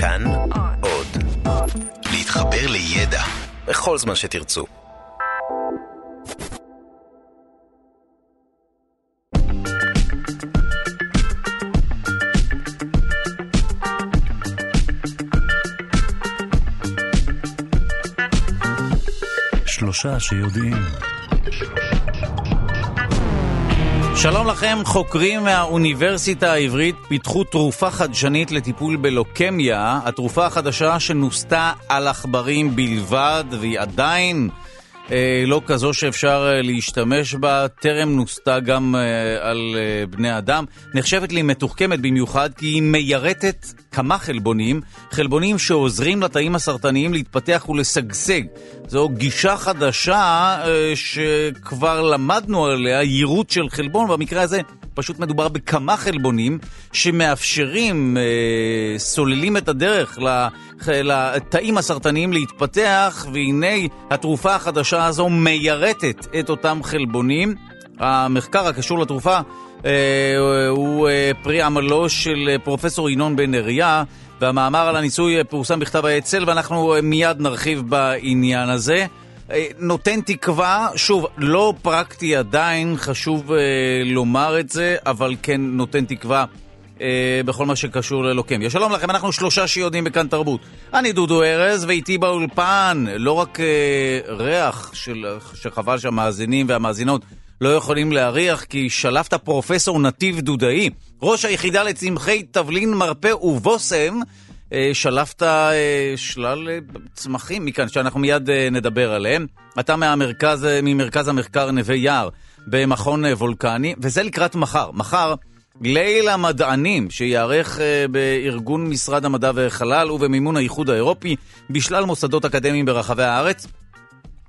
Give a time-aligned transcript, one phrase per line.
[0.00, 0.24] כאן
[0.80, 1.06] עוד.
[2.12, 3.22] להתחבר לידע
[3.66, 4.66] בכל זמן שתרצו.
[19.66, 20.76] שלושה שיודעים.
[24.22, 30.00] שלום לכם, חוקרים מהאוניברסיטה העברית פיתחו תרופה חדשנית לטיפול בלוקמיה.
[30.04, 34.48] התרופה החדשה שנוסתה על עכברים בלבד, והיא עדיין
[35.46, 40.64] לא כזו שאפשר אה, להשתמש בה, טרם נוסתה גם אה, על אה, בני אדם.
[40.94, 48.42] נחשבת לי מתוחכמת במיוחד כי היא מיירטת כמה חלבונים, חלבונים שעוזרים לתאים הסרטניים להתפתח ולשגשג.
[48.88, 54.60] זו גישה חדשה אה, שכבר למדנו עליה, יירוט של חלבון, במקרה הזה
[54.98, 56.58] פשוט מדובר בכמה חלבונים
[56.92, 60.18] שמאפשרים, אה, סוללים את הדרך
[60.86, 67.54] לתאים הסרטניים להתפתח, והנה התרופה החדשה הזו מיירטת את אותם חלבונים.
[67.98, 69.38] המחקר הקשור לתרופה
[69.84, 69.90] אה,
[70.68, 74.02] הוא אה, פרי עמלו של פרופסור ינון בן אריה,
[74.40, 79.06] והמאמר על הניסוי פורסם בכתב האצ"ל, ואנחנו מיד נרחיב בעניין הזה.
[79.52, 83.58] אה, נותן תקווה, שוב, לא פרקטי עדיין, חשוב אה,
[84.04, 86.44] לומר את זה, אבל כן נותן תקווה
[87.00, 88.70] אה, בכל מה שקשור ללוקמיה.
[88.70, 90.60] שלום לכם, אנחנו שלושה שיודעים בכאן תרבות.
[90.94, 97.22] אני דודו ארז, ואיתי באולפן, לא רק אה, ריח של, שחבל שהמאזינים והמאזינות
[97.60, 100.90] לא יכולים להריח, כי שלפת פרופסור נתיב דודאי,
[101.22, 104.20] ראש היחידה לצמחי תבלין, מרפא ובושם.
[104.72, 106.78] אה, שלפת אה, שלל אה,
[107.14, 109.46] צמחים מכאן, שאנחנו מיד נדבר עליהם.
[109.80, 112.28] אתה מהמרכז, ממרכז המחקר נווה יער
[112.66, 114.90] במכון וולקני, וזה לקראת מחר.
[114.92, 115.34] מחר
[115.80, 117.78] ליל המדענים שייערך
[118.10, 121.36] בארגון משרד המדע והחלל ובמימון האיחוד האירופי
[121.70, 123.66] בשלל מוסדות אקדמיים ברחבי הארץ.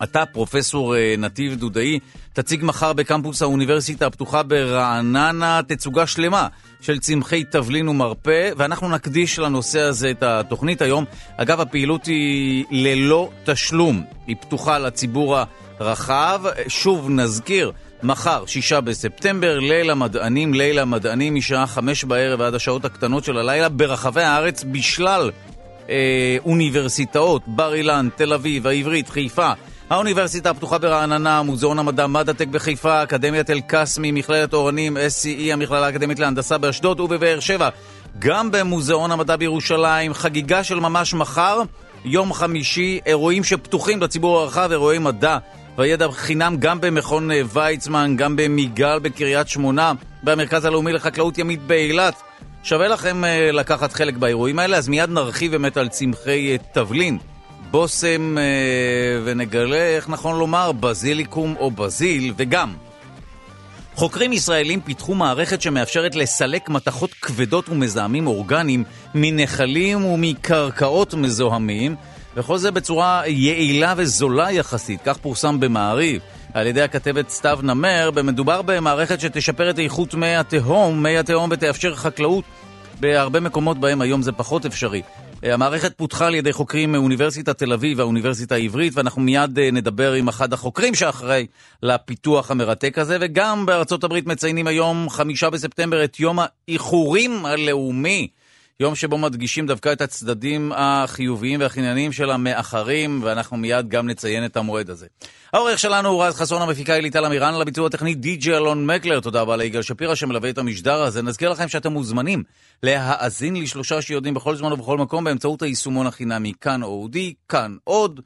[0.03, 1.99] אתה, פרופסור נתיב דודאי,
[2.33, 6.47] תציג מחר בקמפוס האוניברסיטה הפתוחה ברעננה תצוגה שלמה
[6.81, 11.05] של צמחי תבלין ומרפא, ואנחנו נקדיש לנושא הזה את התוכנית היום.
[11.37, 15.37] אגב, הפעילות היא ללא תשלום, היא פתוחה לציבור
[15.79, 16.41] הרחב.
[16.67, 17.71] שוב, נזכיר,
[18.03, 23.69] מחר, שישה בספטמבר, ליל המדענים, ליל המדענים משעה חמש בערב עד השעות הקטנות של הלילה
[23.69, 25.31] ברחבי הארץ בשלל
[25.89, 29.51] אה, אוניברסיטאות, בר אילן, תל אביב, העברית, חיפה.
[29.89, 36.57] האוניברסיטה הפתוחה ברעננה, מוזיאון המדע מדעטק בחיפה, אקדמיית אל-קסמי, מכללת אורנים, SCE, המכללה האקדמית להנדסה
[36.57, 37.69] באשדוד ובבאר שבע.
[38.19, 41.61] גם במוזיאון המדע בירושלים, חגיגה של ממש מחר,
[42.05, 45.37] יום חמישי, אירועים שפתוחים לציבור הרחב, אירועי מדע
[45.77, 52.21] והידע חינם גם במכון אה, ויצמן, גם במיגל בקריית שמונה, במרכז הלאומי לחקלאות ימית באילת.
[52.63, 57.17] שווה לכם uh, לקחת חלק באירועים האלה, אז מיד נרחיב באמת על צמחי uh, תבלין.
[57.71, 58.43] בושם אה,
[59.23, 62.73] ונגלה, איך נכון לומר, בזיליקום או בזיל, וגם
[63.95, 68.83] חוקרים ישראלים פיתחו מערכת שמאפשרת לסלק מתכות כבדות ומזהמים אורגניים
[69.15, 71.95] מנחלים ומקרקעות מזוהמים,
[72.35, 76.21] וכל זה בצורה יעילה וזולה יחסית, כך פורסם במעריב.
[76.53, 81.95] על ידי הכתבת סתיו נמר, מדובר במערכת שתשפר את איכות מי התהום, מי התהום ותאפשר
[81.95, 82.43] חקלאות
[82.99, 85.01] בהרבה מקומות בהם היום זה פחות אפשרי.
[85.43, 90.27] המערכת פותחה על ידי חוקרים מאוניברסיטת תל אביב והאוניברסיטה העברית, ואנחנו מיד אה, נדבר עם
[90.27, 91.45] אחד החוקרים שאחראי
[91.83, 98.27] לפיתוח המרתק הזה, וגם בארצות הברית מציינים היום, חמישה בספטמבר, את יום האיחורים הלאומי.
[98.81, 104.57] יום שבו מדגישים דווקא את הצדדים החיוביים והחנייניים של המאחרים, ואנחנו מיד גם נציין את
[104.57, 105.07] המועד הזה.
[105.53, 109.19] העורך שלנו הוא רז חסון, המפיקה היא ליטל אמירן, על הביצוע הטכני די.ג'י אלון מקלר,
[109.19, 111.21] תודה רבה ליגאל שפירא שמלווה את המשדר הזה.
[111.21, 112.43] נזכיר לכם שאתם מוזמנים
[112.83, 118.21] להאזין לשלושה שיודעים בכל זמן ובכל מקום באמצעות היישומון החינמי כאן אודי, כאן עוד.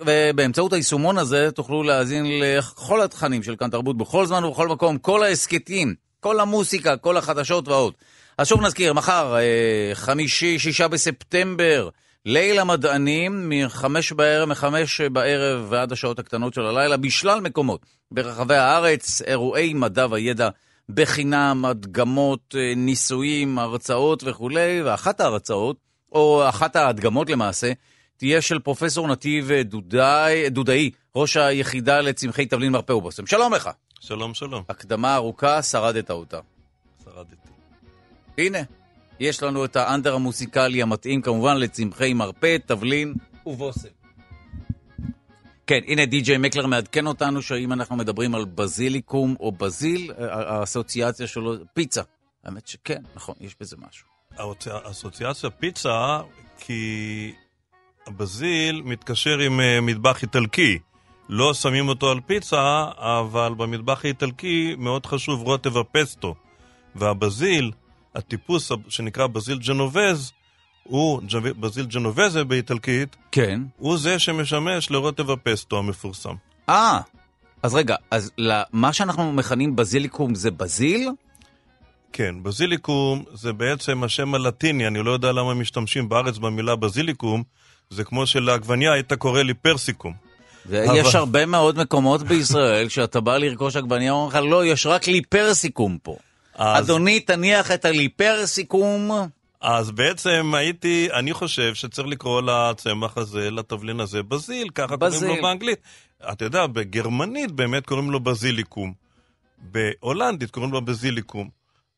[0.00, 5.22] ובאמצעות היישומון הזה תוכלו להאזין לכל התכנים של כאן תרבות בכל זמן ובכל מקום, כל
[5.22, 7.94] ההסכתים, כל המוסיקה, כל החדשות ועוד.
[8.40, 11.88] אז שוב נזכיר, מחר, אה, חמישי, שישה בספטמבר,
[12.26, 19.22] ליל המדענים, מחמש בערב, מחמש בערב ועד השעות הקטנות של הלילה, בשלל מקומות ברחבי הארץ,
[19.22, 20.48] אירועי מדע וידע
[20.88, 25.76] בחינם, הדגמות, אה, ניסויים, הרצאות וכולי, ואחת ההרצאות,
[26.12, 27.72] או אחת ההדגמות למעשה,
[28.16, 33.26] תהיה של פרופסור נתיב דודאי, דודאי, ראש היחידה לצמחי תבלין מרפא ובושם.
[33.26, 33.70] שלום לך.
[34.00, 34.62] שלום, שלום.
[34.68, 36.38] הקדמה ארוכה, שרדת אותה.
[38.40, 38.58] הנה,
[39.20, 43.14] יש לנו את האנדר המוסיקלי המתאים כמובן לצמחי מרפא, תבלין
[43.46, 43.88] ובושם.
[45.66, 51.54] כן, הנה די.ג'יי מקלר מעדכן אותנו שאם אנחנו מדברים על בזיליקום או בזיל, האסוציאציה שלו,
[51.74, 52.02] פיצה.
[52.44, 54.06] האמת שכן, נכון, יש בזה משהו.
[54.90, 56.20] אסוציאציה פיצה,
[56.58, 57.32] כי
[58.06, 60.78] הבזיל מתקשר עם אה, מטבח איטלקי.
[61.28, 66.34] לא שמים אותו על פיצה, אבל במטבח האיטלקי מאוד חשוב רוטב הפסטו.
[66.94, 67.70] והבזיל,
[68.14, 70.32] הטיפוס שנקרא בזיל ג'נובז,
[70.82, 71.22] הוא,
[71.60, 73.60] בזיל ג'נובזה באיטלקית, כן.
[73.76, 76.34] הוא זה שמשמש לרוטב הפסטו המפורסם.
[76.68, 77.00] אה,
[77.62, 78.30] אז רגע, אז
[78.72, 81.10] מה שאנחנו מכנים בזיליקום זה בזיל?
[82.12, 87.42] כן, בזיליקום זה בעצם השם הלטיני, אני לא יודע למה משתמשים בארץ במילה בזיליקום,
[87.90, 90.12] זה כמו שלעגבניה היית קורא לי פרסיקום.
[90.66, 91.18] ויש אבל...
[91.18, 96.16] הרבה מאוד מקומות בישראל שאתה בא לרכוש עגבניה, אומרים לך, לא, יש רק ליפרסיקום פה.
[96.60, 96.84] אז...
[96.84, 99.10] אדוני, תניח את הליפרסיקום.
[99.60, 105.20] אז בעצם הייתי, אני חושב שצריך לקרוא לצמח הזה, לתבלין הזה, בזיל, ככה בזיל.
[105.20, 105.78] קוראים לו באנגלית.
[106.32, 108.92] אתה יודע, בגרמנית באמת קוראים לו בזיליקום.
[109.58, 111.48] בהולנדית קוראים לו בזיליקום.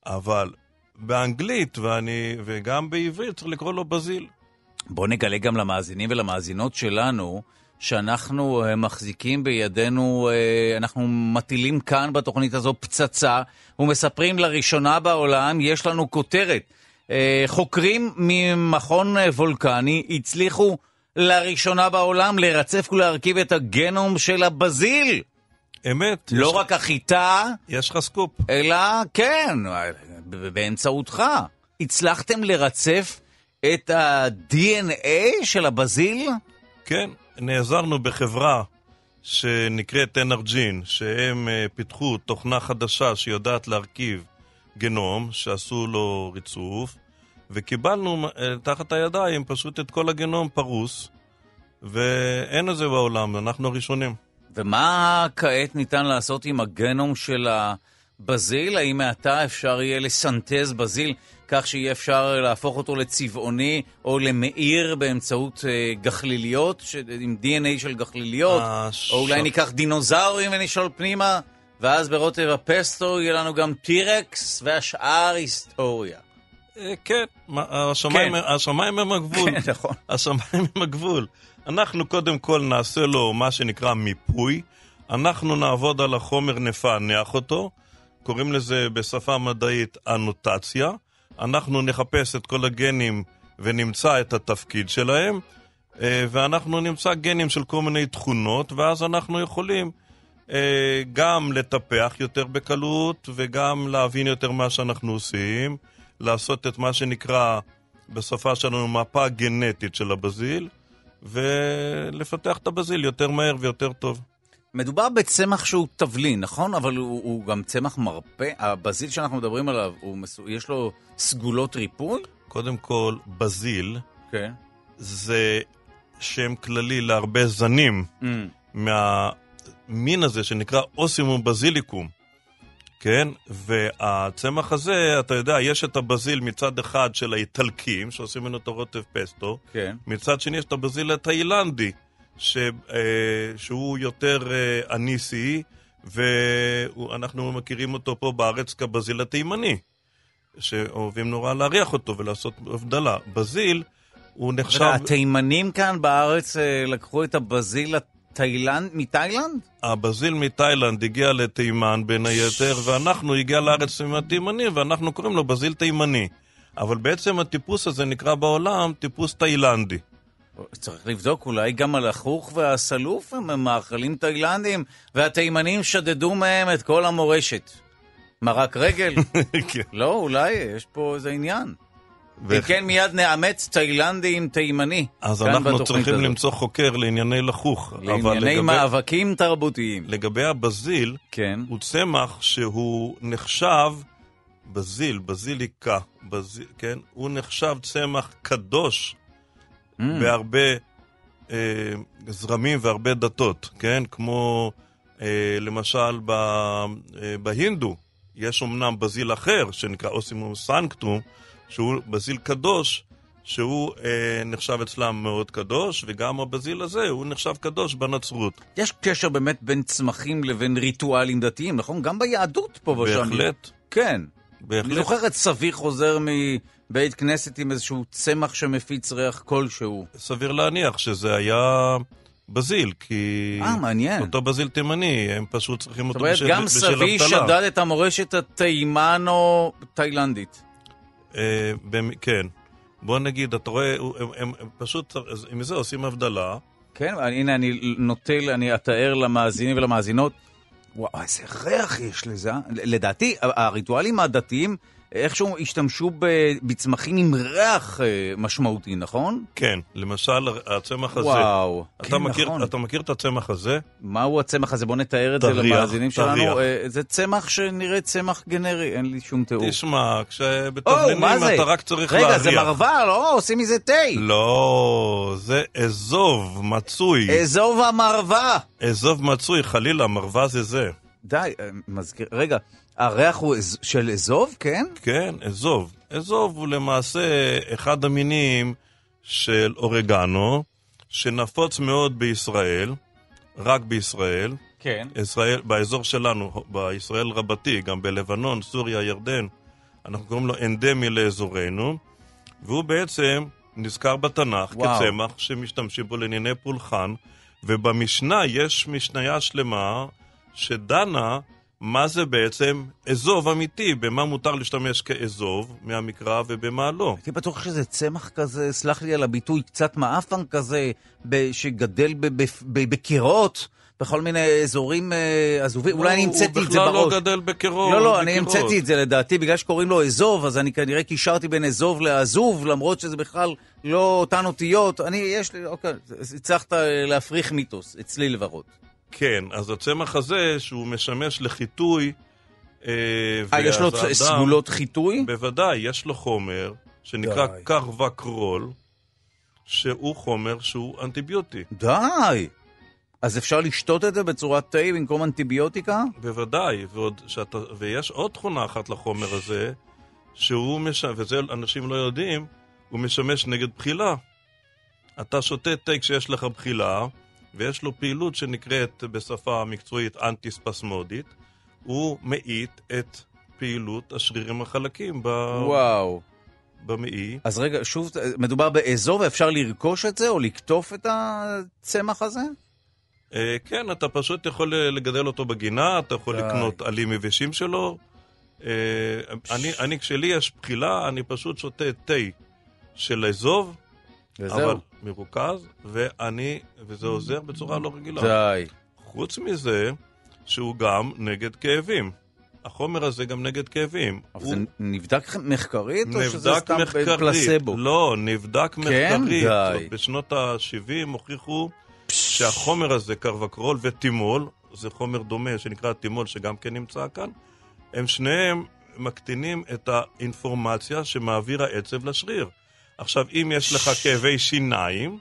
[0.06, 0.50] אבל
[0.97, 4.26] באנגלית ואני, וגם בעברית צריך לקרוא לו בזיל.
[4.91, 7.43] בוא נגלה גם למאזינים ולמאזינות שלנו,
[7.82, 13.43] שאנחנו uh, מחזיקים בידינו, uh, אנחנו מטילים כאן בתוכנית הזו פצצה,
[13.79, 16.62] ומספרים לראשונה בעולם, יש לנו כותרת.
[17.06, 17.12] Uh,
[17.46, 20.79] חוקרים ממכון וולקני הצליחו
[21.17, 25.23] לראשונה בעולם לרצף ולהרכיב את הגנום של הבזיל.
[25.90, 26.32] אמת.
[26.32, 27.44] לא רק החיטה.
[27.69, 28.31] יש לך סקופ.
[28.50, 28.76] אלא,
[29.14, 29.58] כן,
[30.26, 31.23] באמצעותך.
[31.81, 33.20] הצלחתם לרצף
[33.75, 36.31] את ה-DNA של הבזיל?
[36.84, 38.62] כן, נעזרנו בחברה
[39.23, 44.25] שנקראת אנרג'ין, שהם אה, פיתחו תוכנה חדשה שיודעת להרכיב
[44.79, 46.96] גנום, שעשו לו ריצוף,
[47.50, 51.08] וקיבלנו אה, תחת הידיים פשוט את כל הגנום פרוס,
[51.82, 54.14] ואין את זה בעולם, אנחנו הראשונים.
[54.55, 58.76] ומה כעת ניתן לעשות עם הגנום של הבזיל?
[58.76, 61.14] האם מעתה אפשר יהיה לסנטז בזיל
[61.53, 66.97] כך שיהיה אפשר להפוך אותו לצבעוני או למאיר באמצעות uh, גחליליות, ש...
[67.21, 68.63] עם DNA של גחליליות?
[68.65, 69.13] הש...
[69.13, 71.41] או אולי ניקח דינוזאורים ונשאול פנימה,
[71.81, 76.19] ואז ברוטב הפסטו יהיה לנו גם טירקס והשאר היסטוריה.
[76.79, 77.25] אה, כן,
[77.57, 78.41] השמיים, כן.
[78.47, 79.51] השמיים הם הגבול.
[79.61, 79.95] כן, נכון.
[80.09, 81.27] השמיים הם הגבול.
[81.67, 84.63] אנחנו קודם כל נעשה לו מה שנקרא מיפוי.
[85.11, 87.71] אנחנו נעבוד על החומר, נפענח אותו.
[88.23, 90.91] קוראים לזה בשפה מדעית אנוטציה.
[91.38, 93.23] אנחנו נחפש את כל הגנים
[93.58, 95.40] ונמצא את התפקיד שלהם,
[96.00, 99.90] אה, ואנחנו נמצא גנים של כל מיני תכונות, ואז אנחנו יכולים
[100.50, 105.76] אה, גם לטפח יותר בקלות וגם להבין יותר מה שאנחנו עושים,
[106.20, 107.61] לעשות את מה שנקרא
[108.08, 110.69] בשפה שלנו מפה גנטית של הבזיל,
[111.23, 114.20] ולפתח את הבזיל יותר מהר ויותר טוב.
[114.75, 116.75] מדובר בצמח שהוא תבלין, נכון?
[116.75, 118.51] אבל הוא, הוא גם צמח מרפא.
[118.59, 120.49] הבזיל שאנחנו מדברים עליו, מסו...
[120.49, 122.23] יש לו סגולות ריפוי?
[122.49, 123.99] קודם כל, בזיל
[124.31, 124.53] כן.
[124.99, 125.61] זה
[126.21, 128.27] שם כללי להרבה זנים mm.
[128.75, 132.09] מהמין הזה שנקרא אוסימום בזיליקום.
[133.01, 133.29] כן?
[133.47, 139.03] והצמח הזה, אתה יודע, יש את הבזיל מצד אחד של האיטלקים, שעושים ממנו את הרוטב
[139.13, 139.97] פסטו, כן.
[140.07, 141.93] מצד שני יש את הבזיל התאילנדי,
[142.43, 143.00] ש, אה,
[143.56, 145.62] שהוא יותר אה, אניסי,
[146.05, 149.77] ואנחנו מכירים אותו פה בארץ כבזיל התימני,
[150.59, 153.17] שאוהבים נורא להריח אותו ולעשות הבדלה.
[153.35, 153.83] בזיל,
[154.35, 154.83] הוא נחשב...
[154.83, 157.94] התימנים כאן בארץ אה, לקחו את הבזיל
[158.32, 159.61] תאילנד, מתאילנד?
[159.82, 165.75] הבזיל מתאילנד הגיע לתימן בין היתר, ואנחנו הגיע לארץ עם התימני, ואנחנו קוראים לו בזיל
[165.75, 166.29] תימני.
[166.79, 169.99] אבל בעצם הטיפוס הזה נקרא בעולם טיפוס תאילנדי.
[170.73, 177.71] צריך לבדוק, אולי גם הלחוך והסלוף הם מאכלים תאילנדים, והתימנים שדדו מהם את כל המורשת.
[178.43, 179.15] מרק רגל?
[179.69, 179.81] כן.
[179.93, 181.75] לא, אולי, יש פה איזה עניין.
[182.49, 182.56] ו...
[182.56, 185.06] אם כן, מיד נאמץ תאילנדי עם תימני.
[185.21, 186.25] אז אנחנו צריכים הזאת.
[186.25, 187.93] למצוא חוקר לענייני לחוך.
[188.03, 188.61] לענייני לגבי...
[188.61, 190.05] מאבקים תרבותיים.
[190.06, 191.61] לגבי הבזיל, כן.
[191.69, 193.93] הוא צמח שהוא נחשב,
[194.73, 196.99] בזיל, בזיליקה, בזיל, כן?
[197.15, 199.17] הוא נחשב צמח קדוש
[200.03, 200.21] mm.
[200.21, 200.73] בהרבה
[201.51, 201.56] אה,
[202.27, 204.03] זרמים והרבה דתות, כן?
[204.11, 204.73] כמו
[205.21, 206.87] אה, למשל ב, אה,
[207.43, 207.97] בהינדו,
[208.37, 211.21] יש אמנם בזיל אחר, שנקרא אוסימום סנקטום,
[211.69, 213.05] שהוא בזיל קדוש,
[213.44, 218.61] שהוא אה, נחשב אצלם מאוד קדוש, וגם הבזיל הזה הוא נחשב קדוש בנצרות.
[218.77, 222.03] יש קשר באמת בין צמחים לבין ריטואלים דתיים, נכון?
[222.03, 223.31] גם ביהדות פה ושם.
[223.31, 223.71] בהחלט.
[223.91, 224.21] כן.
[224.61, 224.87] בהחלט.
[224.87, 226.19] אני זוכר את סבי חוזר
[226.93, 230.06] מבית כנסת עם איזשהו צמח שמפיץ ריח כלשהו.
[230.17, 231.96] סביר להניח שזה היה...
[232.49, 233.58] בזיל, כי...
[233.63, 234.22] אה, מעניין.
[234.22, 236.67] אותו בזיל תימני, הם פשוט צריכים אותו בשל אבטלה.
[236.69, 238.34] זאת אומרת, גם סבי שדד את המורשת
[239.34, 240.63] התימנו-תאילנדית.
[241.37, 242.46] אה, במ- כן.
[243.03, 245.15] בוא נגיד, אתה רואה, הוא- הם, הם, הם פשוט,
[245.51, 246.56] עם זה עושים הבדלה.
[246.94, 250.32] כן, הנה אני נוטל, אני אתאר למאזינים ולמאזינות.
[250.96, 252.51] וואו, איזה ריח יש לזה.
[252.53, 252.58] אה?
[252.70, 254.77] לדעתי, הריטואלים הדתיים
[255.15, 256.11] איכשהו השתמשו
[256.63, 259.45] בצמחים עם ריח אה, משמעותי, נכון?
[259.55, 261.29] כן, למשל, הצמח הזה.
[261.29, 262.63] וואו, אתה, כן, מכיר, נכון.
[262.63, 263.79] אתה מכיר את הצמח הזה?
[264.01, 264.87] מהו הצמח הזה?
[264.87, 266.35] בוא נתאר את זה תריח, למאזינים שלנו.
[266.37, 266.57] תריח.
[266.59, 269.69] אה, זה צמח שנראה צמח גנרי, אין לי שום תיאור.
[269.69, 271.55] תשמע, כשבתבלינים מה זה?
[271.55, 272.29] אתה רק צריך להריח.
[272.29, 273.35] רגע, זה מרווה, לא?
[273.35, 273.93] עושים מזה תה.
[274.17, 277.41] לא, זה אזוב מצוי.
[277.41, 278.59] אזוב המרווה.
[278.81, 280.91] אזוב מצוי, חלילה, מרווה זה זה.
[281.25, 282.57] די, אה, מזכיר, רגע,
[282.99, 284.84] הריח הוא אז- של אזוב, כן?
[285.03, 285.93] כן, אזוב.
[286.11, 287.20] אזוב הוא למעשה
[287.75, 288.75] אחד המינים
[289.22, 290.65] של אורגנו,
[291.08, 292.94] שנפוץ מאוד בישראל,
[293.58, 294.53] רק בישראל.
[294.81, 295.08] כן.
[295.17, 299.46] ישראל, באזור שלנו, בישראל רבתי, גם בלבנון, סוריה, ירדן,
[300.08, 301.99] אנחנו קוראים לו אנדמי לאזורנו,
[302.63, 303.44] והוא בעצם
[303.77, 304.99] נזכר בתנ"ך וואו.
[305.01, 307.15] כצמח שמשתמשים בו לענייני פולחן,
[307.65, 310.06] ובמשנה יש משניה שלמה
[310.55, 311.39] שדנה
[311.82, 317.15] מה זה בעצם אזוב אמיתי, במה מותר להשתמש כאזוב מהמקרא ובמה לא.
[317.17, 320.91] הייתי בטוח שזה צמח כזה, סלח לי על הביטוי, קצת מעפן כזה,
[321.53, 322.15] שגדל
[322.72, 323.69] בקירות,
[324.01, 325.98] בכל מיני אזורים אה, עזובים.
[325.98, 327.12] אולי אני המצאתי את זה הוא בכלל בראש.
[327.12, 327.93] לא גדל בקירות.
[327.93, 328.55] לא, לא, אני בקירות.
[328.56, 332.67] המצאתי את זה לדעתי, בגלל שקוראים לו אזוב, אז אני כנראה קישרתי בין אזוב לעזוב,
[332.67, 335.01] למרות שזה בכלל לא אותן אותיות.
[335.01, 335.93] אני, יש לי, אוקיי,
[336.36, 338.65] הצלחת אה, להפריך מיתוס, אצלי לפחות.
[339.13, 342.13] כן, אז הצמח הזה, שהוא משמש לחיטוי...
[342.87, 342.93] אה,
[343.53, 345.25] אה, יש לו האדם- סגולות חיטוי?
[345.27, 347.47] בוודאי, יש לו חומר שנקרא.
[347.65, 348.71] קרווקרול,
[349.65, 351.65] שהוא חומר שהוא אנטיביוטי.
[351.73, 352.49] די!
[353.23, 356.03] אז אפשר לשתות את זה בצורת תה במקום אנטיביוטיקה?
[356.21, 359.73] בוודאי, ועוד שאתה, ויש עוד תכונה אחת לחומר הזה,
[360.35, 362.47] שהוא משמש, וזה אנשים לא יודעים,
[362.89, 364.15] הוא משמש נגד בחילה.
[365.21, 367.07] אתה שותה תה כשיש לך בחילה,
[367.55, 371.27] ויש לו פעילות שנקראת בשפה המקצועית אנטי-ספסמודית,
[371.85, 373.21] הוא מאיט את
[373.59, 375.27] פעילות השרירים החלקים ב...
[375.67, 376.21] וואו.
[376.87, 377.39] במעי.
[377.44, 382.41] אז רגע, שוב, מדובר באזור ואפשר לרכוש את זה או לקטוף את הצמח הזה?
[383.35, 386.43] אה, כן, אתה פשוט יכול לגדל אותו בגינה, אתה יכול די.
[386.43, 387.99] לקנות עלים יבשים שלו.
[388.65, 388.71] אה,
[389.51, 392.15] אני, אני, כשלי יש בחילה, אני פשוט שותה תה
[392.94, 393.77] של אזוב,
[394.41, 394.59] וזהו.
[394.59, 398.23] אבל מרוכז, ואני, וזה עוזר בצורה לא רגילה.
[398.23, 398.67] די.
[399.05, 399.91] חוץ מזה,
[400.44, 402.11] שהוא גם נגד כאבים.
[402.65, 404.21] החומר הזה גם נגד כאבים.
[404.35, 407.09] אבל הוא זה נבדק מחקרית או שזה נבדק סתם מחקרית.
[407.19, 407.77] פלסבו?
[407.77, 408.81] לא, נבדק כן?
[408.81, 409.44] מחקרית.
[409.44, 409.89] די.
[409.91, 411.71] בשנות ה-70 הוכיחו
[412.09, 417.31] שהחומר הזה, קרווקרול וטימול, זה חומר דומה שנקרא טימול, שגם כן נמצא כאן,
[417.94, 418.65] הם שניהם
[418.97, 422.49] מקטינים את האינפורמציה שמעביר העצב לשריר.
[423.03, 425.19] עכשיו, אם יש לך כאבי שיניים,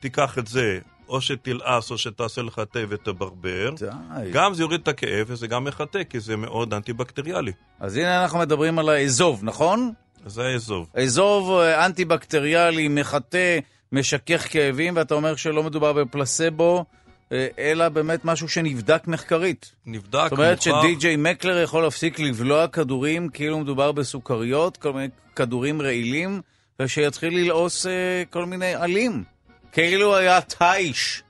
[0.00, 0.78] תיקח את זה,
[1.08, 3.70] או שתלעס או שתעשה לך תה ותברבר.
[3.78, 4.30] די.
[4.32, 7.52] גם זה יוריד את הכאב וזה גם מחטא, כי זה מאוד אנטי-בקטריאלי.
[7.80, 9.92] אז הנה אנחנו מדברים על האזוב, נכון?
[10.26, 10.86] זה האזוב.
[10.94, 13.58] אזוב אה, אנטי-בקטריאלי, מחטא,
[13.92, 16.84] משכך כאבים, ואתה אומר שלא מדובר בפלסבו,
[17.32, 19.72] אה, אלא באמת משהו שנבדק מחקרית.
[19.86, 20.80] נבדק, זאת אומרת מוכח.
[20.82, 26.40] שדי.ג'יי מקלר יכול להפסיק לבלוע כדורים כאילו מדובר בסוכריות, כל מיני כדורים רעילים,
[26.82, 29.24] ושיתחיל ללעוס אה, כל מיני עלים.
[29.72, 31.22] כאילו היה תיש.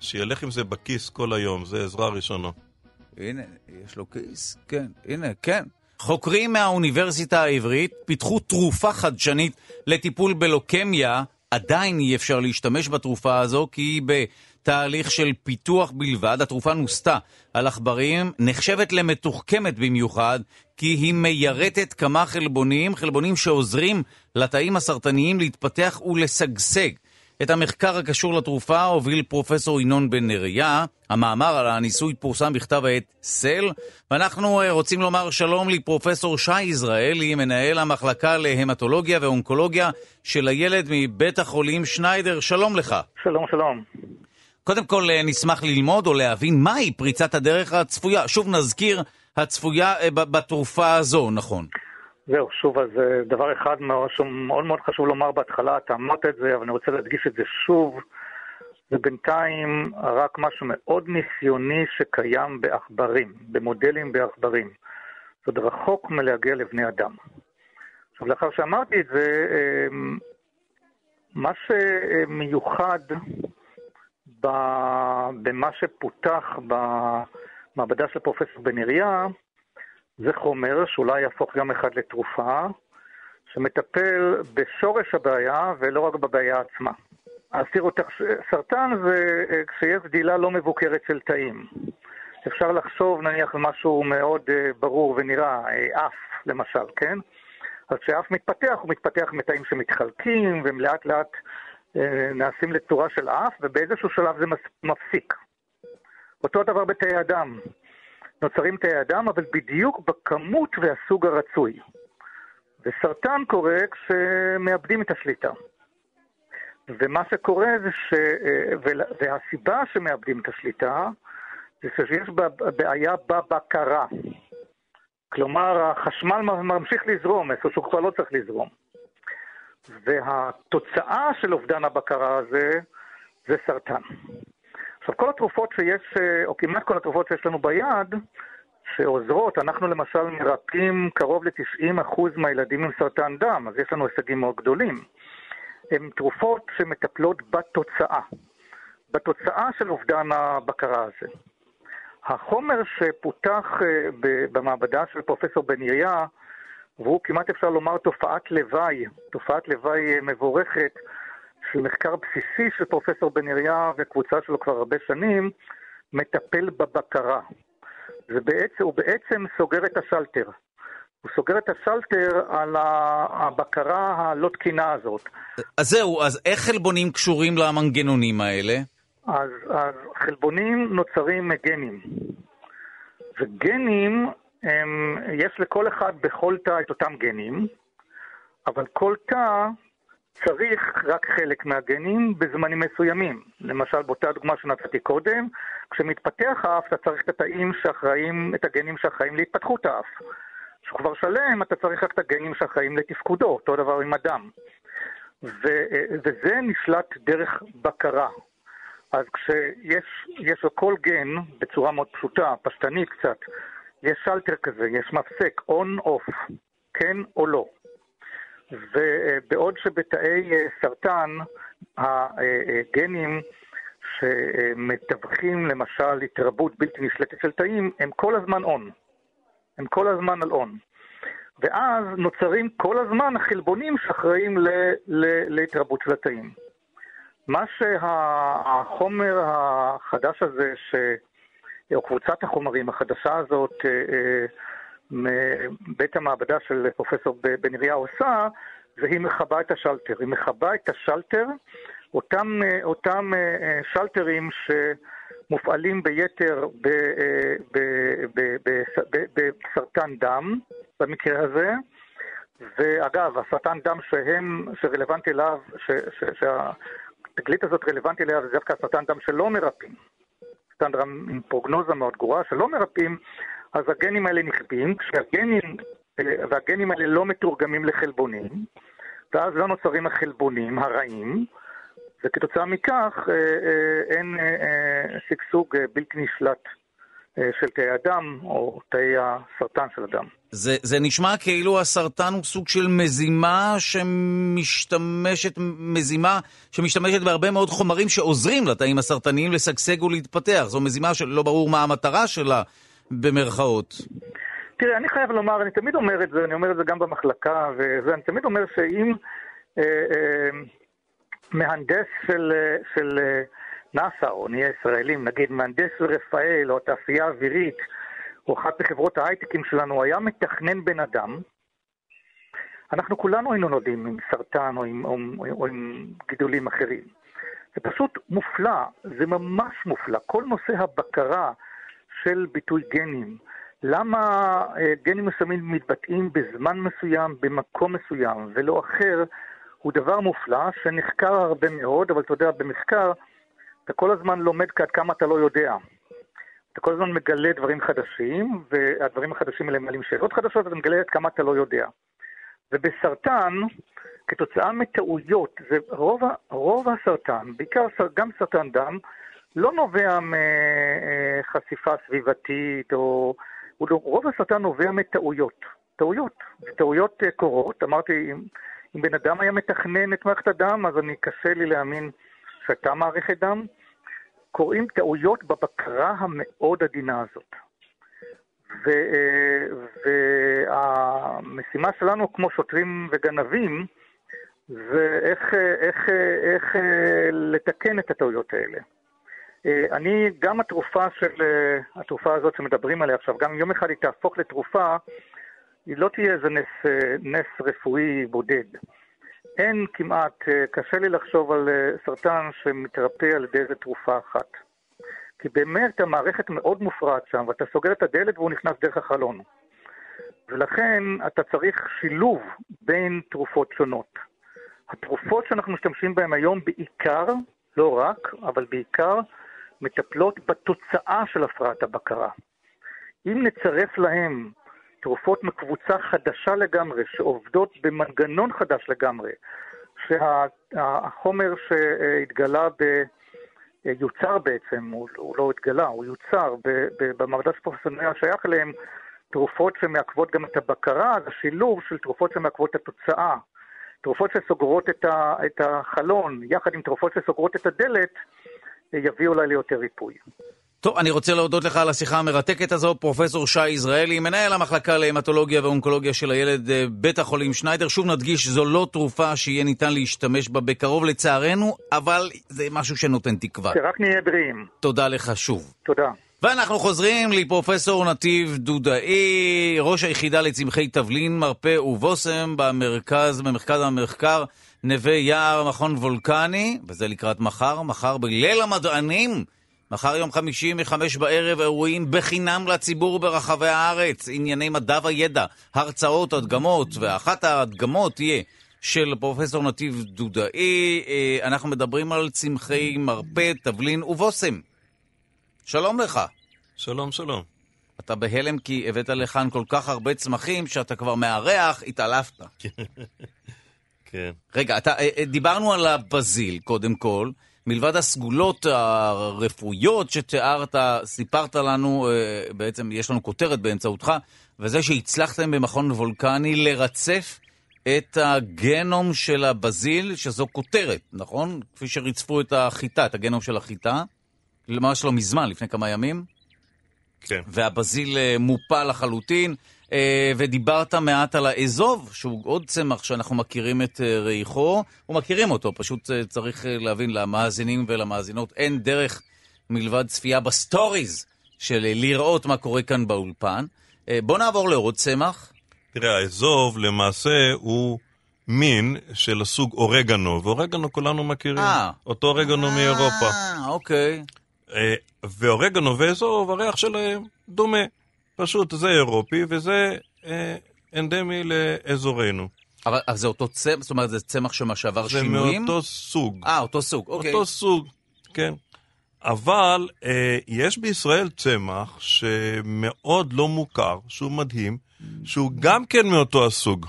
[0.00, 2.50] שילך עם זה בכיס כל היום, זה עזרה ראשונה.
[3.16, 3.42] הנה,
[3.84, 5.64] יש לו כיס, כן, הנה, כן.
[5.98, 9.56] חוקרים מהאוניברסיטה העברית פיתחו תרופה חדשנית
[9.86, 11.22] לטיפול בלוקמיה.
[11.50, 14.02] עדיין אי אפשר להשתמש בתרופה הזו כי היא
[14.64, 16.38] בתהליך של פיתוח בלבד.
[16.40, 17.18] התרופה נוסתה
[17.54, 20.40] על עכברים, נחשבת למתוחכמת במיוחד
[20.76, 24.02] כי היא מיירטת כמה חלבונים, חלבונים שעוזרים
[24.34, 26.88] לתאים הסרטניים להתפתח ולשגשג.
[27.42, 30.84] את המחקר הקשור לתרופה הוביל פרופסור ינון בן נריה.
[31.10, 33.70] המאמר על הניסוי פורסם בכתב העת סל,
[34.10, 39.90] ואנחנו אה, רוצים לומר שלום לפרופסור שי יזרעאלי, מנהל המחלקה להמטולוגיה ואונקולוגיה
[40.22, 42.40] של הילד מבית החולים שניידר.
[42.40, 42.96] שלום לך.
[43.22, 43.84] שלום, שלום.
[44.64, 48.28] קודם כל אה, נשמח ללמוד או להבין מהי פריצת הדרך הצפויה.
[48.28, 49.02] שוב נזכיר,
[49.36, 51.66] הצפויה אה, בתרופה הזו, נכון.
[52.26, 56.36] זהו, שוב, אז אה, דבר אחד מאוד מאוד, מאוד חשוב לומר בהתחלה, אתה אמרת את
[56.36, 58.00] זה, אבל אני רוצה להדגיש את זה שוב.
[58.90, 64.66] זה בינתיים רק משהו מאוד ניסיוני שקיים בעכברים, במודלים בעכברים.
[65.46, 67.10] זה עוד רחוק מלהגיע לבני אדם.
[68.12, 69.46] עכשיו, לאחר שאמרתי את זה,
[71.34, 73.00] מה שמיוחד
[75.42, 79.26] במה שפותח במעבדה של פרופסור בן עירייה,
[80.18, 82.66] זה חומר שאולי יהפוך יום אחד לתרופה,
[83.52, 86.90] שמטפל בשורש הבעיה ולא רק בבעיה עצמה.
[87.52, 87.90] אז תראו,
[88.50, 91.66] סרטן זה אה, כשיש גדילה לא מבוקרת של תאים.
[92.46, 95.60] אפשר לחשוב נניח על משהו מאוד אה, ברור ונראה,
[95.92, 96.14] אף
[96.46, 97.18] למשל, כן?
[97.88, 101.40] אז כשאף מתפתח, הוא מתפתח מתאים שמתחלקים, והם לאט לאט אה,
[102.34, 104.44] נעשים לצורה של אף, ובאיזשהו שלב זה
[104.82, 105.34] מפסיק.
[106.44, 107.58] אותו הדבר בתאי אדם.
[108.42, 111.80] נוצרים תאי אדם, אבל בדיוק בכמות והסוג הרצוי.
[112.86, 115.50] וסרטן קורה כשמאבדים את השליטה.
[116.88, 118.14] ומה שקורה זה ש...
[118.14, 121.08] אה, והסיבה שמאבדים את השליטה
[121.82, 122.28] זה שיש
[122.76, 124.06] בעיה בבקרה.
[125.28, 128.68] כלומר, החשמל ממשיך לזרום, איפה שהוא כבר לא צריך לזרום.
[130.04, 132.70] והתוצאה של אובדן הבקרה הזה
[133.48, 134.00] זה סרטן.
[135.00, 138.14] עכשיו, כל התרופות שיש, אה, או כמעט כל התרופות שיש לנו ביד,
[138.96, 144.56] שעוזרות, אנחנו למשל מרפאים קרוב ל-90% מהילדים עם סרטן דם, אז יש לנו הישגים מאוד
[144.56, 145.04] גדולים.
[145.90, 148.20] הן תרופות שמטפלות בתוצאה,
[149.10, 151.32] בתוצאה של אובדן הבקרה הזה.
[152.24, 154.08] החומר שפותח אה,
[154.52, 156.26] במעבדה של פרופסור בן יריה,
[156.98, 160.94] והוא כמעט אפשר לומר תופעת לוואי, תופעת לוואי מבורכת
[161.72, 165.50] של מחקר בסיסי של פרופסור בן יריה וקבוצה שלו כבר הרבה שנים,
[166.12, 167.40] מטפל בבקרה.
[168.28, 170.50] ובעצם, הוא בעצם סוגר את השלטר.
[171.20, 172.76] הוא סוגר את השלטר על
[173.30, 175.28] הבקרה הלא תקינה הזאת.
[175.76, 178.74] אז זהו, אז איך חלבונים קשורים למנגנונים האלה?
[179.26, 182.00] אז, אז חלבונים נוצרים מגנים.
[183.40, 184.30] וגנים,
[185.32, 187.66] יש לכל אחד בכל תא את אותם גנים,
[188.66, 189.68] אבל כל תא
[190.34, 193.42] צריך רק חלק מהגנים בזמנים מסוימים.
[193.60, 195.48] למשל, באותה דוגמה שנתתי קודם,
[195.90, 200.06] כשמתפתח האף אתה צריך את התאים שאחראים, את הגנים שאחראים להתפתחות האף.
[200.82, 204.50] כשהוא כבר שלם, אתה צריך רק את הגנים שאחראים לתפקודו, אותו דבר עם הדם.
[205.42, 205.66] ו,
[206.24, 208.28] וזה נשלט דרך בקרה.
[209.12, 213.38] אז כשיש לכל גן, בצורה מאוד פשוטה, פשטנית קצת,
[214.04, 216.52] יש שלטר כזה, יש מפסק, on-off,
[216.94, 217.64] כן או לא.
[218.72, 221.30] ובעוד שבתאי אה, סרטן,
[221.98, 223.40] הגנים
[224.18, 228.90] שמתווכים למשל התרבות בלתי נשלטת של תאים, הם כל הזמן on.
[229.78, 230.68] הם כל הזמן על on.
[231.58, 234.58] ואז נוצרים כל הזמן החלבונים שאחראים
[235.48, 236.50] להתרבות של התאים.
[237.48, 240.94] מה שהחומר החדש הזה, ש...
[241.94, 248.48] או קבוצת החומרים החדשה הזאת, אה, אה, מבית המעבדה של פרופסור בן עירייה עושה,
[249.00, 250.14] זה היא מכבה את השלטר.
[250.20, 251.46] היא מכבה את השלטר,
[252.14, 253.30] אותם, אה, אותם
[253.92, 256.66] שלטרים שמופעלים ביתר
[259.34, 260.58] בסרטן דם,
[261.00, 261.72] במקרה הזה,
[262.78, 266.70] ואגב, הסרטן דם שהם, שרלוונטי אליו, ש, ש, שה,
[267.38, 269.94] התגלית הזאת רלוונטי אליה זה דווקא סרטן דם שלא מרפאים.
[270.78, 273.18] סרטן דם עם פרוגנוזה מאוד גרועה שלא מרפאים,
[273.72, 275.76] אז הגנים האלה נכבים, כשהגנים,
[276.50, 278.48] והגנים האלה לא מתורגמים לחלבונים,
[279.34, 281.46] ואז לא נוצרים החלבונים הרעים,
[282.24, 286.62] וכתוצאה מכך אה, אה, אין אה, שגשוג בלתי נשלט
[287.60, 290.24] של תאי הדם או תאי הסרטן של הדם.
[290.50, 298.08] זה, זה נשמע כאילו הסרטן הוא סוג של מזימה שמשתמשת, מזימה שמשתמשת בהרבה מאוד חומרים
[298.08, 300.64] שעוזרים לתאים הסרטניים לשגשג ולהתפתח.
[300.66, 302.62] זו מזימה שלא ברור מה המטרה שלה,
[303.10, 303.94] במרכאות.
[304.76, 307.70] תראה, אני חייב לומר, אני תמיד אומר את זה, אני אומר את זה גם במחלקה,
[307.78, 309.12] ואני תמיד אומר שאם
[309.78, 310.50] אה, אה,
[311.52, 312.52] מהנדס של,
[312.94, 313.42] של אה,
[313.94, 317.76] נאס"א, או נהיה ישראלים, נגיד מהנדס רפאל, או התעשייה האווירית,
[318.48, 321.38] או אחת מחברות ההייטקים שלנו, היה מתכנן בן אדם,
[322.92, 325.16] אנחנו כולנו היינו נולדים עם סרטן או עם, או,
[325.50, 327.04] או עם גידולים אחרים.
[327.74, 330.18] זה פשוט מופלא, זה ממש מופלא.
[330.26, 331.52] כל נושא הבקרה
[332.22, 333.36] של ביטוי גנים,
[333.82, 334.20] למה
[334.76, 339.24] אה, גנים מסוימים מתבטאים בזמן מסוים, במקום מסוים, ולא אחר,
[339.78, 343.12] הוא דבר מופלא שנחקר הרבה מאוד, אבל אתה יודע, במחקר
[343.84, 345.76] אתה כל הזמן לומד עד כמה אתה לא יודע.
[346.72, 351.10] אתה כל הזמן מגלה דברים חדשים, והדברים החדשים האלה מעלים שאלות חדשות, ואתה מגלה עד
[351.10, 351.86] כמה אתה לא יודע.
[352.72, 353.54] ובסרטן,
[354.28, 356.20] כתוצאה מטעויות, זה רוב,
[356.50, 358.98] רוב הסרטן, בעיקר גם סרטן דם,
[359.56, 363.34] לא נובע מחשיפה סביבתית, או...
[363.80, 365.64] לא, רוב הסרטן נובע מטעויות.
[365.96, 366.38] טעויות.
[366.76, 367.82] טעויות אה, קורות.
[367.82, 368.42] אמרתי, אם,
[368.96, 372.10] אם בן אדם היה מתכנן את מערכת הדם, אז אני קשה לי להאמין
[372.66, 373.66] שהייתה מערכת דם.
[374.50, 377.54] קורים טעויות בבקרה המאוד עדינה הזאת.
[380.66, 383.86] והמשימה שלנו, כמו שוטרים וגנבים,
[384.68, 386.08] זה איך, איך,
[386.42, 386.76] איך
[387.32, 388.78] לתקן את הטעויות האלה.
[389.92, 391.42] אני, גם התרופה של,
[391.94, 394.96] התרופה הזאת שמדברים עליה עכשיו, גם יום אחד היא תהפוך לתרופה,
[395.86, 398.64] היא לא תהיה איזה נס, נס רפואי בודד.
[399.58, 401.68] אין כמעט, קשה לי לחשוב על
[402.06, 404.50] סרטן שמתרפא על ידי איזה תרופה אחת.
[405.38, 409.40] כי באמת המערכת מאוד מופרעת שם, ואתה סוגר את הדלת והוא נכנס דרך החלון.
[410.48, 412.42] ולכן אתה צריך שילוב
[412.82, 414.18] בין תרופות שונות.
[414.90, 417.26] התרופות שאנחנו משתמשים בהן היום בעיקר,
[417.76, 419.20] לא רק, אבל בעיקר,
[419.80, 422.28] מטפלות בתוצאה של הפרעת הבקרה.
[423.26, 424.50] אם נצרף להם
[425.04, 429.32] תרופות מקבוצה חדשה לגמרי, שעובדות במנגנון חדש לגמרי,
[430.06, 433.02] שהחומר שהתגלה ב...
[433.84, 436.54] יוצר בעצם, הוא, הוא לא התגלה, הוא יוצר
[436.98, 438.72] במרדס פרופסונל שייך אליהם
[439.32, 443.36] תרופות שמעכבות גם את הבקרה, זה שילוב של תרופות שמעכבות את התוצאה.
[444.02, 448.14] תרופות שסוגרות את, ה, את החלון, יחד עם תרופות שסוגרות את הדלת,
[448.92, 450.14] יביאו אולי ליותר ריפוי.
[450.84, 455.62] טוב, אני רוצה להודות לך על השיחה המרתקת הזו, פרופסור שי יזרעאלי, מנהל המחלקה להמטולוגיה
[455.62, 457.88] ואונקולוגיה של הילד אה, בית החולים שניידר.
[457.88, 463.36] שוב נדגיש, זו לא תרופה שיהיה ניתן להשתמש בה בקרוב לצערנו, אבל זה משהו שנותן
[463.36, 463.72] תקווה.
[463.74, 464.66] שרק נהיה בריאים.
[464.80, 465.72] תודה לך שוב.
[465.84, 466.10] תודה.
[466.42, 474.44] ואנחנו חוזרים לפרופסור נתיב דודאי, ראש היחידה לצמחי תבלין, מרפא ובושם במרכז, במרכז המחקר
[474.84, 479.44] נווה יער, מכון וולקני, וזה לקראת מחר, מחר בליל המדענים.
[479.90, 486.88] מחר יום חמישי מחמש בערב אירועים בחינם לציבור ברחבי הארץ, ענייני מדע וידע, הרצאות, הדגמות,
[487.00, 488.42] ואחת ההדגמות תהיה
[488.80, 494.60] של פרופסור נתיב דודאי, אה, אנחנו מדברים על צמחי מרפא, תבלין ובושם.
[495.64, 496.20] שלום לך.
[496.76, 497.42] שלום, שלום.
[498.00, 502.40] אתה בהלם כי הבאת לכאן כל כך הרבה צמחים שאתה כבר מארח, התעלפת.
[504.10, 504.30] כן.
[504.54, 507.30] רגע, אתה, אה, אה, דיברנו על הבזיל קודם כל.
[507.66, 510.74] מלבד הסגולות הרפואיות שתיארת,
[511.04, 514.12] סיפרת לנו, אה, בעצם יש לנו כותרת באמצעותך,
[514.58, 517.40] וזה שהצלחתם במכון וולקני לרצף
[517.88, 521.60] את הגנום של הבזיל, שזו כותרת, נכון?
[521.76, 524.02] כפי שריצפו את החיטה, את הגנום של החיטה,
[524.68, 526.24] ממש לא מזמן, לפני כמה ימים.
[527.20, 527.40] כן.
[527.46, 529.54] והבזיל אה, מופל לחלוטין.
[529.94, 535.72] אה, ודיברת מעט על האזוב, שהוא עוד צמח שאנחנו מכירים את אה, ריחו, ומכירים אותו,
[535.74, 539.22] פשוט צריך להבין למאזינים ולמאזינות, אין דרך
[539.70, 541.26] מלבד צפייה בסטוריז
[541.58, 543.64] של לראות מה קורה כאן באולפן.
[544.22, 545.52] בוא נעבור לעוד צמח.
[545.92, 547.98] תראה, האזוב למעשה הוא
[548.48, 551.58] מין של הסוג אורגנו, ואורגנו כולנו מכירים.
[551.58, 551.90] אה.
[552.06, 553.26] אותו אורגנו מאירופה.
[553.26, 554.22] אה, אוקיי.
[555.24, 557.84] ואורגנו ואזוב, הריח שלהם דומה.
[558.36, 560.56] פשוט זה אירופי וזה אה,
[560.96, 562.48] אנדמי לאזורנו.
[562.86, 565.62] אבל זה אותו צמח, זאת אומרת זה צמח שמה שעבר שינויים?
[565.62, 566.38] זה מאותו סוג.
[566.46, 567.32] אה, אותו סוג, אוקיי.
[567.32, 567.88] אותו סוג,
[568.34, 568.54] כן.
[569.22, 574.78] אבל אה, יש בישראל צמח שמאוד לא מוכר, שהוא מדהים,
[575.24, 576.86] שהוא גם כן מאותו הסוג.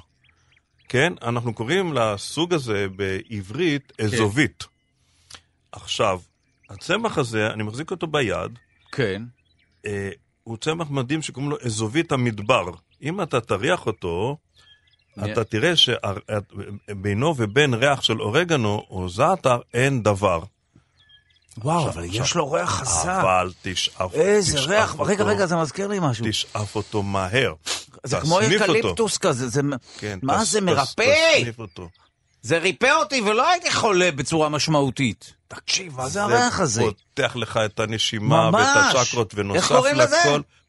[0.89, 1.13] כן?
[1.21, 4.63] אנחנו קוראים לסוג הזה בעברית אזובית.
[4.63, 4.69] כן.
[5.71, 6.19] עכשיו,
[6.69, 8.51] הצמח הזה, אני מחזיק אותו ביד.
[8.91, 9.23] כן.
[9.85, 10.09] אה,
[10.45, 12.65] הוא צמח מדהים שקוראים לו אזובית המדבר.
[13.01, 14.37] אם אתה תריח אותו,
[15.17, 15.25] yeah.
[15.25, 20.39] אתה תראה שבינו ובין ריח של אורגנו או זעתר אין דבר.
[21.57, 23.09] וואו, אבל עכשיו, יש לו ריח חזק.
[23.21, 26.25] אבל תשאף, איזה תשאף ריח, אותו, רגע, רגע, זה מזכיר לי משהו.
[26.29, 27.53] תשאף אותו מהר.
[28.03, 29.61] זה כמו אקליפטוס כזה, זה,
[29.97, 31.37] כן, מה תס, זה מרפא?
[31.39, 31.89] תסניף אותו.
[32.41, 35.33] זה ריפא אותי ולא הייתי חולה בצורה משמעותית.
[35.59, 36.81] תקשיב, מה זה הריח הזה?
[36.81, 38.67] זה פותח לך את הנשימה ממש.
[38.75, 40.17] ואת הצ'קרות, ונוסף איך קוראים לזה?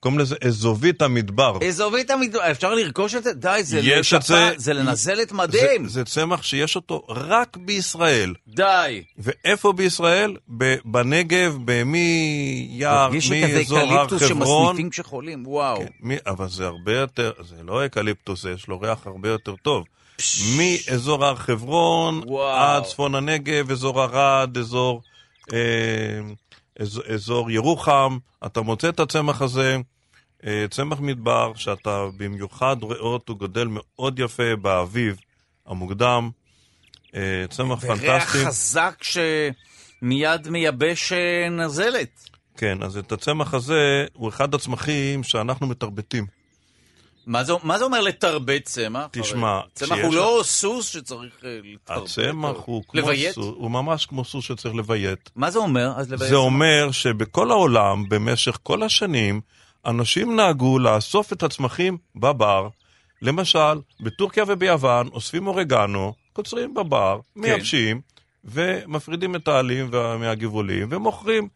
[0.00, 1.58] קוראים לזה אזובית המדבר.
[1.68, 3.32] אזובית המדבר, אפשר לרכוש את זה?
[3.32, 5.88] די, זה לשפה, זה, זה לנזלת מדהים.
[5.88, 8.34] זה, זה צמח שיש אותו רק בישראל.
[8.48, 9.02] די.
[9.18, 10.36] ואיפה בישראל?
[10.84, 14.28] בנגב, מיער, מאזור הר חברון.
[14.28, 15.78] שמסניפים כשחולים, וואו.
[15.78, 19.84] כן, מי, אבל זה הרבה יותר, זה לא אקליפטוס, יש לו ריח הרבה יותר טוב.
[20.56, 22.22] מאזור הר חברון
[22.54, 25.02] עד צפון הנגב, אזור ערד, אזור,
[25.52, 25.58] אה,
[26.80, 29.76] אזור, אזור ירוחם, אתה מוצא את הצמח הזה,
[30.46, 35.16] אה, צמח מדבר, שאתה במיוחד רואה אותו גדל מאוד יפה באביב
[35.66, 36.30] המוקדם,
[37.14, 38.06] אה, צמח פנטסטי.
[38.08, 42.28] וריח חזק שמיד מייבש אה, נזלת.
[42.56, 46.35] כן, אז את הצמח הזה הוא אחד הצמחים שאנחנו מתרבטים.
[47.26, 49.06] מה זה, מה זה אומר לתרבט צמח?
[49.10, 52.02] תשמע, צמח הוא לא סוס שצריך אה, לתרבט.
[52.02, 53.34] הצמח הוא כמו לביית?
[53.34, 55.30] סוס, הוא ממש כמו סוס שצריך לביית.
[55.36, 55.92] מה זה אומר?
[55.96, 59.40] אז לביית זה אומר שבכל העולם, במשך כל השנים,
[59.86, 62.68] אנשים נהגו לאסוף את הצמחים בבר.
[63.22, 67.40] למשל, בטורקיה וביוון אוספים אורגנו, קוצרים בבר, כן.
[67.40, 68.00] מייבשים,
[68.44, 71.48] ומפרידים את העלים מהגבעולים, ומוכרים,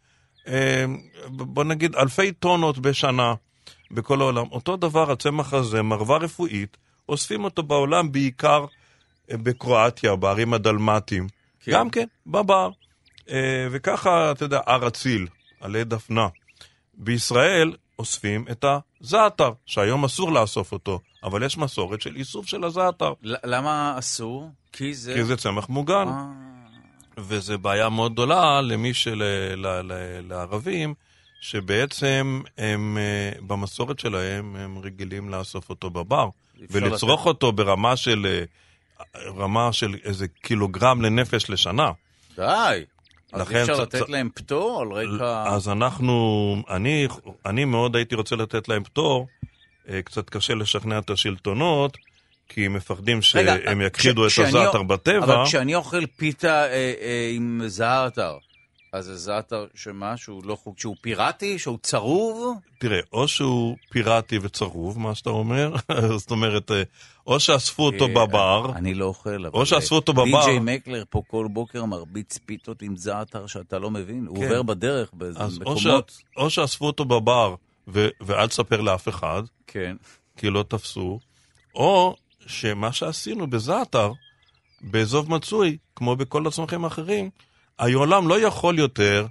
[0.49, 0.85] אה,
[1.29, 3.35] בוא נגיד, אלפי טונות בשנה
[3.91, 4.47] בכל העולם.
[4.51, 6.77] אותו דבר הצמח הזה, מרווה רפואית,
[7.09, 8.65] אוספים אותו בעולם בעיקר
[9.31, 11.27] אה, בקרואטיה, בערים הדלמטיים.
[11.61, 11.73] כן.
[11.73, 12.71] גם כן, בבר.
[13.31, 15.27] אה, וככה, אתה יודע, הר אציל,
[15.61, 16.29] עלי דפנה.
[16.95, 18.65] בישראל אוספים את
[19.01, 24.51] הזעתר, שהיום אסור לאסוף אותו, אבל יש מסורת של איסוף של הזעתר, למה אסור?
[24.73, 25.15] כי זה...
[25.15, 26.09] כי זה צמח מוגן.
[26.09, 26.27] אה,
[27.19, 29.23] וזו בעיה מאוד גדולה למי של...
[30.29, 30.95] לערבים,
[31.41, 36.29] שבעצם הם, אה, במסורת שלהם, הם רגילים לאסוף אותו בבר,
[36.71, 38.27] ולצרוך אותו ברמה של...
[38.27, 38.45] אה,
[39.37, 41.91] רמה של איזה קילוגרם לנפש לשנה.
[42.37, 42.85] די.
[43.33, 45.45] אז לכן אי אפשר צ- לתת להם פטור על רקע...
[45.47, 47.09] אז אנחנו, אני,
[47.47, 49.27] אני מאוד הייתי רוצה לתת להם פטור,
[49.89, 51.97] אה, קצת קשה לשכנע את השלטונות,
[52.49, 55.19] כי הם מפחדים רגע, שהם יכחידו את כש- הזעתר בטבע.
[55.25, 58.37] אבל כשאני אוכל פיתה אה, אה, עם זעתר,
[58.93, 60.17] אז זה זעתר שמה?
[60.17, 60.79] שהוא לא חוק...
[60.79, 61.59] שהוא פיראטי?
[61.59, 62.59] שהוא צרוב?
[62.79, 65.75] תראה, או שהוא פיראטי וצרוב, מה שאתה אומר,
[66.19, 66.83] זאת אומרת, אה,
[67.27, 69.59] או שאספו אותו אה, בבר, אני לא אוכל, אבל...
[69.59, 70.25] או שאספו אותו בבר.
[70.25, 74.27] די.ג'יי מקלר פה כל בוקר מרביץ פיתות עם זעתר שאתה לא מבין.
[74.27, 74.43] הוא כן.
[74.43, 75.39] עובר בדרך באיזה.
[75.61, 76.23] מקומות.
[76.37, 77.55] או שאספו אותו בבר.
[78.21, 79.97] ואל תספר לאף אחד, כן.
[80.37, 81.21] כי לא תפסו,
[81.75, 84.13] או שמה שעשינו בזעתר,
[84.81, 87.31] באזוב מצוי, כמו בכל הצמחים האחרים,
[87.81, 89.27] העולם לא יכול יותר,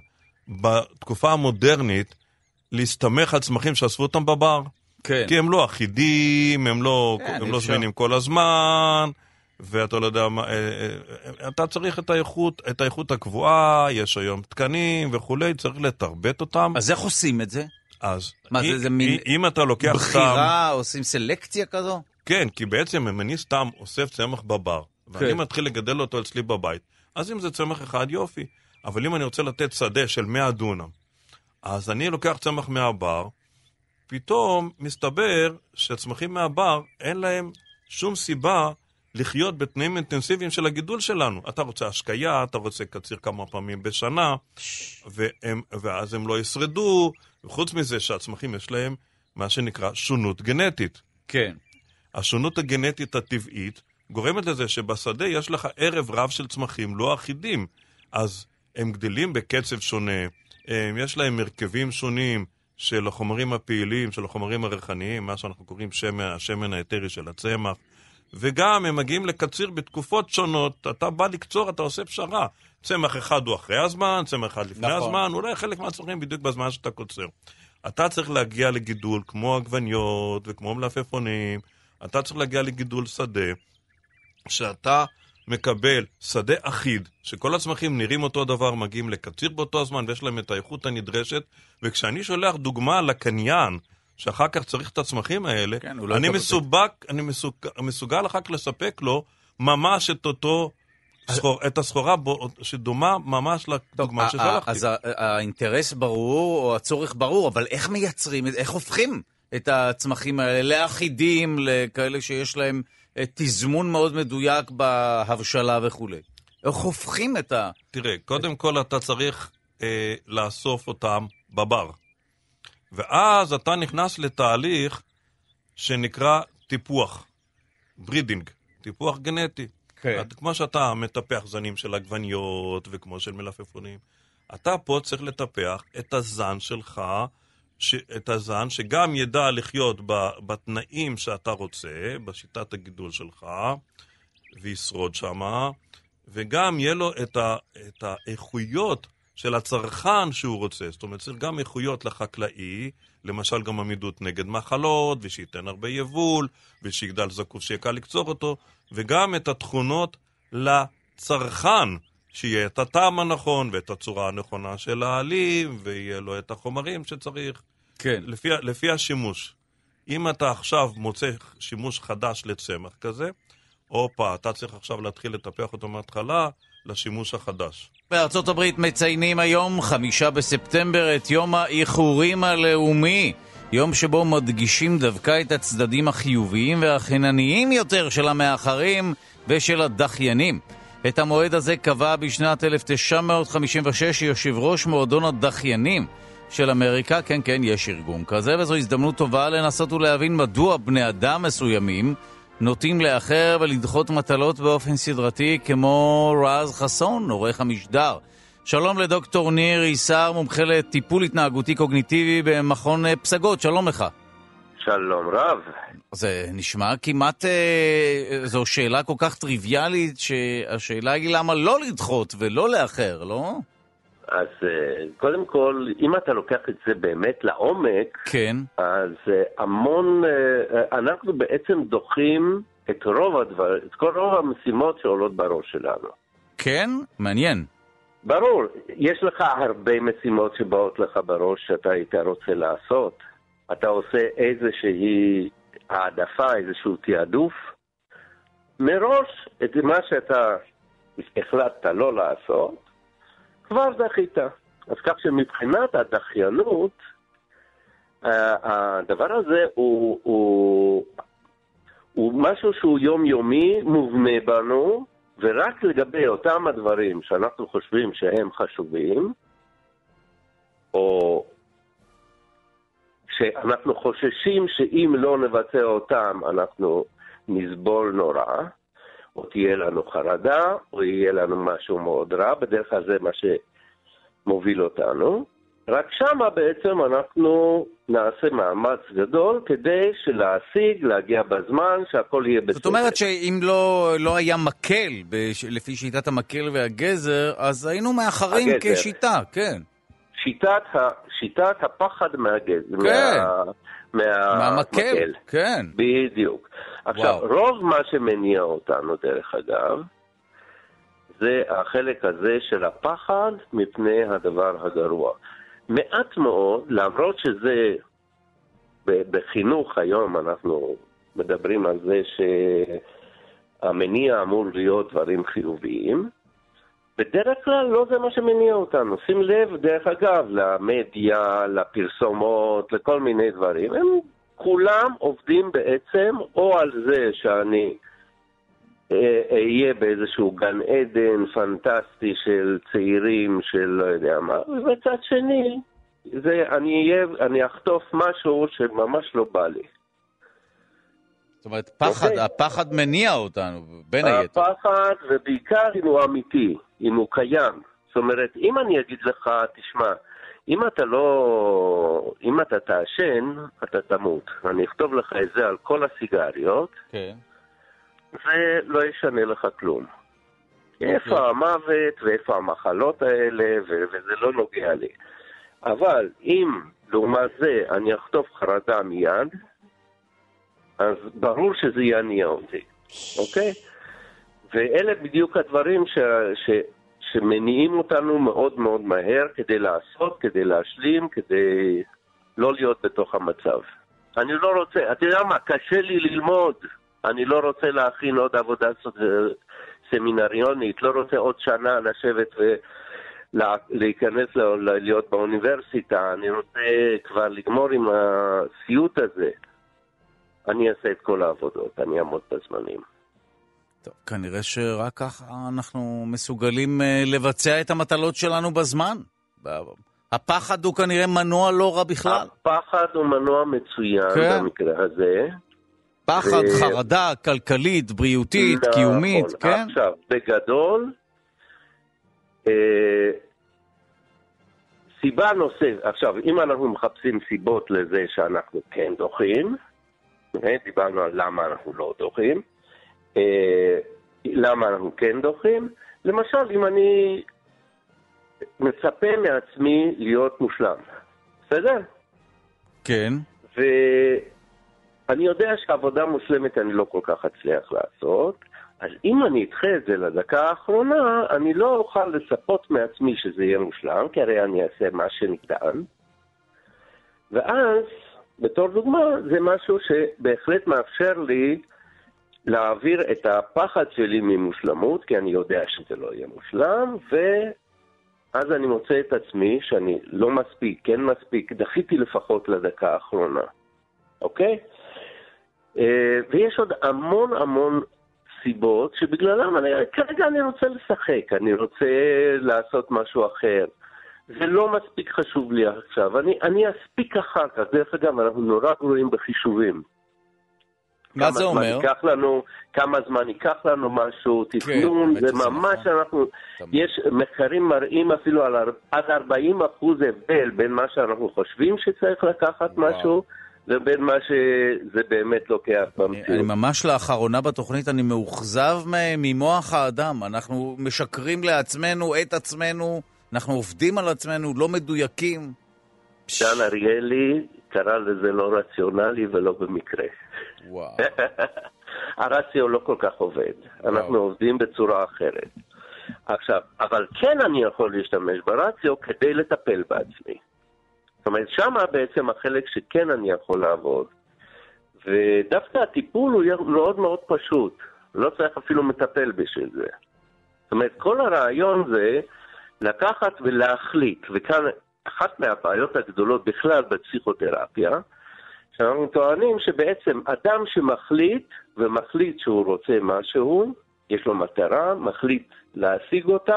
[0.48, 2.14] בתקופה המודרנית,
[2.72, 4.62] להסתמך על צמחים שאספו אותם בבר.
[5.04, 5.24] כן.
[5.28, 7.60] כי הם לא אחידים, הם לא, כן, הם לא.
[7.60, 9.10] זמינים כל הזמן,
[9.60, 10.48] ואתה לא יודע מה, אה,
[11.42, 16.72] אה, אתה צריך את האיכות, את האיכות הקבועה, יש היום תקנים וכולי, צריך לתרבט אותם.
[16.76, 17.64] אז איך עושים את זה?
[18.00, 22.02] אז מה, זה- אם- זה מין אם אתה לוקח סתם, בחירה, עושים סלקציה כזו?
[22.26, 25.36] כן, כי בעצם אם אני סתם אוסף צמח בבר, ואני כן.
[25.36, 26.82] מתחיל לגדל אותו אצלי בבית,
[27.14, 28.46] אז אם זה צמח אחד, יופי.
[28.84, 30.88] אבל אם אני רוצה לתת שדה של 100 דונם,
[31.62, 33.28] אז אני לוקח צמח מהבר,
[34.06, 37.50] פתאום מסתבר שצמחים מהבר, אין להם
[37.88, 38.70] שום סיבה
[39.14, 41.42] לחיות בתנאים אינטנסיביים של הגידול שלנו.
[41.48, 44.36] אתה רוצה השקיה, אתה רוצה קציר כמה פעמים בשנה,
[45.06, 47.12] והם, ואז הם לא ישרדו,
[47.44, 48.94] וחוץ מזה שהצמחים יש להם
[49.36, 51.02] מה שנקרא שונות גנטית.
[51.28, 51.56] כן.
[52.14, 57.66] השונות הגנטית הטבעית גורמת לזה שבשדה יש לך ערב רב של צמחים לא אחידים.
[58.12, 58.46] אז
[58.76, 60.26] הם גדלים בקצב שונה,
[60.68, 62.44] הם, יש להם הרכבים שונים
[62.76, 67.76] של החומרים הפעילים, של החומרים הריחניים, מה שאנחנו קוראים שמן, השמן האתרי של הצמח,
[68.34, 72.46] וגם הם מגיעים לקציר בתקופות שונות, אתה בא לקצור, אתה עושה פשרה.
[72.82, 75.02] צמח אחד הוא אחרי הזמן, צמח אחד לפני נכון.
[75.02, 77.26] הזמן, אולי חלק מהצמחים בדיוק בזמן שאתה קוצר.
[77.86, 81.60] אתה צריך להגיע לגידול כמו עגבניות וכמו מלפפונים,
[82.04, 83.52] אתה צריך להגיע לגידול שדה,
[84.48, 85.04] שאתה
[85.48, 90.50] מקבל שדה אחיד, שכל הצמחים נראים אותו דבר, מגיעים לקציר באותו הזמן ויש להם את
[90.50, 91.42] האיכות הנדרשת,
[91.82, 93.78] וכשאני שולח דוגמה לקניין,
[94.16, 99.00] שאחר כך צריך את הצמחים האלה, כן, אני מסובק, אני מסוג, מסוגל אחר כך לספק
[99.02, 99.24] לו
[99.60, 100.70] ממש את אותו,
[101.30, 104.70] סחור, את הסחורה בו, שדומה ממש לדוגמה ששלחתי.
[104.70, 108.46] אז האינטרס ברור, או הצורך ברור, אבל איך מייצרים?
[108.46, 109.22] איך הופכים
[109.56, 112.82] את הצמחים האלה לאחידים, לכאלה שיש להם
[113.34, 116.20] תזמון מאוד מדויק בהבשלה וכולי?
[116.66, 117.70] איך הופכים את ה...
[117.90, 119.50] תראה, קודם כל אתה צריך
[119.82, 121.90] אה, לאסוף אותם בבר.
[122.92, 125.02] ואז אתה נכנס לתהליך
[125.76, 127.26] שנקרא טיפוח,
[127.98, 128.50] breeding,
[128.82, 129.66] טיפוח גנטי.
[130.02, 130.20] כן.
[130.20, 133.98] את, כמו שאתה מטפח זנים של עגבניות וכמו של מלפפונים,
[134.54, 137.02] אתה פה צריך לטפח את הזן שלך,
[137.80, 143.46] ש, את הזן שגם ידע לחיות ב, בתנאים שאתה רוצה, בשיטת הגידול שלך,
[144.62, 145.70] וישרוד שמה,
[146.28, 147.56] וגם יהיה לו את, ה,
[147.88, 150.90] את האיכויות של הצרכן שהוא רוצה.
[150.90, 152.90] זאת אומרת, צריך גם איכויות לחקלאי,
[153.24, 156.48] למשל גם עמידות נגד מחלות, ושייתן הרבה יבול,
[156.82, 158.56] ושיגדל זקוף שיהיה קל לקצור אותו,
[158.92, 160.16] וגם את התכונות
[160.52, 161.88] לצרכן,
[162.28, 167.62] שיהיה את הטעם הנכון, ואת הצורה הנכונה של העלים, ויהיה לו את החומרים שצריך.
[168.02, 168.22] כן.
[168.26, 169.54] לפי, לפי השימוש.
[170.08, 173.30] אם אתה עכשיו מוצא שימוש חדש לצמח כזה,
[173.88, 176.48] הופה, אתה צריך עכשיו להתחיל לטפח אותו מההתחלה
[176.86, 177.90] לשימוש החדש.
[178.10, 183.32] בארצות הברית מציינים היום, חמישה בספטמבר, את יום האיחורים הלאומי.
[183.72, 189.14] יום שבו מדגישים דווקא את הצדדים החיוביים והחינניים יותר של המאחרים
[189.48, 190.60] ושל הדחיינים.
[191.08, 196.06] את המועד הזה קבע בשנת 1956 יושב ראש מועדון הדחיינים,
[196.50, 201.42] של אמריקה, כן, כן, יש ארגון כזה, וזו הזדמנות טובה לנסות ולהבין מדוע בני אדם
[201.42, 202.14] מסוימים
[202.60, 208.18] נוטים לאחר ולדחות מטלות באופן סדרתי, כמו רז חסון, עורך המשדר.
[208.64, 214.04] שלום לדוקטור ניר איסר, מומחה לטיפול התנהגותי קוגניטיבי במכון פסגות, שלום לך.
[214.78, 215.58] שלום רב.
[216.12, 222.70] זה נשמע כמעט, אה, זו שאלה כל כך טריוויאלית, שהשאלה היא למה לא לדחות ולא
[222.70, 223.58] לאחר, לא?
[224.30, 228.56] אז אה, קודם כל, אם אתה לוקח את זה באמת לעומק, כן.
[228.76, 235.36] אז אה, המון, אה, אנחנו בעצם דוחים את רוב הדבר, את כל רוב המשימות שעולות
[235.36, 236.08] בראש שלנו.
[236.58, 236.90] כן?
[237.18, 237.64] מעניין.
[238.24, 243.18] ברור, יש לך הרבה משימות שבאות לך בראש שאתה היית רוצה לעשות.
[243.72, 245.48] אתה עושה איזושהי
[245.90, 247.52] העדפה, איזשהו תעדוף.
[248.80, 250.56] מראש, את מה שאתה
[251.36, 252.89] החלטת לא לעשות,
[253.70, 254.38] כבר דחית.
[254.86, 256.90] אז כך שמבחינת הדחיינות,
[258.22, 261.04] הדבר הזה הוא, הוא,
[262.14, 265.06] הוא משהו שהוא יומיומי, מובנה בנו,
[265.38, 269.32] ורק לגבי אותם הדברים שאנחנו חושבים שהם חשובים,
[270.94, 271.44] או
[273.30, 277.04] שאנחנו חוששים שאם לא נבצע אותם אנחנו
[277.48, 278.62] נסבול נורא,
[279.40, 283.30] או תהיה לנו חרדה, או יהיה לנו משהו מאוד רע, בדרך כלל זה מה
[284.46, 285.44] שמוביל אותנו.
[285.88, 292.72] רק שמה בעצם אנחנו נעשה מאמץ גדול כדי להשיג, להגיע בזמן, שהכל יהיה בסדר.
[292.72, 295.64] זאת אומרת שאם לא, לא היה מקל, בש...
[295.64, 298.94] לפי שיטת המקל והגזר, אז היינו מאחרים הגזר.
[298.94, 299.82] כשיטה, כן.
[300.44, 301.08] שיטת, ה...
[301.38, 303.00] שיטת הפחד מהגזר.
[303.02, 303.38] כן.
[303.38, 303.64] מה...
[304.14, 304.58] מה...
[304.58, 305.86] מהמקל, כן.
[305.96, 306.68] בדיוק.
[307.04, 307.58] עכשיו, וואו.
[307.58, 310.02] רוב מה שמניע אותנו, דרך אגב,
[311.40, 315.32] זה החלק הזה של הפחד מפני הדבר הגרוע.
[315.88, 317.94] מעט מאוד, למרות שזה
[319.06, 320.96] בחינוך היום אנחנו
[321.36, 322.22] מדברים על זה
[323.82, 326.28] שהמניע אמור להיות דברים חיוביים,
[327.18, 329.16] בדרך כלל לא זה מה שמניע אותנו.
[329.26, 333.94] שים לב, דרך אגב, למדיה, לפרסומות, לכל מיני דברים.
[333.94, 334.06] הם
[334.62, 337.96] כולם עובדים בעצם או על זה שאני
[339.12, 345.80] אה, אהיה באיזשהו גן עדן פנטסטי של צעירים, של לא יודע מה, ובצד שני,
[346.24, 349.82] זה, אני, אהיה, אני אחטוף משהו שממש לא בא לי.
[351.56, 352.30] זאת אומרת, פחד, okay.
[352.30, 352.44] אוקיי.
[352.44, 354.60] הפחד מניע אותנו, בין היתר.
[354.60, 357.82] הפחד, ובעיקר אם הוא אמיתי, אם הוא קיים.
[358.08, 360.12] זאת אומרת, אם אני אגיד לך, תשמע,
[360.68, 362.32] אם אתה לא...
[362.42, 364.50] אם אתה תעשן, אתה תמות.
[364.64, 367.34] אני אכתוב לך את זה על כל הסיגריות, כן.
[368.32, 370.06] זה לא ישנה לך כלום.
[371.00, 371.48] איפה אוקיי.
[371.48, 375.08] המוות ואיפה המחלות האלה, וזה לא נוגע לי.
[375.82, 379.48] אבל אם לעומת זה אני אחטוף חרדה מיד,
[380.98, 382.84] אז ברור שזה יניע אותי,
[383.38, 383.72] אוקיי?
[384.74, 386.18] ואלה בדיוק הדברים ש,
[386.54, 386.70] ש,
[387.32, 392.02] שמניעים אותנו מאוד מאוד מהר כדי לעשות, כדי להשלים, כדי
[392.58, 393.80] לא להיות בתוך המצב.
[394.36, 396.74] אני לא רוצה, אתה יודע מה, קשה לי ללמוד.
[397.24, 398.88] אני לא רוצה להכין עוד עבודה
[400.10, 402.74] סמינריונית, לא רוצה עוד שנה לשבת ו...
[403.90, 404.48] להיכנס,
[404.84, 406.80] להיות באוניברסיטה, אני רוצה
[407.24, 409.50] כבר לגמור עם הסיוט הזה.
[410.68, 413.00] אני אעשה את כל העבודות, אני אעמוד בזמנים.
[414.02, 419.16] טוב, כנראה שרק ככה אנחנו מסוגלים אה, לבצע את המטלות שלנו בזמן.
[420.32, 422.46] הפחד הוא כנראה מנוע לא רע בכלל.
[422.60, 424.58] הפחד הוא מנוע מצוין כן.
[424.60, 425.48] במקרה הזה.
[426.24, 426.80] פחד, ו...
[426.80, 428.92] חרדה, כלכלית, בריאותית, נכון.
[428.92, 429.86] קיומית, כן?
[429.88, 431.12] עכשיו, בגדול,
[432.68, 433.30] אה,
[435.20, 439.76] סיבה נוספת, עכשיו, אם אנחנו מחפשים סיבות לזה שאנחנו כן דוחים,
[440.64, 442.62] אה, דיברנו על למה אנחנו לא דוחים,
[444.44, 445.88] למה אנחנו כן דוחים,
[446.24, 447.42] למשל, אם אני
[448.80, 450.96] מצפה מעצמי להיות מושלם,
[451.66, 451.98] בסדר?
[453.04, 453.32] כן.
[453.76, 458.64] ואני יודע שעבודה מושלמת אני לא כל כך אצליח לעשות,
[459.00, 463.78] אז אם אני אדחה את זה לדקה האחרונה, אני לא אוכל לצפות מעצמי שזה יהיה
[463.78, 466.02] מושלם, כי הרי אני אעשה מה שניתן.
[467.52, 468.04] ואז,
[468.58, 469.20] בתור דוגמה,
[469.50, 471.80] זה משהו שבהחלט מאפשר לי
[472.66, 479.20] להעביר את הפחד שלי ממושלמות, כי אני יודע שזה לא יהיה מושלם, ואז אני מוצא
[479.20, 483.62] את עצמי שאני לא מספיק, כן מספיק, דחיתי לפחות לדקה האחרונה,
[484.42, 484.78] אוקיי?
[485.98, 488.00] אה, ויש עוד המון המון
[488.62, 492.06] סיבות שבגללם אני, כרגע אני רוצה לשחק, אני רוצה
[492.60, 493.84] לעשות משהו אחר.
[494.58, 497.82] זה לא מספיק חשוב לי עכשיו, אני, אני אספיק אחר כך.
[497.92, 500.02] דרך אגב, אנחנו נורא גרועים בחישובים.
[501.34, 501.82] מה זה אומר?
[501.82, 502.62] כמה זמן ייקח לנו,
[502.92, 506.12] כמה זמן ייקח לנו משהו, תכנון, האמת זה ממש נכון.
[506.18, 506.46] אנחנו,
[506.78, 506.94] תמיד.
[506.94, 508.74] יש מחקרים מראים אפילו על
[509.10, 513.10] עד 40 אחוז הבדל בין מה שאנחנו חושבים שצריך לקחת וואו.
[513.10, 513.42] משהו,
[513.86, 516.66] לבין מה שזה באמת לוקח אני, אני במציאות.
[516.66, 518.96] ממש לאחרונה בתוכנית, אני מאוכזב
[519.38, 520.44] ממוח האדם.
[520.46, 523.22] אנחנו משקרים לעצמנו, את עצמנו,
[523.52, 525.72] אנחנו עובדים על עצמנו, לא מדויקים.
[526.60, 530.24] דן אריאלי קרא לזה לא רציונלי ולא במקרה.
[530.88, 531.16] וואו.
[532.36, 533.72] הרציו לא כל כך עובד,
[534.04, 534.42] אנחנו וואו.
[534.42, 535.68] עובדים בצורה אחרת.
[536.46, 540.58] עכשיו, אבל כן אני יכול להשתמש ברציו כדי לטפל בעצמי.
[541.38, 544.26] זאת אומרת, שמה בעצם החלק שכן אני יכול לעבוד.
[545.26, 547.98] ודווקא הטיפול הוא מאוד מאוד פשוט,
[548.34, 550.06] לא צריך אפילו מטפל בשביל זה.
[550.82, 552.40] זאת אומרת, כל הרעיון זה
[553.00, 554.84] לקחת ולהחליט, וכאן
[555.24, 558.10] אחת מהבעיות הגדולות בכלל בפסיכותרפיה,
[559.00, 563.94] שאנחנו טוענים שבעצם אדם שמחליט, ומחליט שהוא רוצה משהו,
[564.30, 565.62] יש לו מטרה, מחליט
[565.94, 566.76] להשיג אותה,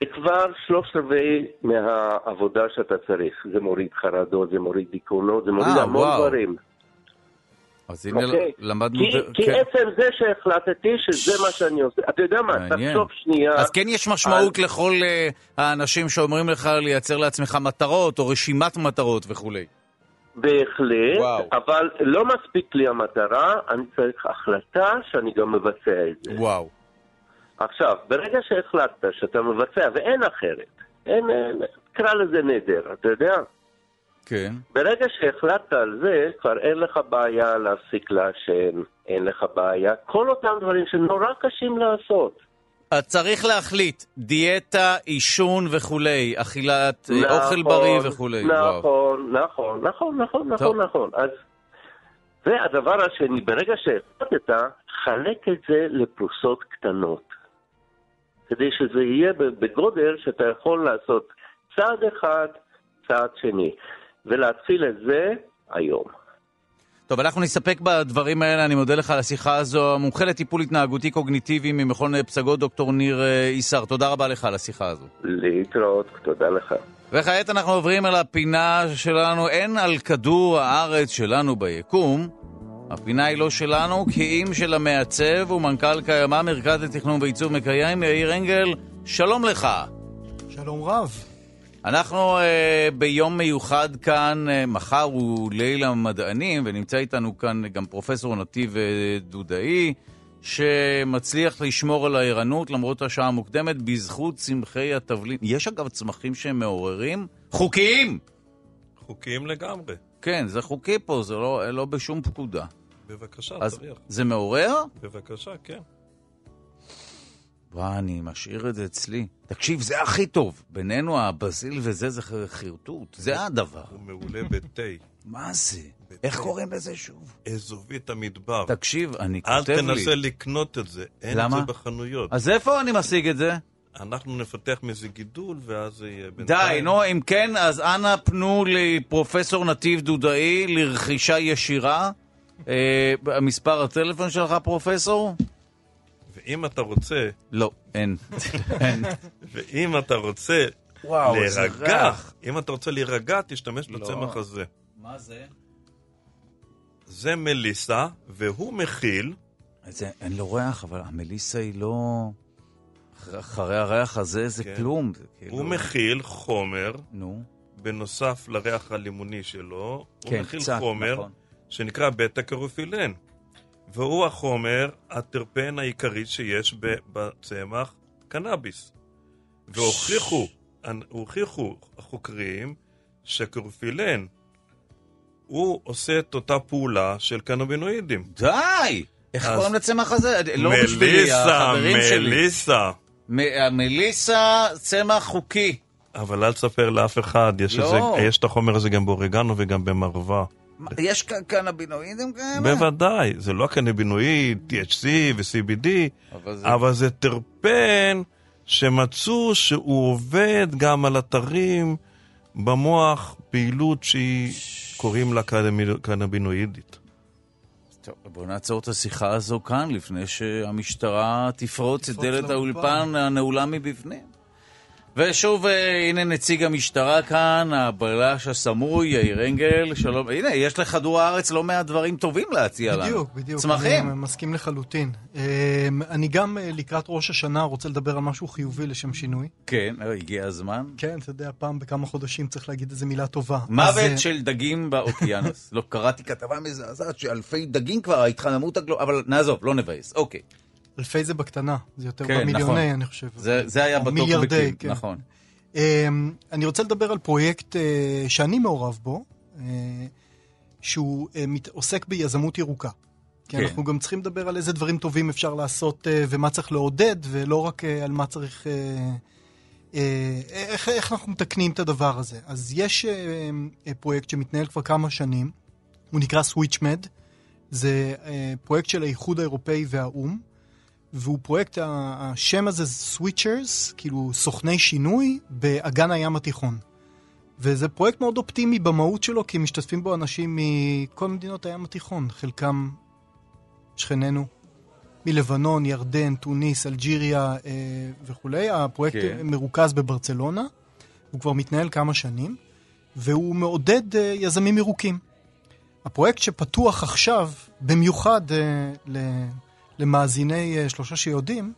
[0.00, 3.34] זה כבר שלושת רבעי מהעבודה שאתה צריך.
[3.52, 6.26] זה מוריד חרדות, זה מוריד דיכאונות, זה מוריד אה, המון וואו.
[6.26, 6.56] דברים.
[7.88, 8.52] אז הנה אוקיי?
[8.58, 8.98] למדנו...
[8.98, 9.52] כי, ד- כי כן.
[9.52, 12.92] עצם זה שהחלטתי שזה מה שאני עושה, אתה יודע מה, מעניין.
[12.92, 18.28] תחשוב שנייה, אז כן יש משמעות לכל אה, האנשים שאומרים לך לייצר לעצמך מטרות, או
[18.28, 19.66] רשימת מטרות וכולי.
[20.40, 21.48] בהחלט, וואו.
[21.52, 26.32] אבל לא מספיק לי המטרה, אני צריך החלטה שאני גם מבצע את זה.
[26.38, 26.68] וואו.
[27.58, 30.76] עכשיו, ברגע שהחלטת שאתה מבצע, ואין אחרת,
[31.06, 31.58] אין, אין
[31.92, 33.36] קרא לזה נדר, אתה יודע?
[34.26, 34.52] כן.
[34.74, 40.54] ברגע שהחלטת על זה, כבר אין לך בעיה להפסיק לעשן, אין לך בעיה, כל אותם
[40.60, 42.47] דברים שנורא קשים לעשות.
[42.94, 48.44] צריך להחליט, דיאטה, עישון וכולי, אכילת, אה, נכון, אוכל בריא וכולי.
[48.46, 49.16] וואו.
[49.16, 50.76] נכון, נכון, נכון, נכון, טוב.
[50.76, 51.10] נכון, נכון.
[51.14, 51.30] אז
[52.46, 54.50] והדבר השני, ברגע שהחלטת,
[55.04, 57.22] חלק את זה לפרוסות קטנות.
[58.48, 61.28] כדי שזה יהיה בגודל שאתה יכול לעשות
[61.76, 62.48] צעד אחד,
[63.08, 63.74] צעד שני.
[64.26, 65.32] ולהתחיל את זה
[65.70, 66.04] היום.
[67.08, 69.94] טוב, אנחנו נסתפק בדברים האלה, אני מודה לך על השיחה הזו.
[69.94, 73.84] המומחה לטיפול התנהגותי קוגניטיבי ממכון פסגות, דוקטור ניר אה, איסר.
[73.84, 75.04] תודה רבה לך על השיחה הזו.
[75.24, 76.74] להתראות, תודה לך.
[77.12, 82.28] וכעת אנחנו עוברים אל הפינה שלנו, אין על כדור הארץ שלנו ביקום.
[82.90, 88.36] הפינה היא לא שלנו, כי אם של המעצב ומנכ"ל קיימא, מרכז לתכנון ועיצוב מקיים, יאיר
[88.36, 89.68] אנגל, שלום לך.
[90.48, 91.27] שלום רב.
[91.88, 92.40] אנחנו uh,
[92.94, 99.24] ביום מיוחד כאן, uh, מחר הוא ליל המדענים, ונמצא איתנו כאן גם פרופסור נתיב uh,
[99.24, 99.94] דודאי,
[100.42, 105.38] שמצליח לשמור על הערנות למרות השעה המוקדמת בזכות צמחי התבלין.
[105.42, 107.26] יש אגב צמחים שהם מעוררים?
[107.50, 108.18] חוקיים!
[108.96, 109.94] חוקיים לגמרי.
[110.22, 112.64] כן, זה חוקי פה, זה לא, לא בשום פקודה.
[113.06, 113.98] בבקשה, אז תריח.
[114.08, 114.82] זה מעורר?
[115.02, 115.78] בבקשה, כן.
[117.78, 119.26] וואי, אני משאיר את זה אצלי.
[119.46, 120.62] תקשיב, זה הכי טוב.
[120.70, 123.16] בינינו, הבזיל וזה זה חרטוט.
[123.18, 123.84] זה הדבר.
[123.90, 124.82] הוא מעולה בתה.
[125.24, 125.80] מה זה?
[126.24, 127.34] איך קוראים לזה שוב?
[127.48, 128.64] אזובית המדבר.
[128.66, 129.82] תקשיב, אני אל כותב לי.
[129.82, 131.58] תנסה לקנות את זה, אין למה?
[131.58, 132.32] את זה בחנויות.
[132.32, 133.56] אז איפה אני משיג את זה?
[134.00, 136.84] אנחנו נפתח מזה גידול, ואז זה יהיה די, בינתיים.
[136.84, 142.10] נו, אם כן, אז אנא פנו לפרופסור נתיב דודאי לרכישה ישירה.
[142.68, 145.34] אה, מספר הטלפון שלך, פרופסור?
[146.48, 148.16] ואם אתה רוצה, לא, אין.
[148.80, 149.04] אין.
[149.52, 150.66] ואם אתה רוצה
[151.04, 152.12] וואו, להירגע.
[152.44, 153.98] אם אתה רוצה להירגע, תשתמש לא.
[153.98, 154.64] בצמח הזה.
[154.96, 155.44] מה זה?
[157.06, 159.34] זה מליסה, והוא מכיל,
[159.88, 162.28] זה, אין לו ריח, אבל המליסה היא לא...
[163.38, 164.74] אחרי- הריח הזה זה כן.
[164.76, 165.12] כלום.
[165.14, 165.52] זה כאילו...
[165.56, 167.42] הוא מכיל חומר, נו,
[167.82, 171.32] בנוסף לריח הלימוני שלו, הוא כן, מכיל קצת, חומר נכון.
[171.68, 173.12] שנקרא בטא קרופילן.
[173.94, 176.74] והוא החומר, הטרפן העיקרי שיש
[177.12, 177.94] בצמח
[178.28, 178.92] קנאביס.
[179.68, 180.46] והוכיחו,
[181.08, 182.74] הוכיחו החוקרים
[183.24, 184.26] שקרופילן
[185.46, 188.24] הוא עושה את אותה פעולה של קנבינואידים.
[188.34, 189.04] די!
[189.34, 190.40] איך קוראים לצמח הזה?
[190.56, 192.30] לא בשבילי, מליסה, החברים שלי.
[192.30, 192.90] מליסה.
[193.28, 195.76] מ- המליסה, צמח חוקי.
[196.14, 197.84] אבל אל תספר לאף אחד, יש, לא.
[197.84, 200.44] איזה, יש את החומר הזה גם באורגנו וגם במרווה.
[200.78, 202.60] מה, יש כאן קנבינואידים כאלה?
[202.74, 205.04] בוודאי, זה לא קנבינואיד, THC
[205.36, 205.86] ו-CBD,
[206.34, 206.74] אבל זה...
[206.74, 208.22] אבל זה טרפן
[208.66, 211.96] שמצאו שהוא עובד גם על אתרים
[212.54, 214.52] במוח, פעילות שהיא,
[214.96, 216.98] קוראים לה קנבי- קנבינואידית.
[218.02, 222.50] טוב, בואו נעצור את השיחה הזו כאן, לפני שהמשטרה תפרוץ את דלת.
[222.50, 224.37] האולפן הנעולה מבפנים.
[225.18, 230.28] ושוב, אה, הנה נציג המשטרה כאן, הבלש הסמוי, יאיר אנגל, שלום.
[230.28, 233.04] הנה, יש לכדור הארץ לא מעט דברים טובים להציע לנו.
[233.04, 233.60] בדיוק, בדיוק.
[233.60, 234.10] צמחים.
[234.10, 235.12] אני מסכים לחלוטין.
[235.36, 239.48] אה, אני גם אה, לקראת ראש השנה רוצה לדבר על משהו חיובי לשם שינוי.
[239.66, 240.84] כן, אה, הגיע הזמן.
[240.96, 243.56] כן, אתה יודע, פעם בכמה חודשים צריך להגיד איזה מילה טובה.
[243.56, 245.68] אז, מוות אה, של דגים באוקיינוס.
[245.72, 249.00] לא, קראתי כתבה מזעזעת שאלפי דגים כבר, ההתחממות הגלו...
[249.00, 250.12] אבל נעזוב, לא נבאס.
[250.16, 250.40] אוקיי.
[250.98, 252.46] אלפי זה בקטנה, זה יותר כן, נכון.
[252.52, 253.28] במיליוני, אני חושב.
[253.36, 254.90] זה זה היה או בטוק מיליארדי, כן.
[254.90, 255.18] נכון.
[255.74, 259.24] אמ, אני רוצה לדבר על פרויקט אה, שאני מעורב בו,
[259.60, 259.64] אה,
[260.80, 262.88] שהוא אה, מת- עוסק ביזמות ירוקה.
[263.48, 263.62] כי כן.
[263.62, 267.56] אנחנו גם צריכים לדבר על איזה דברים טובים אפשר לעשות אה, ומה צריך לעודד, ולא
[267.56, 268.66] רק אה, על מה צריך...
[268.66, 268.72] אה,
[269.94, 272.40] אה, איך, איך אנחנו מתקנים את הדבר הזה.
[272.46, 273.50] אז יש אה,
[273.86, 275.50] אה, פרויקט שמתנהל כבר כמה שנים,
[276.10, 277.06] הוא נקרא SwitchMed,
[277.70, 280.38] זה אה, פרויקט של האיחוד האירופאי והאו"ם,
[281.12, 286.78] והוא פרויקט, השם הזה זה switchers, כאילו סוכני שינוי באגן הים התיכון.
[287.60, 292.90] וזה פרויקט מאוד אופטימי במהות שלו, כי משתתפים בו אנשים מכל מדינות הים התיכון, חלקם
[293.96, 294.46] שכנינו,
[295.26, 297.70] מלבנון, ירדן, טוניס, אלג'יריה אה,
[298.26, 298.70] וכולי.
[298.70, 299.46] הפרויקט כן.
[299.46, 300.64] מרוכז בברצלונה,
[301.30, 302.56] הוא כבר מתנהל כמה שנים,
[303.16, 305.18] והוא מעודד אה, יזמים ירוקים.
[306.04, 307.50] הפרויקט שפתוח עכשיו,
[307.80, 309.48] במיוחד אה, ל-
[309.98, 311.72] למאזיני אה, שלושה שיודעים,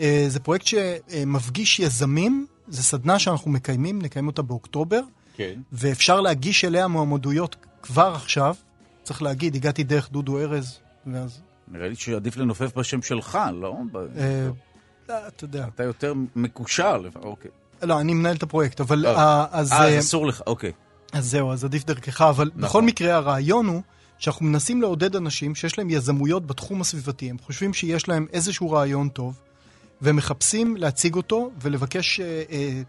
[0.00, 5.00] אה, זה פרויקט שמפגיש יזמים, זה סדנה שאנחנו מקיימים, נקיים אותה באוקטובר,
[5.34, 5.60] כן.
[5.72, 8.54] ואפשר להגיש אליה מועמדויות כבר עכשיו.
[9.02, 11.40] צריך להגיד, הגעתי דרך דודו ארז, ואז...
[11.68, 13.76] נראה לי שעדיף לנופף בשם שלך, לא?
[14.18, 14.48] אה,
[15.08, 15.66] לא, אתה יודע.
[15.74, 17.50] אתה יותר מקושר, אוקיי.
[17.82, 19.06] לא, אני מנהל את הפרויקט, אבל...
[19.06, 19.72] אה, אז...
[19.72, 20.72] אה, אה, אז אסור לך, אוקיי.
[21.12, 22.62] אז זהו, אז עדיף דרכך, אבל נכון.
[22.62, 23.82] בכל מקרה הרעיון הוא
[24.22, 29.08] שאנחנו מנסים לעודד אנשים שיש להם יזמויות בתחום הסביבתי, הם חושבים שיש להם איזשהו רעיון
[29.08, 29.38] טוב,
[30.00, 32.82] והם מחפשים להציג אותו ולבקש אה, אה,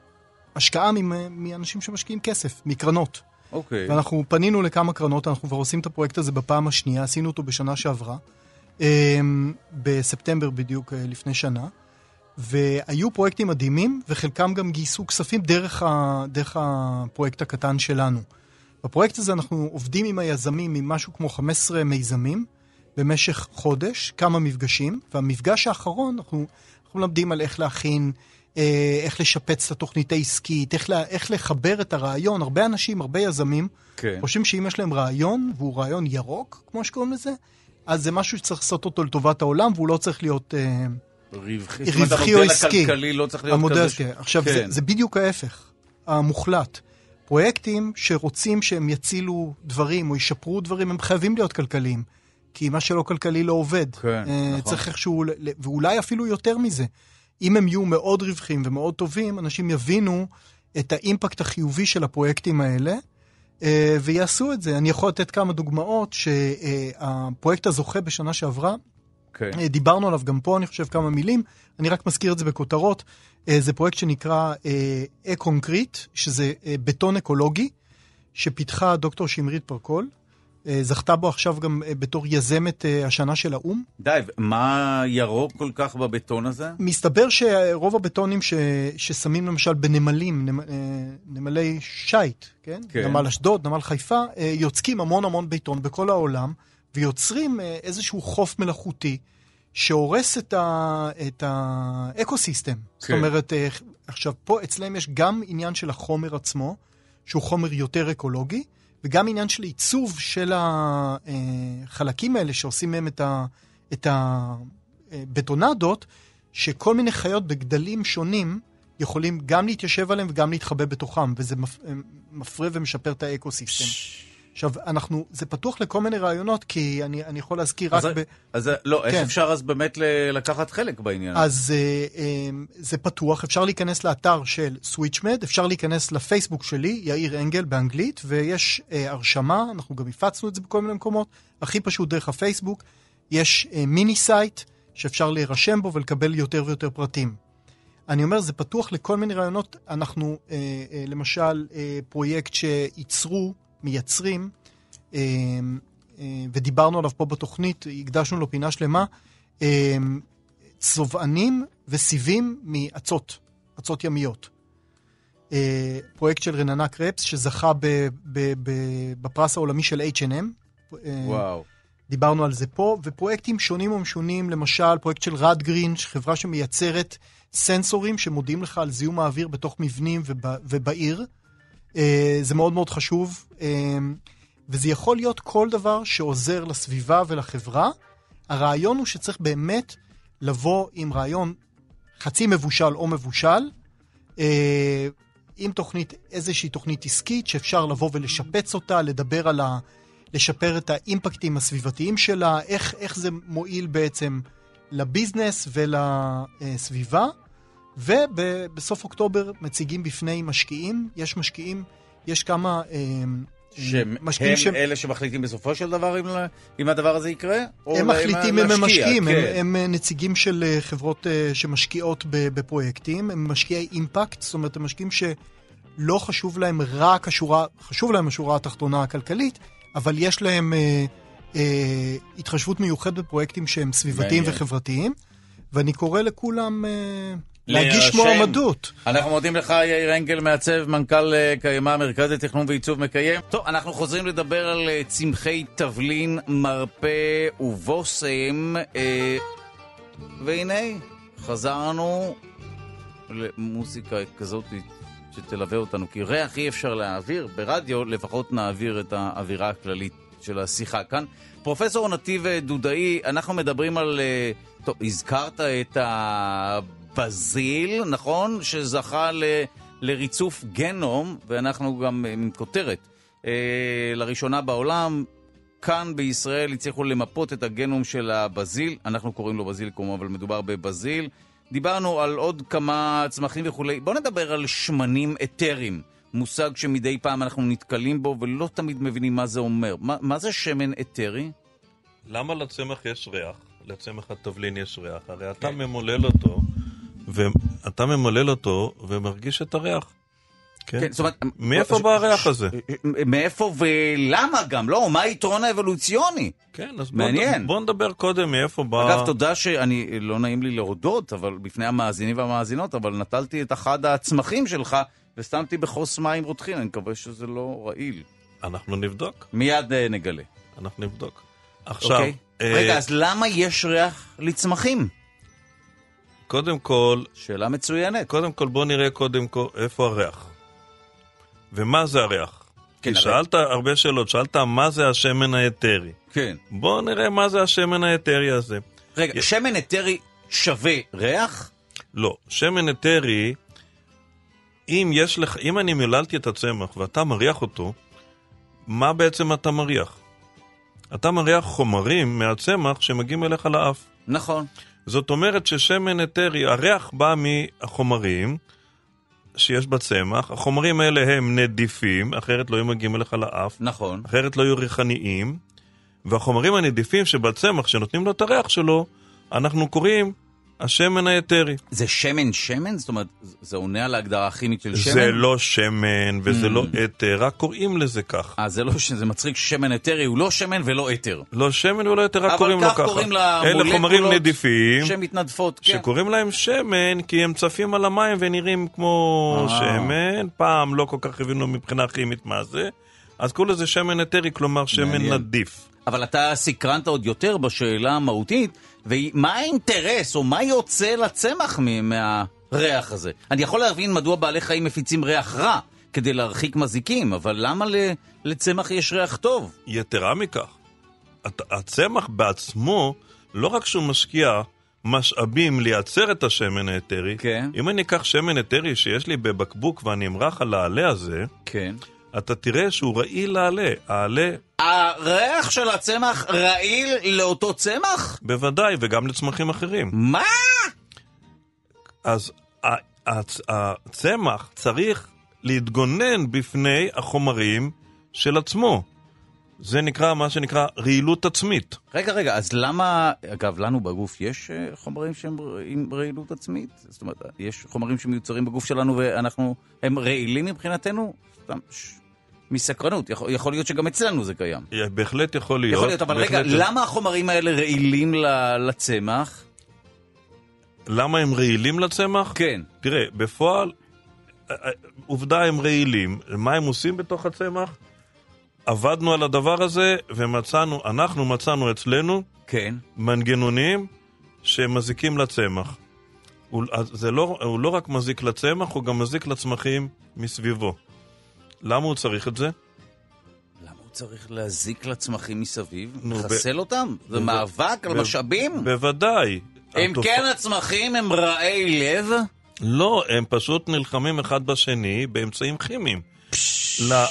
[0.56, 0.92] השקעה
[1.30, 3.22] מאנשים שמשקיעים כסף, מקרנות.
[3.52, 3.90] אוקיי.
[3.90, 7.76] ואנחנו פנינו לכמה קרנות, אנחנו כבר עושים את הפרויקט הזה בפעם השנייה, עשינו אותו בשנה
[7.76, 8.18] שעברה,
[8.82, 9.20] אה,
[9.74, 11.68] בספטמבר בדיוק אה, לפני שנה,
[12.38, 18.20] והיו פרויקטים מדהימים, וחלקם גם גייסו כספים דרך, ה, דרך הפרויקט הקטן שלנו.
[18.84, 22.46] בפרויקט הזה אנחנו עובדים עם היזמים, עם משהו כמו 15 מיזמים,
[22.98, 26.46] במשך חודש, כמה מפגשים, והמפגש האחרון, אנחנו,
[26.86, 28.12] אנחנו מלמדים על איך להכין,
[28.58, 32.42] אה, איך לשפץ את התוכנית העסקית, איך, לה, איך לחבר את הרעיון.
[32.42, 33.68] הרבה אנשים, הרבה יזמים,
[33.98, 34.18] כן.
[34.22, 37.32] חושבים שאם יש להם רעיון, והוא רעיון ירוק, כמו שקוראים לזה,
[37.86, 40.54] אז זה משהו שצריך לעשות אותו לטובת העולם, והוא לא צריך להיות...
[40.58, 40.86] אה,
[41.34, 41.84] רווחי.
[41.84, 42.84] רווחי או המודל עסקי.
[42.84, 43.84] הכלכלי לא צריך להיות המודל כזה.
[43.84, 44.04] העסקי.
[44.04, 44.54] עכשיו, כן.
[44.54, 45.64] זה, זה בדיוק ההפך,
[46.08, 46.80] המוחלט.
[47.26, 52.04] פרויקטים שרוצים שהם יצילו דברים או ישפרו דברים, הם חייבים להיות כלכליים.
[52.54, 53.96] כי מה שלא כלכלי לא עובד.
[53.96, 54.62] כן, אה, נכון.
[54.62, 55.24] צריך איכשהו,
[55.60, 56.86] ואולי אפילו יותר מזה.
[57.42, 60.28] אם הם יהיו מאוד רווחיים ומאוד טובים, אנשים יבינו
[60.80, 62.96] את האימפקט החיובי של הפרויקטים האלה,
[63.64, 64.78] אה, ויעשו את זה.
[64.78, 68.76] אני יכול לתת כמה דוגמאות שהפרויקט הזוכה בשנה שעברה,
[69.34, 69.52] כן.
[69.60, 71.44] אה, דיברנו עליו גם פה, אני חושב, כמה מילים.
[71.80, 73.04] אני רק מזכיר את זה בכותרות.
[73.50, 77.70] אה, זה פרויקט שנקרא אה, ECOncrete, שזה אה, בטון אקולוגי,
[78.34, 80.10] שפיתחה דוקטור שמרית פרקול.
[80.82, 83.84] זכתה בו עכשיו גם בתור יזמת השנה של האו"ם.
[84.00, 86.70] די, מה ירוק כל כך בבטון הזה?
[86.80, 88.54] מסתבר שרוב הבטונים ש,
[88.98, 90.60] ששמים למשל בנמלים, נמ,
[91.28, 92.82] נמלי שיט, כן?
[92.90, 93.08] כן.
[93.08, 96.54] נמל אשדוד, נמל חיפה, יוצקים המון המון בטון בכל העולם,
[96.96, 99.18] ויוצרים איזשהו חוף מלאכותי
[99.74, 102.76] שהורס את, ה, את האקו-סיסטם.
[102.98, 103.18] זאת כן.
[103.18, 103.68] אומרת, אה,
[104.08, 106.76] עכשיו, פה אצלם יש גם עניין של החומר עצמו,
[107.26, 108.64] שהוא חומר יותר אקולוגי,
[109.04, 113.46] וגם עניין של עיצוב של החלקים האלה שעושים מהם את ה...
[113.94, 114.08] את
[115.12, 116.06] הבטונדות,
[116.52, 118.60] שכל מיני חיות בגדלים שונים
[119.00, 121.80] יכולים גם להתיישב עליהם וגם להתחבא בתוכם, וזה מפ...
[122.32, 123.86] מפרה ומשפר את האקו-סיסטם.
[124.54, 128.24] עכשיו, אנחנו, זה פתוח לכל מיני רעיונות, כי אני, אני יכול להזכיר רק אז, ב...
[128.54, 129.22] אז לא, איך כן.
[129.22, 131.38] אפשר אז באמת ל- לקחת חלק בעניין?
[131.38, 137.40] אז אה, אה, זה פתוח, אפשר להיכנס לאתר של SwitchMed, אפשר להיכנס לפייסבוק שלי, יאיר
[137.40, 141.28] אנגל באנגלית, ויש אה, הרשמה, אנחנו גם הפצנו את זה בכל מיני מקומות,
[141.62, 142.84] הכי פשוט דרך הפייסבוק,
[143.32, 144.62] יש אה, mini-site
[144.94, 147.36] שאפשר להירשם בו ולקבל יותר ויותר פרטים.
[148.10, 149.76] אני אומר, זה פתוח לכל מיני רעיונות.
[149.90, 150.58] אנחנו, אה,
[150.92, 153.54] אה, למשל, אה, פרויקט שייצרו,
[153.84, 154.50] מייצרים,
[155.14, 155.20] אה,
[156.20, 159.06] אה, ודיברנו עליו פה בתוכנית, הקדשנו לו פינה שלמה,
[159.62, 159.98] אה,
[160.80, 163.40] צובענים וסיבים מאצות,
[163.80, 164.50] אצות ימיות.
[166.16, 168.72] פרויקט של רננה קרפס, שזכה ב, ב, ב,
[169.22, 170.46] בפרס העולמי של H&M.
[171.26, 171.64] וואו.
[172.10, 177.18] דיברנו על זה פה, ופרויקטים שונים ומשונים, למשל פרויקט של רד גרין, חברה שמייצרת
[177.54, 181.26] סנסורים שמודיעים לך על זיהום האוויר בתוך מבנים ובא, ובעיר.
[181.96, 183.98] אה, זה מאוד מאוד חשוב, אה,
[184.70, 187.90] וזה יכול להיות כל דבר שעוזר לסביבה ולחברה.
[188.50, 189.96] הרעיון הוא שצריך באמת
[190.42, 191.54] לבוא עם רעיון
[192.20, 193.72] חצי מבושל או מבושל,
[194.40, 195.08] אה,
[195.58, 199.80] עם תוכנית, איזושהי תוכנית עסקית שאפשר לבוא ולשפץ אותה, לדבר על ה...
[200.34, 204.40] לשפר את האימפקטים הסביבתיים שלה, איך, איך זה מועיל בעצם
[204.92, 207.26] לביזנס ולסביבה.
[207.98, 211.84] ובסוף אוקטובר מציגים בפני משקיעים, יש משקיעים,
[212.28, 213.24] יש כמה אה,
[213.76, 216.26] שהם משקיעים שהם אלה שמחליטים בסופו של דבר אם,
[216.80, 217.58] אם הדבר הזה יקרה?
[217.88, 219.54] הם מחליטים אם הם משקיעים, כן.
[219.56, 224.84] הם, הם נציגים של אה, חברות אה, שמשקיעות בפרויקטים, הם משקיעי אימפקט, זאת אומרת הם
[224.84, 229.60] משקיעים שלא חשוב להם רק השורה, חשוב להם השורה התחתונה הכלכלית,
[229.96, 231.06] אבל יש להם אה,
[231.56, 234.56] אה, התחשבות מיוחדת בפרויקטים שהם סביבתיים מעניין.
[234.56, 235.14] וחברתיים,
[235.74, 236.86] ואני קורא לכולם...
[236.86, 237.34] אה,
[237.68, 238.92] להגיש מועמדות.
[239.08, 243.42] אנחנו מודים לך, יאיר אנגל, מעצב, מנכ"ל אה, קיימה, מרכז לתכנון ועיצוב מקיים.
[243.50, 248.76] טוב, אנחנו חוזרים לדבר על אה, צמחי תבלין, מרפא ובושם.
[248.96, 249.38] אה,
[250.46, 250.80] והנה,
[251.40, 252.36] חזרנו
[253.30, 254.66] למוזיקה כזאת
[255.36, 261.04] שתלווה אותנו, כי ריח אי אפשר להעביר, ברדיו לפחות נעביר את האווירה הכללית של השיחה
[261.04, 261.26] כאן.
[261.64, 264.20] פרופסור נתיב דודאי, אנחנו מדברים על...
[264.86, 266.80] טוב, הזכרת את ה...
[267.18, 268.64] בזיל, נכון?
[268.64, 269.44] שזכה ל,
[270.02, 273.08] לריצוף גנום, ואנחנו גם עם כותרת.
[273.46, 275.24] אה, לראשונה בעולם,
[275.82, 281.30] כאן בישראל הצליחו למפות את הגנום של הבזיל, אנחנו קוראים לו בזיליקום, אבל מדובר בבזיל.
[281.72, 284.00] דיברנו על עוד כמה צמחים וכולי.
[284.00, 286.02] בואו נדבר על שמנים אתרים,
[286.34, 289.96] מושג שמדי פעם אנחנו נתקלים בו ולא תמיד מבינים מה זה אומר.
[290.00, 291.52] מה, מה זה שמן אתרי?
[292.28, 293.56] למה לצמח יש ריח?
[293.86, 295.22] לצמח התבלין יש ריח.
[295.28, 295.76] הרי אתה כן.
[295.76, 296.62] ממולל אותו
[297.28, 300.04] ואתה ממלל אותו ומרגיש את הריח.
[300.88, 301.00] כן.
[301.00, 301.44] כן, זאת אומרת...
[301.60, 302.70] מאיפה בא הריח הזה?
[303.26, 305.10] מאיפה ולמה גם, לא?
[305.10, 306.52] מה היתרון האבולוציוני?
[306.74, 307.68] כן, אז מעניין.
[307.68, 309.08] בוא נדבר קודם מאיפה בא...
[309.08, 314.06] אגב, תודה שאני, לא נעים לי להודות, אבל בפני המאזינים והמאזינות, אבל נטלתי את אחד
[314.06, 314.98] הצמחים שלך
[315.38, 318.24] ושמתי בכוס מים רותחין, אני מקווה שזה לא רעיל.
[318.64, 319.48] אנחנו נבדוק.
[319.54, 320.44] מיד אה, נגלה.
[320.82, 321.44] אנחנו נבדוק.
[321.86, 322.18] עכשיו...
[322.18, 322.34] אוקיי.
[322.62, 322.74] אה...
[322.74, 325.08] רגע, אז למה יש ריח לצמחים?
[326.54, 327.24] קודם כל...
[327.34, 328.28] שאלה מצוינת.
[328.28, 330.48] קודם כל, בוא נראה קודם כל איפה הריח.
[331.74, 332.64] ומה זה הריח?
[333.02, 333.24] כן, כי הריח.
[333.24, 336.12] שאלת הרבה שאלות, שאלת מה זה השמן האתרי.
[336.34, 336.58] כן.
[336.72, 338.80] בוא נראה מה זה השמן האתרי הזה.
[339.18, 339.42] רגע, י...
[339.42, 340.18] שמן אתרי
[340.50, 341.72] שווה ריח?
[342.14, 343.54] לא, שמן אתרי,
[344.90, 347.94] אם יש לך, אם אני מיללתי את הצמח ואתה מריח אותו,
[348.88, 350.16] מה בעצם אתה מריח?
[351.16, 354.04] אתה מריח חומרים מהצמח שמגיעים אליך לאף.
[354.28, 354.66] נכון.
[355.06, 358.58] זאת אומרת ששמן אתרי, הריח בא מהחומרים
[359.58, 363.78] שיש בצמח, החומרים האלה הם נדיפים, אחרת לא היו מגיעים אליך לאף.
[363.80, 364.22] נכון.
[364.26, 365.58] אחרת לא היו ריחניים,
[366.26, 369.06] והחומרים הנדיפים שבצמח, שנותנים לו את הריח שלו,
[369.52, 370.34] אנחנו קוראים
[370.84, 371.76] השמן האתרי.
[371.92, 372.98] זה שמן שמן?
[372.98, 373.28] זאת אומרת,
[373.62, 375.14] זה עונה על ההגדרה הכימית של שמן?
[375.14, 376.98] זה לא שמן וזה לא mm.
[376.98, 378.56] לא אתר, רק קוראים לזה כך.
[378.60, 381.42] אה, זה לא, זה מצחיק ששמן אתרי הוא לא שמן ולא אתר.
[381.54, 382.96] לא שמן ולא אתר, רק קוראים לו ככה.
[382.96, 385.06] אבל כך קוראים למולקולות אלה חומרים נדיפים.
[385.06, 385.94] שמתנדפות, כן.
[385.94, 389.78] שקוראים להם שמן כי הם צפים על המים ונראים כמו אה.
[389.78, 390.48] שמן.
[390.58, 392.90] פעם לא כל כך הבינו מבחינה כימית מה זה.
[393.40, 395.94] אז קוראים לזה שמן אתרי, כלומר שמן נדיף.
[396.08, 403.32] אבל אתה סקרנת עוד יותר בשאלה המהותית, ומה האינטרס או מה יוצא לצמח מהריח הזה?
[403.52, 405.80] אני יכול להבין מדוע בעלי חיים מפיצים ריח רע
[406.14, 407.86] כדי להרחיק מזיקים, אבל למה
[408.44, 409.72] לצמח יש ריח טוב?
[409.88, 410.78] יתרה מכך,
[411.72, 413.16] הצמח בעצמו,
[413.54, 414.62] לא רק שהוא משקיע
[415.06, 417.70] משאבים לייצר את השמן האתרי, כן.
[417.76, 421.96] אם אני אקח שמן אתרי שיש לי בבקבוק ואני אמרח על העלה הזה, כן.
[422.38, 423.92] אתה תראה שהוא רעיל לעלה.
[424.08, 424.52] העלה...
[424.80, 428.40] הריח של הצמח רעיל לאותו צמח?
[428.42, 430.10] בוודאי, וגם לצמחים אחרים.
[430.14, 430.44] מה?
[432.24, 432.52] אז
[433.68, 435.28] הצמח צריך
[435.64, 437.92] להתגונן בפני החומרים
[438.34, 439.04] של עצמו.
[439.80, 441.98] זה נקרא, מה שנקרא, רעילות עצמית.
[442.14, 446.90] רגע, רגע, אז למה, אגב, לנו בגוף יש אה, חומרים שהם עם רעילות עצמית?
[447.10, 451.34] זאת אומרת, יש חומרים שמיוצרים בגוף שלנו ואנחנו, הם רעילים מבחינתנו?
[451.64, 452.14] סתם, ש...
[452.72, 453.30] מסקרנות.
[453.30, 454.82] יכול, יכול להיות שגם אצלנו זה קיים.
[455.12, 455.94] בהחלט יכול להיות.
[455.94, 456.78] יכול להיות, אבל רגע, זה...
[456.78, 458.34] למה החומרים האלה רעילים
[458.80, 459.64] לצמח?
[461.08, 462.52] למה הם רעילים לצמח?
[462.56, 462.82] כן.
[463.02, 463.92] תראה, בפועל,
[464.72, 464.92] אה, אה,
[465.26, 466.40] עובדה הם רעילים.
[466.48, 467.98] מה הם עושים בתוך הצמח?
[468.86, 472.96] עבדנו על הדבר הזה ומצאנו, אנחנו מצאנו אצלנו כן.
[473.18, 474.08] מנגנונים
[474.64, 475.98] שמזיקים לצמח.
[476.70, 480.08] הוא, זה לא, הוא לא רק מזיק לצמח, הוא גם מזיק לצמחים
[480.38, 480.96] מסביבו.
[481.84, 482.70] למה הוא צריך את זה?
[483.84, 486.18] למה הוא צריך להזיק לצמחים מסביב?
[486.24, 487.16] נו, לחסל אותם?
[487.30, 488.84] זה ב- מאבק על ב- משאבים?
[488.84, 489.60] בוודאי.
[489.98, 492.30] אם התופ- כן הצמחים הם רעי לב?
[492.82, 496.22] לא, הם פשוט נלחמים אחד בשני באמצעים כימיים.
[497.02, 497.26] ל-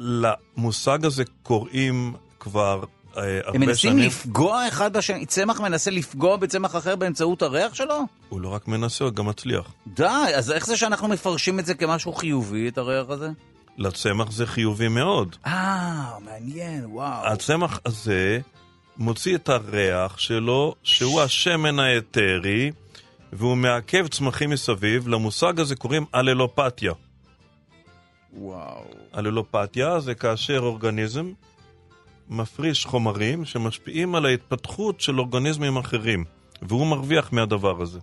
[0.00, 2.84] למושג הזה קוראים כבר
[3.16, 4.06] אה, הם הרבה מנסים שנים.
[4.06, 5.26] לפגוע אחד בשני?
[5.26, 8.00] צמח מנסה לפגוע בצמח אחר באמצעות הריח שלו?
[8.28, 9.72] הוא לא רק מנסה, הוא גם מצליח.
[9.86, 10.04] די,
[10.34, 13.28] אז איך זה שאנחנו מפרשים את זה כמשהו חיובי, את הריח הזה?
[13.78, 15.36] לצמח זה חיובי מאוד.
[15.46, 17.26] אה, מעניין, וואו.
[17.26, 18.40] הצמח הזה
[18.96, 22.70] מוציא את הריח שלו, שהוא השמן האתרי,
[23.32, 25.08] והוא מעכב צמחים מסביב.
[25.08, 26.92] למושג הזה קוראים אללופתיה.
[28.32, 28.84] וואו.
[29.16, 31.32] אללופתיה זה כאשר אורגניזם
[32.28, 36.24] מפריש חומרים שמשפיעים על ההתפתחות של אורגניזמים אחרים,
[36.62, 37.98] והוא מרוויח מהדבר הזה.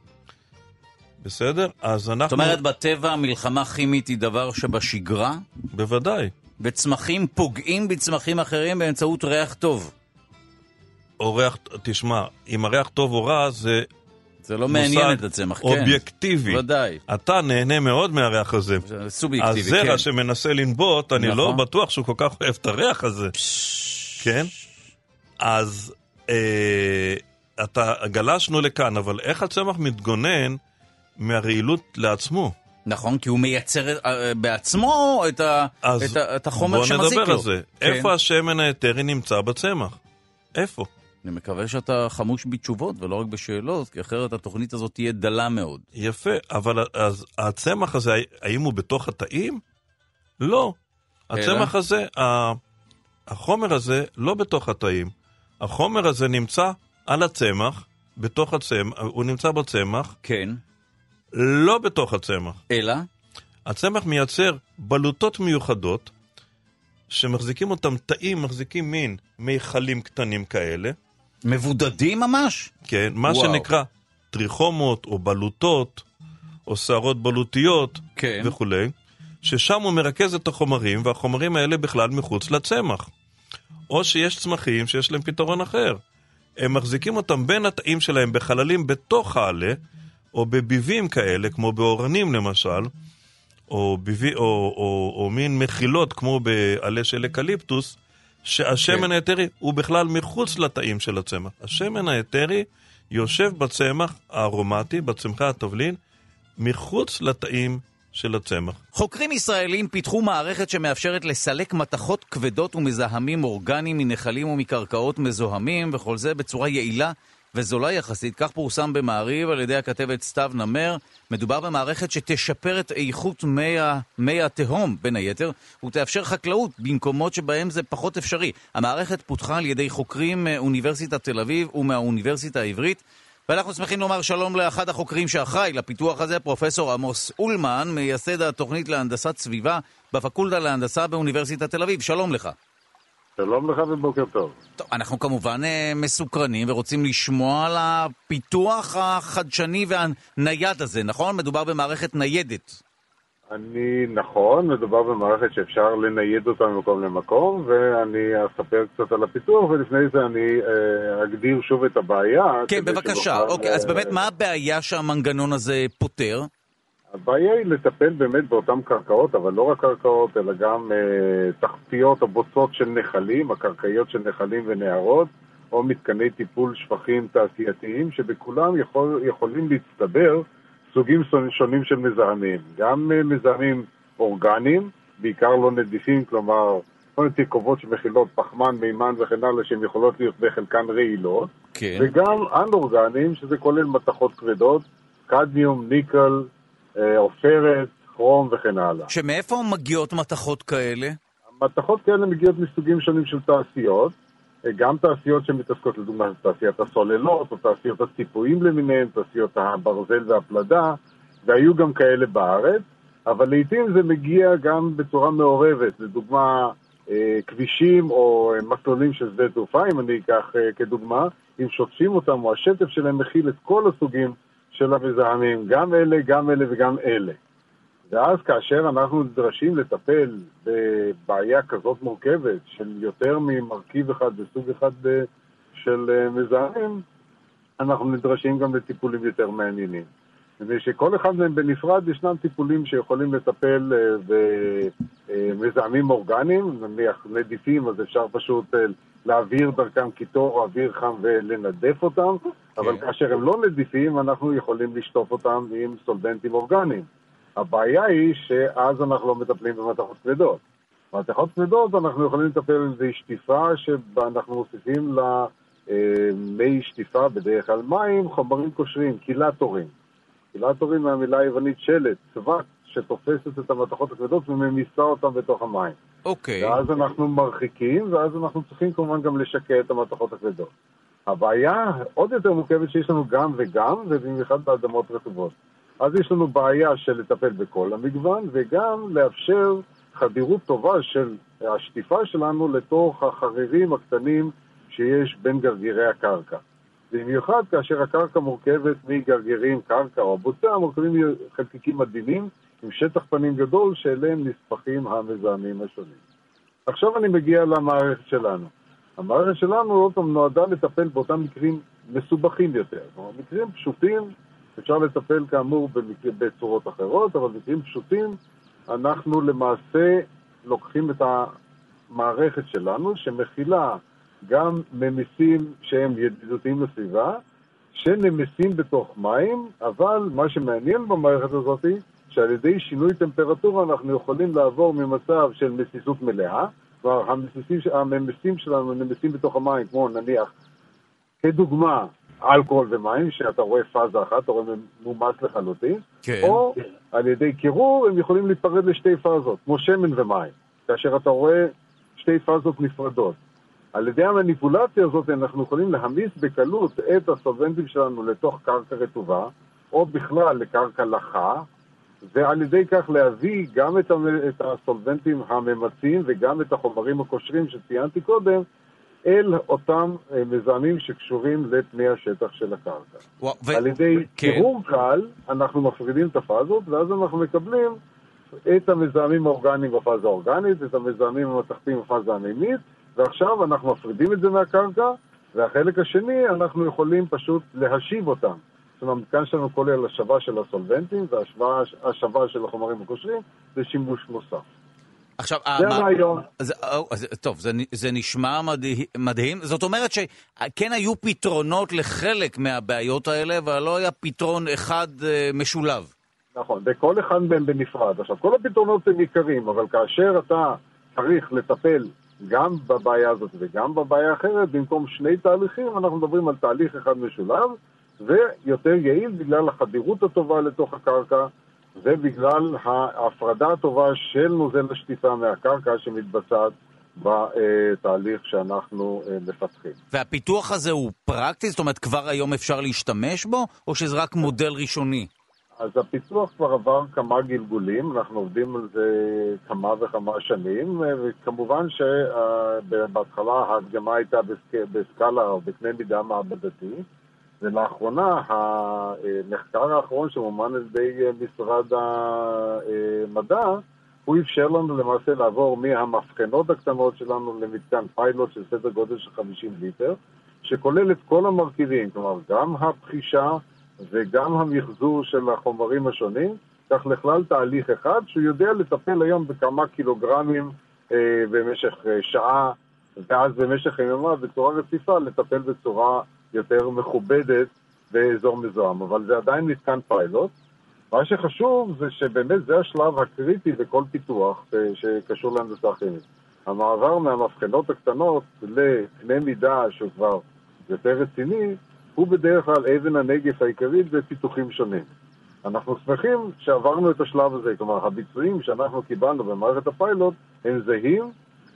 [1.23, 1.67] בסדר?
[1.81, 2.23] אז אנחנו...
[2.23, 6.29] זאת אומרת, בטבע המלחמה כימית היא דבר שבשגרה, בוודאי.
[6.61, 9.91] וצמחים פוגעים בצמחים אחרים באמצעות ריח טוב.
[11.19, 13.81] או ריח, תשמע, אם הריח טוב או רע זה
[14.43, 15.67] זה לא מעניין את הצמח, כן.
[15.67, 16.57] אובייקטיבי.
[16.57, 16.99] ודאי.
[17.13, 18.77] אתה נהנה מאוד מהריח הזה.
[18.85, 19.97] זה סובייקטיבי, הזרע כן.
[19.97, 21.57] שמנסה לנבוט, אני לא נכון.
[21.57, 23.29] בטוח שהוא כל כך אוהב את הריח הזה.
[24.23, 24.45] כן?
[25.39, 25.93] אז
[26.29, 27.15] אה,
[27.63, 30.55] אתה, גלשנו לכאן, אבל איך הצמח מתגונן
[31.17, 32.51] מהרעילות לעצמו?
[32.85, 37.17] נכון, כי הוא מייצר אה, בעצמו את, ה, אז את, ה, את החומר בוא שמזיק
[37.17, 37.23] לו.
[37.23, 37.61] נדבר על זה.
[37.79, 37.85] כן.
[37.93, 39.97] איפה השמן האתרי נמצא בצמח?
[40.55, 40.85] איפה?
[41.25, 45.81] אני מקווה שאתה חמוש בתשובות ולא רק בשאלות, כי אחרת התוכנית הזאת תהיה דלה מאוד.
[45.93, 48.11] יפה, אבל אז הצמח הזה,
[48.41, 49.59] האם הוא בתוך התאים?
[50.39, 50.73] לא.
[51.29, 52.05] הצמח הזה,
[53.27, 55.09] החומר הזה לא בתוך התאים.
[55.61, 56.71] החומר הזה נמצא
[57.05, 57.85] על הצמח,
[58.17, 60.49] בתוך הצמח, הוא נמצא בצמח, כן.
[61.33, 62.55] לא בתוך הצמח.
[62.71, 62.93] אלא?
[63.65, 66.09] הצמח מייצר בלוטות מיוחדות,
[67.09, 70.91] שמחזיקים אותם תאים, מחזיקים מין מיכלים קטנים כאלה,
[71.45, 72.69] מבודדים ממש?
[72.87, 73.45] כן, מה וואו.
[73.45, 73.83] שנקרא
[74.29, 76.03] טריכומות או בלוטות,
[76.67, 78.41] או שערות בלוטיות כן.
[78.45, 78.89] וכולי,
[79.41, 83.09] ששם הוא מרכז את החומרים, והחומרים האלה בכלל מחוץ לצמח.
[83.89, 85.95] או שיש צמחים שיש להם פתרון אחר.
[86.57, 89.73] הם מחזיקים אותם בין התאים שלהם בחללים בתוך העלה,
[90.33, 92.81] או בביבים כאלה, כמו באורנים למשל,
[93.71, 94.41] או, ביבי, או,
[94.77, 97.97] או, או מין מחילות כמו בעלה של אקליפטוס,
[98.43, 99.11] שהשמן כן.
[99.11, 101.51] האתרי הוא בכלל מחוץ לתאים של הצמח.
[101.61, 102.63] השמן האתרי
[103.11, 105.95] יושב בצמח הארומטי, בצמחי התבלין,
[106.57, 107.79] מחוץ לתאים
[108.11, 108.75] של הצמח.
[108.91, 116.33] חוקרים ישראלים פיתחו מערכת שמאפשרת לסלק מתכות כבדות ומזהמים אורגניים מנחלים ומקרקעות מזוהמים, וכל זה
[116.33, 117.11] בצורה יעילה
[117.55, 118.35] וזולה יחסית.
[118.35, 120.97] כך פורסם במעריב על ידי הכתבת סתיו נמר.
[121.31, 125.51] מדובר במערכת שתשפר את איכות מי, ה- מי התהום, בין היתר,
[125.85, 128.51] ותאפשר חקלאות במקומות שבהם זה פחות אפשרי.
[128.75, 133.03] המערכת פותחה על ידי חוקרים מאוניברסיטת תל אביב ומהאוניברסיטה העברית.
[133.49, 139.37] ואנחנו שמחים לומר שלום לאחד החוקרים שאחראי לפיתוח הזה, פרופסור עמוס אולמן, מייסד התוכנית להנדסת
[139.37, 139.79] סביבה
[140.13, 142.01] בפקולטה להנדסה באוניברסיטת תל אביב.
[142.01, 142.49] שלום לך.
[143.37, 144.51] שלום לך ובוקר טוב.
[144.75, 151.37] טוב, אנחנו כמובן אה, מסוקרנים ורוצים לשמוע על הפיתוח החדשני והנייד הזה, נכון?
[151.37, 152.83] מדובר במערכת ניידת.
[153.51, 159.99] אני, נכון, מדובר במערכת שאפשר לנייד אותה ממקום למקום, ואני אספר קצת על הפיתוח, ולפני
[160.13, 162.43] זה אני אה, אגדיר שוב את הבעיה.
[162.67, 163.35] כן, בבקשה.
[163.35, 166.41] שנוכל, אוקיי, אז אה, באמת, מה הבעיה שהמנגנון הזה פותר?
[167.13, 172.27] הבעיה היא לטפל באמת באותן קרקעות, אבל לא רק קרקעות, אלא גם אה, תחתיות או
[172.27, 175.27] בוצות של נחלים, הקרקעיות של נחלים ונהרות,
[175.71, 180.41] או מתקני טיפול שפכים תעשייתיים, שבכולם יכול, יכולים להצטבר
[180.93, 182.59] סוגים שונים של מזהמים.
[182.77, 183.83] גם אה, מזהמים
[184.19, 184.89] אורגניים,
[185.19, 186.79] בעיקר לא נדיפים, כלומר,
[187.15, 191.49] כל מיני תרכובות שמכילות פחמן, מימן וכן הלאה, שהן יכולות להיות בחלקן רעילות.
[191.73, 191.97] כן.
[192.01, 194.81] וגם אנורגניים, שזה כולל מתכות כבדות,
[195.27, 196.43] קדמיום, ניקל,
[197.17, 199.09] עופרת, כרום וכן הלאה.
[199.09, 201.07] שמאיפה מגיעות מתכות כאלה?
[201.61, 204.11] מתכות כאלה מגיעות מסוגים שונים של תעשיות,
[204.65, 210.93] אה, גם תעשיות שמתעסקות לדוגמה תעשיית הסוללות, או תעשיות הציפויים למיניהן, תעשיות הברזל והפלדה,
[211.45, 212.81] והיו גם כאלה בארץ,
[213.27, 216.69] אבל לעיתים זה מגיע גם בצורה מעורבת, לדוגמה
[217.09, 221.27] אה, כבישים או אה, מסלולים של שדה תעופה, אם אני אקח אה, כדוגמה,
[221.59, 224.33] אם שוטפים אותם או השטף שלהם מכיל את כל הסוגים
[224.73, 227.33] של המזהמים, גם אלה, גם אלה וגם אלה.
[228.11, 230.29] ואז כאשר אנחנו נדרשים לטפל
[230.65, 235.21] בבעיה כזאת מורכבת של יותר ממרכיב אחד וסוג אחד אה,
[235.73, 237.01] של אה, מזהמים,
[237.79, 240.03] אנחנו נדרשים גם לטיפולים יותר מעניינים.
[240.61, 243.93] מפני שכל אחד מהם בנפרד ישנם טיפולים שיכולים לטפל
[245.27, 248.65] במזהמים אורגניים, נניח נדיפים, אז אפשר פשוט
[249.25, 252.49] להעביר דרכם קיטור או אוויר חם ולנדף אותם, כן.
[252.77, 257.03] אבל כאשר הם לא נדיפים, אנחנו יכולים לשטוף אותם עם סולבנטים אורגניים.
[257.57, 260.59] הבעיה היא שאז אנחנו לא מטפלים במתכות כבדות.
[261.13, 262.89] במתכות כבדות אנחנו יכולים לטפל
[263.75, 265.15] שבה אנחנו מוסיפים
[265.87, 269.87] למי שטיפה, בדרך כלל מים, חומרים קושרים, קילטורים.
[270.51, 275.93] קילטורים מהמילה היוונית שלט, צבת, שתופסת את המתכות הכבדות וממיסה אותן בתוך המים.
[276.25, 276.65] אוקיי.
[276.65, 280.69] ואז אנחנו מרחיקים, ואז אנחנו צריכים כמובן גם לשקע את המתכות הכבדות.
[281.27, 285.51] הבעיה עוד יותר מורכבת שיש לנו גם וגם, ובמיוחד באדמות רטובות.
[285.99, 289.79] אז יש לנו בעיה של לטפל בכל המגוון, וגם לאפשר
[290.13, 294.51] חדירות טובה של השטיפה שלנו לתוך החרירים הקטנים
[294.89, 296.57] שיש בין גרגירי הקרקע.
[297.11, 302.49] במיוחד כאשר הקרקע מורכבת מגרגירים קרקע או בוצע, מורכבים מחלקיקים עדינים
[302.83, 306.17] עם שטח פנים גדול שאליהם נספחים המזהמים השונים.
[306.85, 308.65] עכשיו אני מגיע למערכת שלנו.
[309.17, 311.79] המערכת שלנו, עוד פעם, נועדה לטפל באותם מקרים
[312.13, 313.01] מסובכים יותר.
[313.15, 314.21] כלומר, מקרים פשוטים,
[314.79, 316.29] אפשר לטפל כאמור במקר...
[316.37, 318.35] בצורות אחרות, אבל מקרים פשוטים,
[318.89, 320.19] אנחנו למעשה
[320.65, 323.95] לוקחים את המערכת שלנו, שמכילה
[324.47, 327.35] גם ממיסים שהם ידידותיים לסביבה,
[327.93, 331.85] שנמסים בתוך מים, אבל מה שמעניין במערכת הזאת
[332.33, 336.65] שעל ידי שינוי טמפרטורה אנחנו יכולים לעבור ממצב של מסיסות מלאה,
[337.01, 337.31] כלומר
[337.93, 340.53] הממסים שלנו נמסים בתוך המים, כמו נניח,
[341.43, 342.05] כדוגמה,
[342.43, 344.73] אלכוהול ומים, שאתה רואה פאזה אחת, אתה רואה
[345.03, 346.39] מומס לחלוטין, כן.
[346.43, 346.75] או
[347.11, 350.51] על ידי קירור הם יכולים להיפרד לשתי פאזות, כמו שמן ומים,
[350.87, 351.65] כאשר אתה רואה
[352.15, 353.35] שתי פאזות נפרדות.
[353.93, 359.47] על ידי המניפולציה הזאת אנחנו יכולים להמיס בקלות את הסולבנטים שלנו לתוך קרקע רטובה,
[359.93, 361.61] או בכלל לקרקע לחה,
[362.35, 364.11] ועל ידי כך להביא גם את,
[364.61, 368.61] הסולבנטים הממצים וגם את החומרים הקושרים שציינתי קודם
[369.25, 373.17] אל אותם אה, מזהמים שקשורים לפני השטח של הקרקע.
[373.41, 373.71] ו...
[373.77, 374.51] על ידי כן.
[374.51, 377.91] קירור קל אנחנו מפרידים את הפאזות ואז אנחנו מקבלים
[378.75, 382.79] את המזהמים האורגניים בפאזה האורגנית, את המזהמים המתכתיים בפאזה המימית
[383.15, 385.11] ועכשיו אנחנו מפרידים את זה מהקרקע
[385.55, 388.53] והחלק השני אנחנו יכולים פשוט להשיב אותם.
[389.03, 393.41] אומרת, המתקן שלנו כולל השבה של הסולבנטים והשבה של החומרים הקושרים
[393.77, 394.63] לשימוש נוסף.
[395.37, 396.41] עכשיו, זה הרעיון.
[397.41, 399.59] טוב, זה, זה נשמע מדהים, מדהים.
[399.61, 406.13] זאת אומרת שכן היו פתרונות לחלק מהבעיות האלה, אבל לא היה פתרון אחד אה, משולב.
[406.55, 408.19] נכון, וכל אחד מהם בנפרד.
[408.19, 410.75] עכשיו, כל הפתרונות הם עיקריים, אבל כאשר אתה
[411.15, 412.03] צריך לטפל
[412.47, 417.69] גם בבעיה הזאת וגם בבעיה האחרת, במקום שני תהליכים, אנחנו מדברים על תהליך אחד משולב,
[418.21, 421.47] ויותר יעיל בגלל החדירות הטובה לתוך הקרקע
[422.03, 426.73] ובגלל ההפרדה הטובה של נוזל השטיפה מהקרקע שמתבצעת
[427.17, 429.91] בתהליך שאנחנו אה, מפתחים.
[430.13, 431.69] והפיתוח הזה הוא פרקטי?
[431.69, 435.27] זאת אומרת, כבר היום אפשר להשתמש בו, או שזה רק מודל ראשוני?
[435.79, 439.07] אז הפיתוח כבר עבר כמה גלגולים, אנחנו עובדים על זה
[439.67, 444.37] כמה וכמה שנים, אה, וכמובן שבהתחלה ההדגמה הייתה
[444.91, 446.93] בסקאלה או בקנה מידה מעבדתי.
[447.63, 453.65] ולאחרונה המחקר האחרון שמומן על ידי משרד המדע,
[454.25, 459.71] הוא אפשר לנו למעשה לעבור מהמבחנות הקטנות שלנו למתקן פיילוט של סדר גודל של 50
[459.79, 460.13] ליטר,
[460.63, 463.51] שכולל את כל המרכיבים, כלומר גם הפחישה
[464.11, 466.55] וגם המחזור של החומרים השונים,
[466.89, 470.69] כך לכלל תהליך אחד, שהוא יודע לטפל היום בכמה קילוגרמים
[471.11, 472.71] אה, במשך אה, שעה,
[473.29, 476.21] ואז במשך יממה בצורה רציפה לטפל בצורה
[476.53, 477.67] יותר מכובדת
[478.11, 480.51] באזור מזוהם, אבל זה עדיין מתקן פיילוט.
[481.13, 486.23] מה שחשוב זה שבאמת זה השלב הקריטי בכל פיתוח אה, שקשור להנדסה כימית.
[486.65, 490.39] המעבר מהמבחנות הקטנות לקנה מידה שהוא כבר
[490.89, 491.75] יותר רציני,
[492.15, 495.03] הוא בדרך כלל אבן הנגף העיקרית בפיתוחים שונים.
[495.65, 500.33] אנחנו שמחים שעברנו את השלב הזה, כלומר הביצועים שאנחנו קיבלנו במערכת הפיילוט
[500.65, 501.31] הם זהים,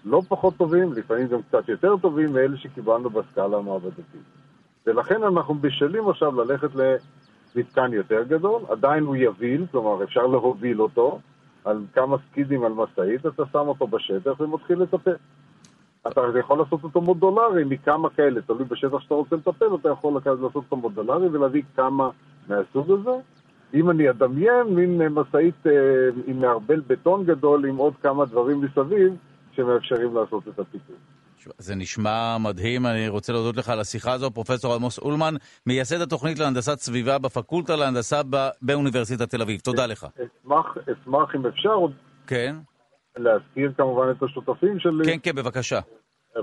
[0.05, 4.36] לא פחות טובים, לפעמים גם קצת יותר טובים מאלה שקיבלנו בסקאלה המעבדתית.
[4.87, 6.69] ולכן אנחנו בשלים עכשיו ללכת
[7.55, 11.19] למתקן יותר גדול, עדיין הוא יביל, כלומר אפשר להוביל אותו
[11.65, 15.15] על כמה סקידים על משאית, אתה שם אותו בשטח ומתחיל לטפל.
[16.07, 20.55] אתה יכול לעשות אותו מודולרי מכמה כאלה, תלוי בשטח שאתה רוצה לטפל, אתה יכול לעשות
[20.55, 22.09] אותו מודולרי ולהביא כמה
[22.47, 23.15] מהסוג הזה.
[23.73, 25.71] אם אני אדמיין, מין משאית אה,
[26.25, 29.13] עם מערבל בטון גדול עם עוד כמה דברים מסביב
[29.51, 30.95] שמאפשרים לעשות את הטיפול.
[31.57, 35.35] זה נשמע מדהים, אני רוצה להודות לך על השיחה הזו, פרופסור עמוס אולמן,
[35.65, 38.21] מייסד התוכנית להנדסת סביבה בפקולטה להנדסה
[38.61, 39.59] באוניברסיטת תל אביב.
[39.59, 40.07] תודה לך.
[40.15, 41.77] אשמח, אשמח אם אפשר
[42.27, 42.55] כן?
[43.17, 45.05] להזכיר כמובן את השותפים שלי.
[45.05, 45.79] כן, כן, בבקשה.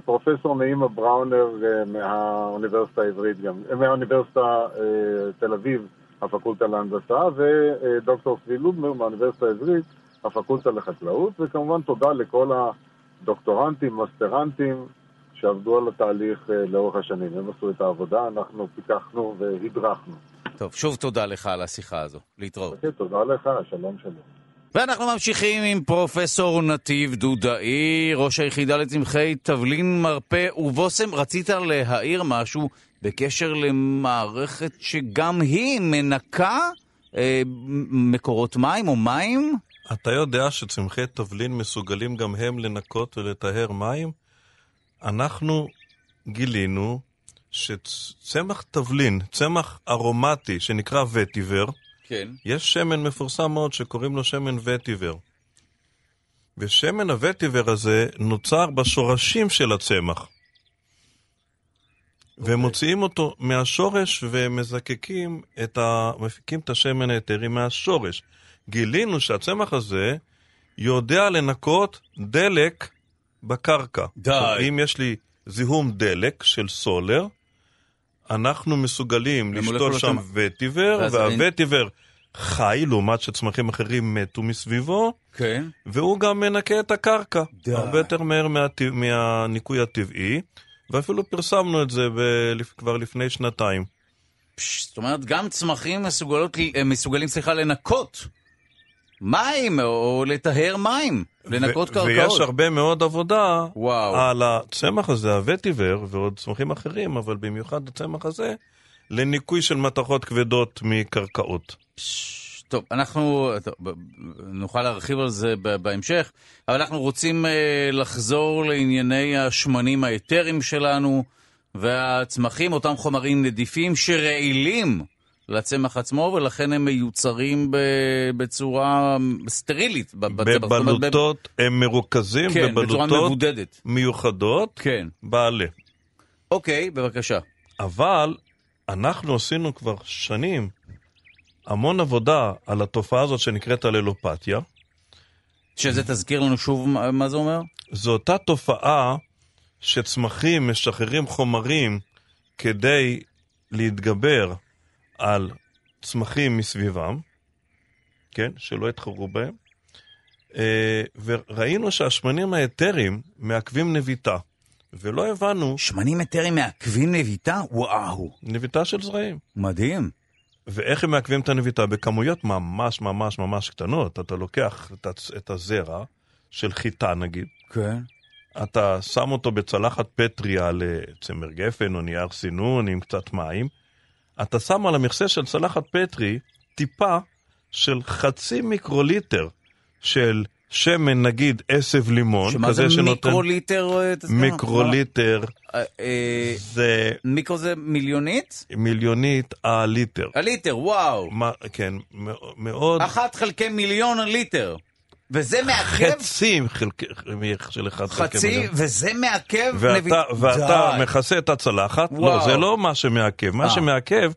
[0.04, 5.86] פרופסור נעימה בראונר אה, מהאוניברסיטה העברית גם, אה, מהאוניברסיטה אה, תל אביב,
[6.22, 9.84] הפקולטה להנדסה, ודוקטור צבי לובנר מהאוניברסיטה העברית,
[10.24, 12.52] הפקולטה לחקלאות, וכמובן תודה לכל
[13.24, 14.86] הדוקטורנטים, מסטרנטים,
[15.34, 17.38] שעבדו על התהליך לאורך השנים.
[17.38, 20.14] הם עשו את העבודה, אנחנו פיתחנו והדרכנו.
[20.56, 22.18] טוב, שוב תודה לך על השיחה הזו.
[22.38, 22.72] להתראות.
[22.72, 24.14] Okay, אוקיי, תודה לך, שלום שלום.
[24.74, 31.14] ואנחנו ממשיכים עם פרופסור נתיב דודאי, ראש היחידה לצמחי תבלין, מרפא ובושם.
[31.14, 32.68] רצית להעיר משהו
[33.02, 36.58] בקשר למערכת שגם היא מנקה
[37.16, 37.42] אה,
[37.90, 39.56] מקורות מים או מים?
[39.92, 44.12] אתה יודע שצמחי תבלין מסוגלים גם הם לנקות ולטהר מים?
[45.02, 45.68] אנחנו
[46.28, 47.00] גילינו
[47.50, 51.64] שצמח תבלין, צמח ארומטי שנקרא וטיבר,
[52.06, 52.28] כן.
[52.44, 55.14] יש שמן מפורסם מאוד שקוראים לו שמן וטיבר.
[56.58, 60.18] ושמן הווטיבר הזה נוצר בשורשים של הצמח.
[60.18, 60.28] Okay.
[62.38, 62.54] אוקיי.
[62.54, 66.12] ומוציאים אותו מהשורש ומזקקים את ה...
[66.18, 68.22] מפיקים את השמן האתרי מהשורש.
[68.68, 70.16] גילינו שהצמח הזה
[70.78, 72.88] יודע לנקות דלק
[73.42, 74.06] בקרקע.
[74.16, 74.68] די.
[74.68, 77.26] אם יש לי זיהום דלק של סולר,
[78.30, 81.88] אנחנו מסוגלים לשתול שם וטיבר, והווטיבר
[82.36, 85.64] חי, לעומת שצמחים אחרים מתו מסביבו, כן.
[85.86, 87.42] והוא גם מנקה את הקרקע.
[87.64, 87.72] די.
[87.72, 90.40] הרבה יותר מהר מה, מהניקוי הטבעי,
[90.90, 92.20] ואפילו פרסמנו את זה ב,
[92.76, 93.84] כבר לפני שנתיים.
[94.54, 98.26] פש, זאת אומרת, גם צמחים מסוגלות, מסוגלים, סליחה, לנקות
[99.24, 102.06] מים, או לטהר מים, לנקות קרקעות.
[102.06, 104.16] ויש הרבה מאוד עבודה וואו.
[104.16, 108.54] על הצמח הזה, הווטיבר, ועוד צמחים אחרים, אבל במיוחד הצמח הזה,
[109.10, 111.76] לניקוי של מתכות כבדות מקרקעות.
[112.68, 113.74] טוב, אנחנו טוב,
[114.46, 116.32] נוכל להרחיב על זה בהמשך,
[116.68, 117.48] אבל אנחנו רוצים uh,
[117.92, 121.24] לחזור לענייני השמנים האתרים שלנו
[121.74, 125.04] והצמחים, אותם חומרים נדיפים שרעילים
[125.48, 127.70] לצמח עצמו, ולכן הם מיוצרים
[128.36, 129.16] בצורה
[129.48, 130.14] סטרילית.
[130.14, 133.38] בבלוטות, הם מרוכזים כן, בבלוטות
[133.84, 135.08] מיוחדות, כן.
[135.22, 135.66] בעלה.
[136.50, 137.38] אוקיי, בבקשה.
[137.80, 138.34] אבל
[138.88, 140.68] אנחנו עשינו כבר שנים
[141.66, 144.58] המון עבודה על התופעה הזאת שנקראת הללופתיה.
[145.76, 147.60] שזה תזכיר לנו שוב מה זה אומר?
[147.92, 149.16] זו אותה תופעה
[149.80, 152.00] שצמחים משחררים חומרים
[152.58, 153.20] כדי
[153.72, 154.54] להתגבר
[155.18, 155.50] על
[156.02, 157.18] צמחים מסביבם,
[158.30, 159.52] כן, שלא יתחרו בהם,
[160.56, 164.36] אה, וראינו שהשמנים האתרים מעכבים נביטה,
[164.92, 165.78] ולא הבנו...
[165.78, 167.62] שמנים אתרים מעכבים נביטה?
[167.70, 168.36] וואו.
[168.42, 169.38] נביטה של זרעים.
[169.56, 170.10] מדהים.
[170.66, 171.86] ואיך הם מעכבים את הנביטה?
[171.86, 174.18] בכמויות ממש ממש ממש קטנות.
[174.18, 174.90] אתה לוקח
[175.36, 176.04] את הזרע
[176.50, 177.98] של חיטה נגיד, כן.
[178.62, 183.68] אתה שם אותו בצלחת פטריה לצמר גפן או נייר סינון עם קצת מים,
[184.42, 186.38] אתה שם על המכסה של צלחת פטרי
[186.74, 187.18] טיפה
[187.70, 189.48] של חצי מיקרוליטר
[190.00, 193.28] של שמן, נגיד עשב לימון, שמה זה שנותן...
[193.28, 193.88] מיקרוליטר?
[194.30, 197.12] מיקרוליטר, אה, אה, זה...
[197.24, 198.66] מיקרו זה מיליונית?
[198.76, 200.26] מיליונית הליטר.
[200.34, 201.30] הליטר, וואו.
[201.30, 201.94] מה, כן,
[202.56, 203.02] מאוד...
[203.02, 204.76] אחת חלקי מיליון ליטר.
[205.30, 206.10] וזה מעכב...
[206.10, 206.60] חצי
[207.70, 208.66] של אחד חלקי מיליון.
[208.66, 209.72] חצי, וזה מעכב...
[209.78, 210.14] ואתה, נביט...
[210.40, 212.38] ואתה מכסה את הצלחת, לא, וואו.
[212.38, 213.50] לא, זה לא מה שמעכב.
[213.50, 214.32] מה שמעכב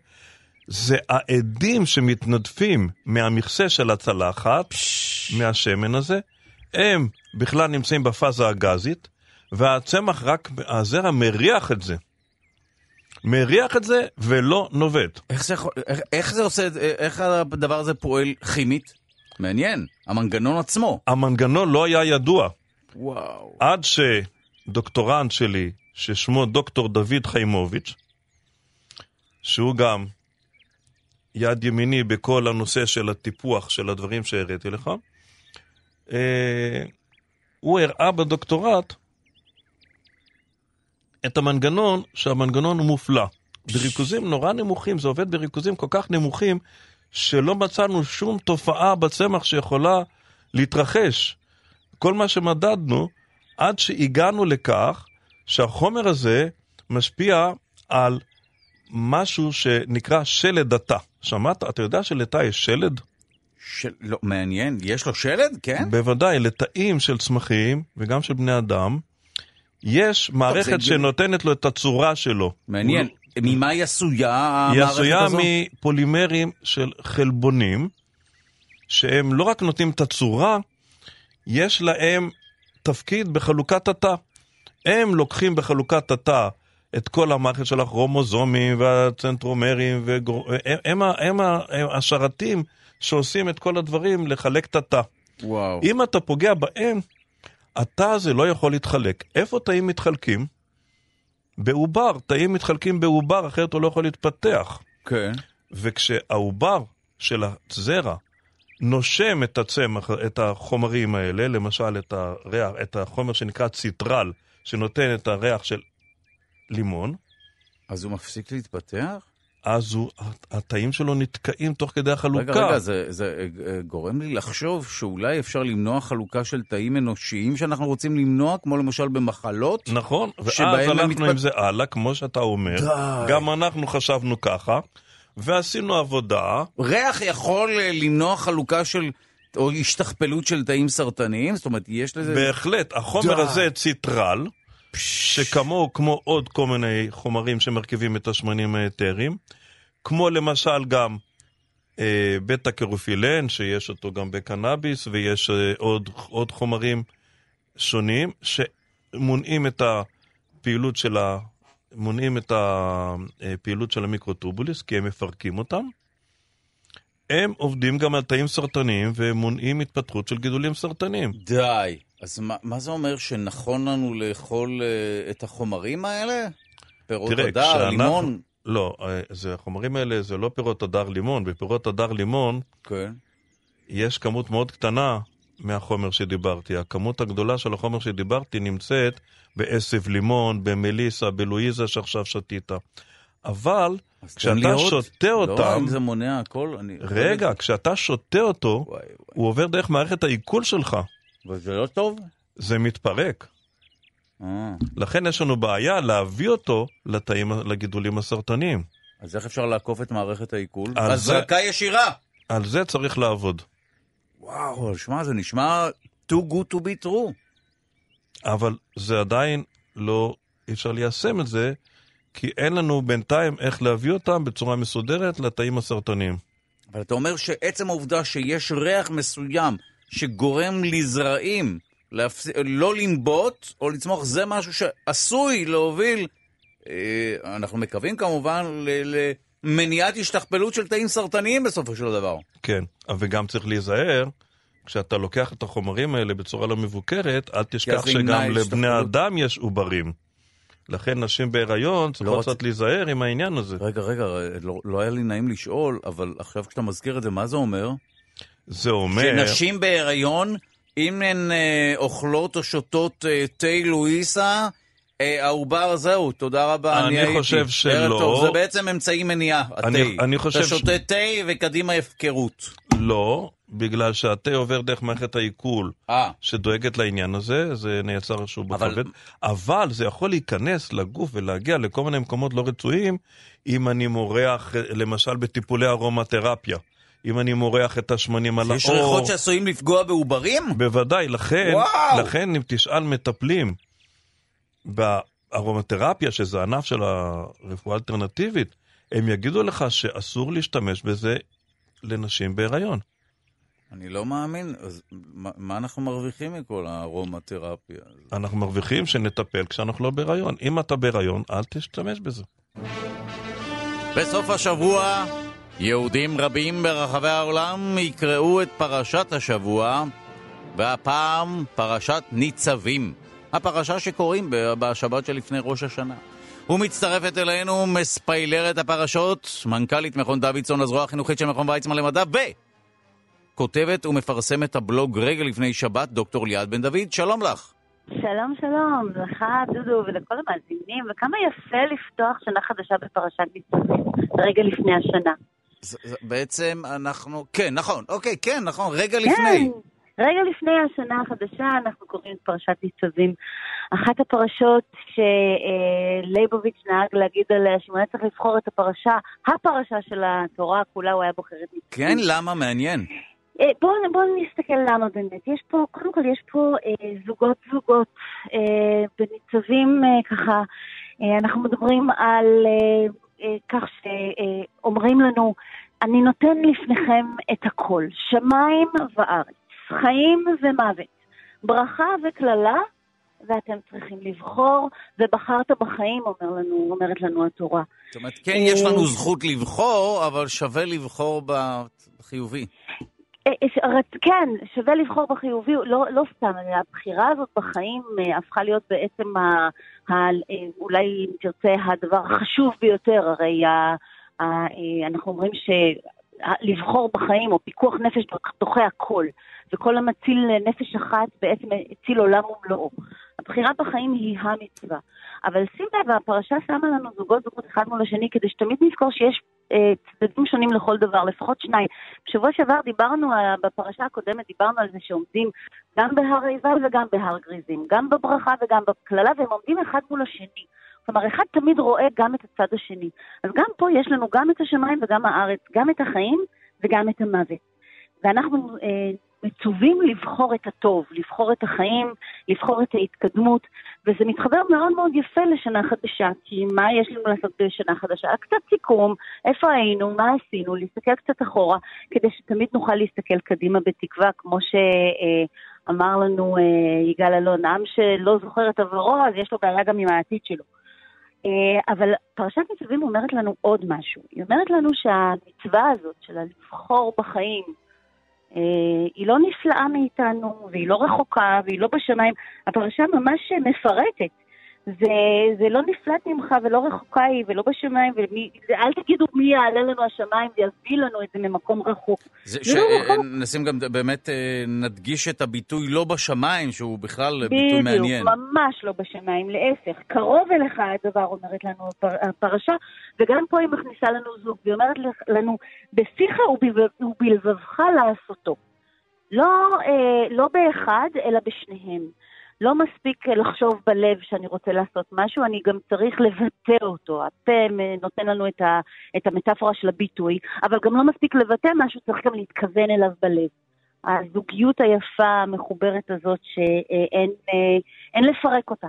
[0.68, 4.66] זה העדים שמתנדפים מהמכסה של הצלחת,
[5.38, 6.20] מהשמן הזה,
[6.74, 7.08] הם
[7.38, 9.08] בכלל נמצאים בפאזה הגזית,
[9.52, 11.96] והצמח רק, הזרע מריח את זה.
[13.24, 15.20] מריח את זה ולא נובט.
[15.30, 15.56] איך זה,
[15.88, 18.94] איך, איך זה עושה, איך הדבר הזה פועל כימית?
[19.40, 21.00] מעניין, המנגנון עצמו.
[21.08, 22.50] המנגנון לא היה ידוע.
[22.96, 23.58] וואו.
[23.60, 27.94] עד שדוקטורנט שלי, ששמו דוקטור דוד חיימוביץ',
[29.42, 30.06] שהוא גם
[31.36, 34.92] יד ימיני בכל הנושא של הטיפוח של הדברים שהראיתי לך.
[36.12, 36.84] אה,
[37.60, 38.94] הוא הראה בדוקטורט
[41.26, 43.26] את המנגנון, שהמנגנון הוא מופלא.
[43.72, 46.60] בריכוזים נורא נמוכים, זה עובד בריכוזים כל כך נמוכים,
[47.12, 50.00] שלא מצאנו שום תופעה בצמח שיכולה
[50.54, 51.38] להתרחש.
[52.00, 53.08] כל מה שמדדנו,
[53.58, 55.06] עד שהגענו לכך
[55.46, 56.48] שהחומר הזה
[56.90, 57.52] משפיע
[57.90, 58.20] על
[58.92, 60.98] משהו שנקרא שלד התא.
[61.22, 61.64] שמעת?
[61.64, 63.02] אתה יודע שלתא יש שלד?
[63.80, 63.90] של...
[64.02, 64.78] לא, מעניין.
[64.84, 65.58] יש לו שלד?
[65.64, 65.92] כן?
[65.92, 69.00] בוודאי, לתאים של צמחים וגם של בני אדם,
[69.84, 72.54] יש מערכת זה- שנותנת לו את הצורה שלו.
[72.68, 73.08] מעניין.
[73.44, 75.38] ממה היא עשויה היא המערכת עשויה הזו?
[75.44, 77.90] מפולימרים של חלבונים,
[78.88, 80.58] שהם לא רק נותנים את הצורה,
[81.48, 82.30] יש להם
[82.84, 84.16] תפקיד בחלוקת התא.
[84.86, 86.48] הם לוקחים בחלוקת התא
[86.98, 90.34] את כל המערכת של הכרומוזומים והצנטרומרים, וגר...
[90.66, 92.64] הם, הם, הם, הם השרתים
[93.00, 95.02] שעושים את כל הדברים לחלק את התא.
[95.44, 95.80] וואו.
[95.84, 97.00] אם אתה פוגע בהם,
[97.76, 99.24] התא הזה לא יכול להתחלק.
[99.36, 100.57] איפה תאים מתחלקים?
[101.58, 102.12] בעובר.
[102.26, 104.80] תאים מתחלקים בעובר, אחרת הוא לא יכול להתפתח.
[105.06, 105.32] כן.
[105.72, 106.84] וכשהעובר
[107.20, 108.16] של הזרע
[108.82, 114.32] נושם את הצמח, את החומרים האלה, למשל את הריח, את החומר שנקרא ציטרל,
[114.64, 115.82] שנותן את הריח של
[116.70, 117.16] לימון,
[117.90, 119.26] אז הוא מפסיק להתפתח?
[119.70, 120.10] אז הוא,
[120.52, 122.52] התאים שלו נתקעים תוך כדי החלוקה.
[122.52, 127.58] רגע, רגע, זה, זה אה, גורם לי לחשוב שאולי אפשר למנוע חלוקה של תאים אנושיים
[127.58, 129.90] שאנחנו רוצים למנוע, כמו למשל במחלות.
[129.94, 132.76] נכון, ואז הלכנו מתפת- עם זה הלאה, כמו שאתה אומר.
[132.80, 133.34] די.
[133.34, 134.80] גם אנחנו חשבנו ככה,
[135.38, 136.64] ועשינו עבודה.
[136.80, 139.10] ריח יכול אה, למנוע חלוקה של,
[139.58, 141.56] או השתכפלות של תאים סרטניים?
[141.56, 142.36] זאת אומרת, יש לזה...
[142.36, 143.42] בהחלט, החומר די.
[143.42, 144.48] הזה ציטרל,
[144.98, 149.38] שכמוהו כמו עוד כל מיני חומרים שמרכיבים את השמנים האתריים,
[150.04, 151.18] כמו למשל גם
[152.00, 157.04] אה, בטא קרופילן, שיש אותו גם בקנאביס, ויש אה, עוד, עוד חומרים
[157.78, 161.38] שונים שמונעים את הפעילות של ה...
[161.96, 165.86] מונעים את הפעילות של המיקרוטובוליס, כי הם מפרקים אותם.
[167.30, 171.32] הם עובדים גם על תאים סרטניים ומונעים התפתחות של גידולים סרטניים.
[171.32, 172.00] די.
[172.22, 176.48] אז מה, מה זה אומר שנכון לנו לאכול uh, את החומרים האלה?
[177.08, 178.40] פירות תראה, הדר, כשאנחנו- לימון?
[178.66, 181.44] לא, אה, זה, החומרים האלה זה לא פירות הדר לימון.
[181.44, 183.14] בפירות הדר לימון כן.
[183.90, 185.20] יש כמות מאוד קטנה
[185.60, 186.78] מהחומר שדיברתי.
[186.78, 189.20] הכמות הגדולה של החומר שדיברתי נמצאת
[189.56, 192.72] בעשב לימון, במליסה, בלואיזה שעכשיו שתית.
[193.46, 193.98] אבל
[194.36, 194.78] כשאתה.
[194.78, 196.98] שותה לא, אותם, אם זה מונע הכל, אני...
[197.02, 200.98] רגע, כשאתה שותה אותו, וואי, הוא עובר דרך מערכת העיכול שלך.
[201.50, 202.20] וזה לא טוב?
[202.56, 203.48] זה מתפרק.
[204.44, 208.84] אה, לכן יש לנו בעיה להביא אותו לתאים, לגידולים הסרטניים.
[209.22, 210.88] אז איך אפשר לעקוף את מערכת העיכול?
[210.96, 212.12] על אז זה- ישירה!
[212.50, 213.62] על זה צריך לעבוד.
[214.40, 215.88] וואו, שמע, זה נשמע
[216.32, 217.32] too good to be true.
[218.46, 219.64] אבל זה עדיין
[219.96, 220.36] לא,
[220.68, 221.74] אי אפשר ליישם את זה,
[222.34, 226.38] כי אין לנו בינתיים איך להביא אותם בצורה מסודרת לתאים הסרטניים.
[226.94, 229.78] אבל אתה אומר שעצם העובדה שיש ריח מסוים
[230.10, 231.80] שגורם לזרעים
[232.12, 232.48] להפס...
[232.66, 236.28] לא לנבוט או לצמוח, זה משהו שעשוי להוביל,
[236.90, 239.32] אה, אנחנו מקווים כמובן, ל-
[239.64, 242.38] למניעת השתכפלות של תאים סרטניים בסופו של דבר.
[242.64, 242.84] כן,
[243.20, 244.26] וגם צריך להיזהר,
[244.86, 248.20] כשאתה לוקח את החומרים האלה בצורה לא מבוקרת, אל תשכח שגם
[248.52, 249.06] לבני השתכפלות.
[249.06, 250.14] אדם יש עוברים.
[250.90, 253.78] לכן נשים בהיריון צריכות לא קצת להיזהר עם העניין הזה.
[253.82, 254.26] רגע, רגע,
[254.62, 257.90] לא, לא היה לי נעים לשאול, אבל עכשיו כשאתה מזכיר את זה, מה זה אומר?
[258.68, 259.22] זה אומר...
[259.48, 260.56] שנשים בהיריון,
[260.98, 264.68] אם הן אה, אוכלות או שותות אה, תה לואיסה,
[265.22, 267.34] אה, העובר זהו, תודה רבה, אני אני הייתי.
[267.40, 267.92] חושב שלא.
[267.92, 269.88] ערב טוב, זה בעצם אמצעי מניעה, התה.
[269.88, 271.16] אני- אני חושב אתה ש- שותה תה
[271.48, 272.70] וקדימה הפקרות.
[273.00, 275.92] לא, בגלל שהתה עובר דרך מערכת העיכול.
[276.10, 279.04] אה, שדואגת לעניין הזה, זה נעצר איזשהו אבל- בכבד,
[279.44, 283.18] אבל זה יכול להיכנס לגוף ולהגיע לכל מיני מקומות לא רצויים,
[283.68, 286.78] אם אני מורח, למשל בטיפולי ארומתרפיה,
[287.28, 288.98] אם אני מורח את השמנים על יש האור.
[288.98, 290.64] ריחות שעשויים לפגוע בעוברים?
[290.78, 292.22] בוודאי, לכן, וואו.
[292.22, 293.74] לכן אם תשאל מטפלים
[294.86, 298.76] בארומתרפיה, שזה ענף של הרפואה האלטרנטיבית,
[299.12, 301.38] הם יגידו לך שאסור להשתמש בזה
[302.04, 303.00] לנשים בהיריון.
[303.92, 307.98] אני לא מאמין, אז מה, מה אנחנו מרוויחים מכל הארומתרפיה?
[308.34, 310.56] אנחנו מרוויחים שנטפל כשאנחנו לא בהיריון.
[310.62, 312.44] אם אתה בהיריון, אל תשתמש בזה.
[314.18, 315.26] בסוף השבוע,
[315.80, 320.04] יהודים רבים ברחבי העולם יקראו את פרשת השבוע,
[320.76, 323.14] והפעם פרשת ניצבים.
[323.54, 326.16] הפרשה שקוראים בשבת שלפני ראש השנה.
[326.70, 332.24] ומצטרפת אלינו מספיילרת הפרשות, מנכ"לית מכון דוידסון, הזרוע החינוכית של מכון ויצמן למדע,
[333.54, 337.74] וכותבת ומפרסמת הבלוג רגע לפני שבת, דוקטור ליעד בן דוד, שלום לך.
[338.08, 344.04] שלום שלום, לך דודו ולכל המאזינים, וכמה יפה לפתוח שנה חדשה בפרשת ניצבים,
[344.40, 345.34] רגע לפני השנה.
[345.82, 349.34] זה- זה- בעצם אנחנו, כן, נכון, אוקיי, כן, נכון, רגע לפני.
[349.74, 349.80] כן,
[350.20, 353.34] רגע לפני השנה החדשה אנחנו קוראים את פרשת ניצבים.
[353.94, 354.84] אחת הפרשות
[356.26, 359.18] שלייבוביץ' נהג להגיד עליה שהוא היה צריך לבחור את הפרשה,
[359.48, 361.82] הפרשה של התורה כולה, הוא היה בוחר את ניצבים.
[361.92, 362.54] כן, למה?
[362.56, 363.06] מעניין.
[363.62, 365.48] אה, בואו בוא נסתכל למה באמת.
[365.48, 368.08] יש פה, קודם כל יש פה אה, זוגות זוגות
[368.54, 370.62] אה, בניצבים אה, ככה,
[371.22, 373.08] אה, אנחנו מדברים על אה, אה,
[373.70, 375.54] כך שאומרים אה, לנו,
[376.02, 378.88] אני נותן לפניכם את הכל, שמיים
[379.18, 379.56] וארץ,
[379.88, 381.08] חיים ומוות,
[381.64, 382.78] ברכה וקללה,
[383.48, 384.90] ואתם צריכים לבחור,
[385.20, 387.84] ובחרת בחיים, אומר לנו, אומרת לנו התורה.
[388.08, 391.42] זאת אומרת, כן, יש לנו זכות לבחור, אבל שווה לבחור
[392.20, 392.66] בחיובי.
[393.48, 393.54] אה,
[393.84, 399.38] אה, כן, שווה לבחור בחיובי, לא, לא סתם, הבחירה הזאת בחיים אה, הפכה להיות בעצם,
[399.38, 399.70] ה,
[400.10, 400.14] ה,
[400.80, 403.96] אולי אם תרצה, הדבר החשוב ביותר, הרי ה,
[404.40, 404.66] ה,
[405.08, 408.26] אנחנו אומרים שלבחור בחיים או פיקוח נפש
[408.60, 409.26] דוחה הכל,
[409.74, 412.92] וכל המציל נפש אחת בעצם הציל עולם ומלואו.
[413.40, 415.00] הבחירה בחיים היא המצווה.
[415.46, 419.42] אבל שים לב, הפרשה שמה לנו זוגות זוגות אחד מול השני, כדי שתמיד נזכור שיש
[419.72, 421.88] אה, צדדים שונים לכל דבר, לפחות שניים.
[422.28, 425.50] בשבוע שעבר דיברנו, אה, בפרשה הקודמת דיברנו על זה שעומדים
[426.00, 430.66] גם בהר עיבל וגם בהר גריזים, גם בברכה וגם בקללה, והם עומדים אחד מול השני.
[431.06, 433.10] כלומר, אחד תמיד רואה גם את הצד השני.
[433.44, 436.40] אז גם פה יש לנו גם את השמיים וגם הארץ, גם את החיים
[436.84, 437.60] וגם את המוות.
[438.24, 439.12] ואנחנו אה,
[439.44, 442.14] מצווים לבחור את הטוב, לבחור את החיים,
[442.48, 443.68] לבחור את ההתקדמות,
[444.08, 448.28] וזה מתחבר מאוד מאוד יפה לשנה חדשה, כי מה יש לנו לעשות בשנה חדשה?
[448.40, 449.16] קצת סיכום,
[449.46, 451.78] איפה היינו, מה עשינו, להסתכל קצת אחורה,
[452.12, 456.64] כדי שתמיד נוכל להסתכל קדימה בתקווה, כמו שאמר לנו אה,
[457.12, 460.64] יגאל אלון, עם שלא זוכר את עברו, אז יש לו בעיה גם עם העתיד שלו.
[461.46, 464.22] אה, אבל פרשת ניצבים אומרת לנו עוד משהו.
[464.32, 467.64] היא אומרת לנו שהמצווה הזאת של לבחור בחיים,
[469.16, 472.34] היא לא נפלאה מאיתנו, והיא לא רחוקה, והיא לא בשמיים.
[472.68, 474.32] הפרשה ממש מפרטת.
[474.88, 475.14] זה,
[475.60, 479.82] זה לא נפלט ממך ולא רחוקה היא ולא בשמיים, ומי, זה, אל תגידו מי יעלה
[479.82, 482.20] לנו השמיים ויביא לנו את זה ממקום רחוק.
[482.46, 482.76] זה, זה ש...
[482.76, 483.26] לא רחוק.
[483.42, 488.26] נשים גם, באמת אה, נדגיש את הביטוי לא בשמיים, שהוא בכלל בדיוק, ביטוי מעניין.
[488.26, 490.02] בדיוק, ממש לא בשמיים, להפך.
[490.08, 492.74] קרוב אליך הדבר, אומרת לנו הפרשה,
[493.20, 494.98] וגם פה היא מכניסה לנו זוג, והיא אומרת
[495.28, 495.58] לנו,
[495.94, 496.38] בפיך
[497.02, 498.56] ובלבבך לעשותו.
[499.32, 502.02] לא, אה, לא באחד, אלא בשניהם.
[502.62, 507.26] לא מספיק לחשוב בלב שאני רוצה לעשות משהו, אני גם צריך לבטא אותו.
[507.26, 507.68] הפה
[508.02, 508.80] נותן לנו את, ה,
[509.18, 513.50] את המטאפורה של הביטוי, אבל גם לא מספיק לבטא משהו, צריך גם להתכוון אליו בלב.
[514.04, 517.32] הזוגיות היפה המחוברת הזאת שאין
[518.14, 518.88] אין לפרק אותה.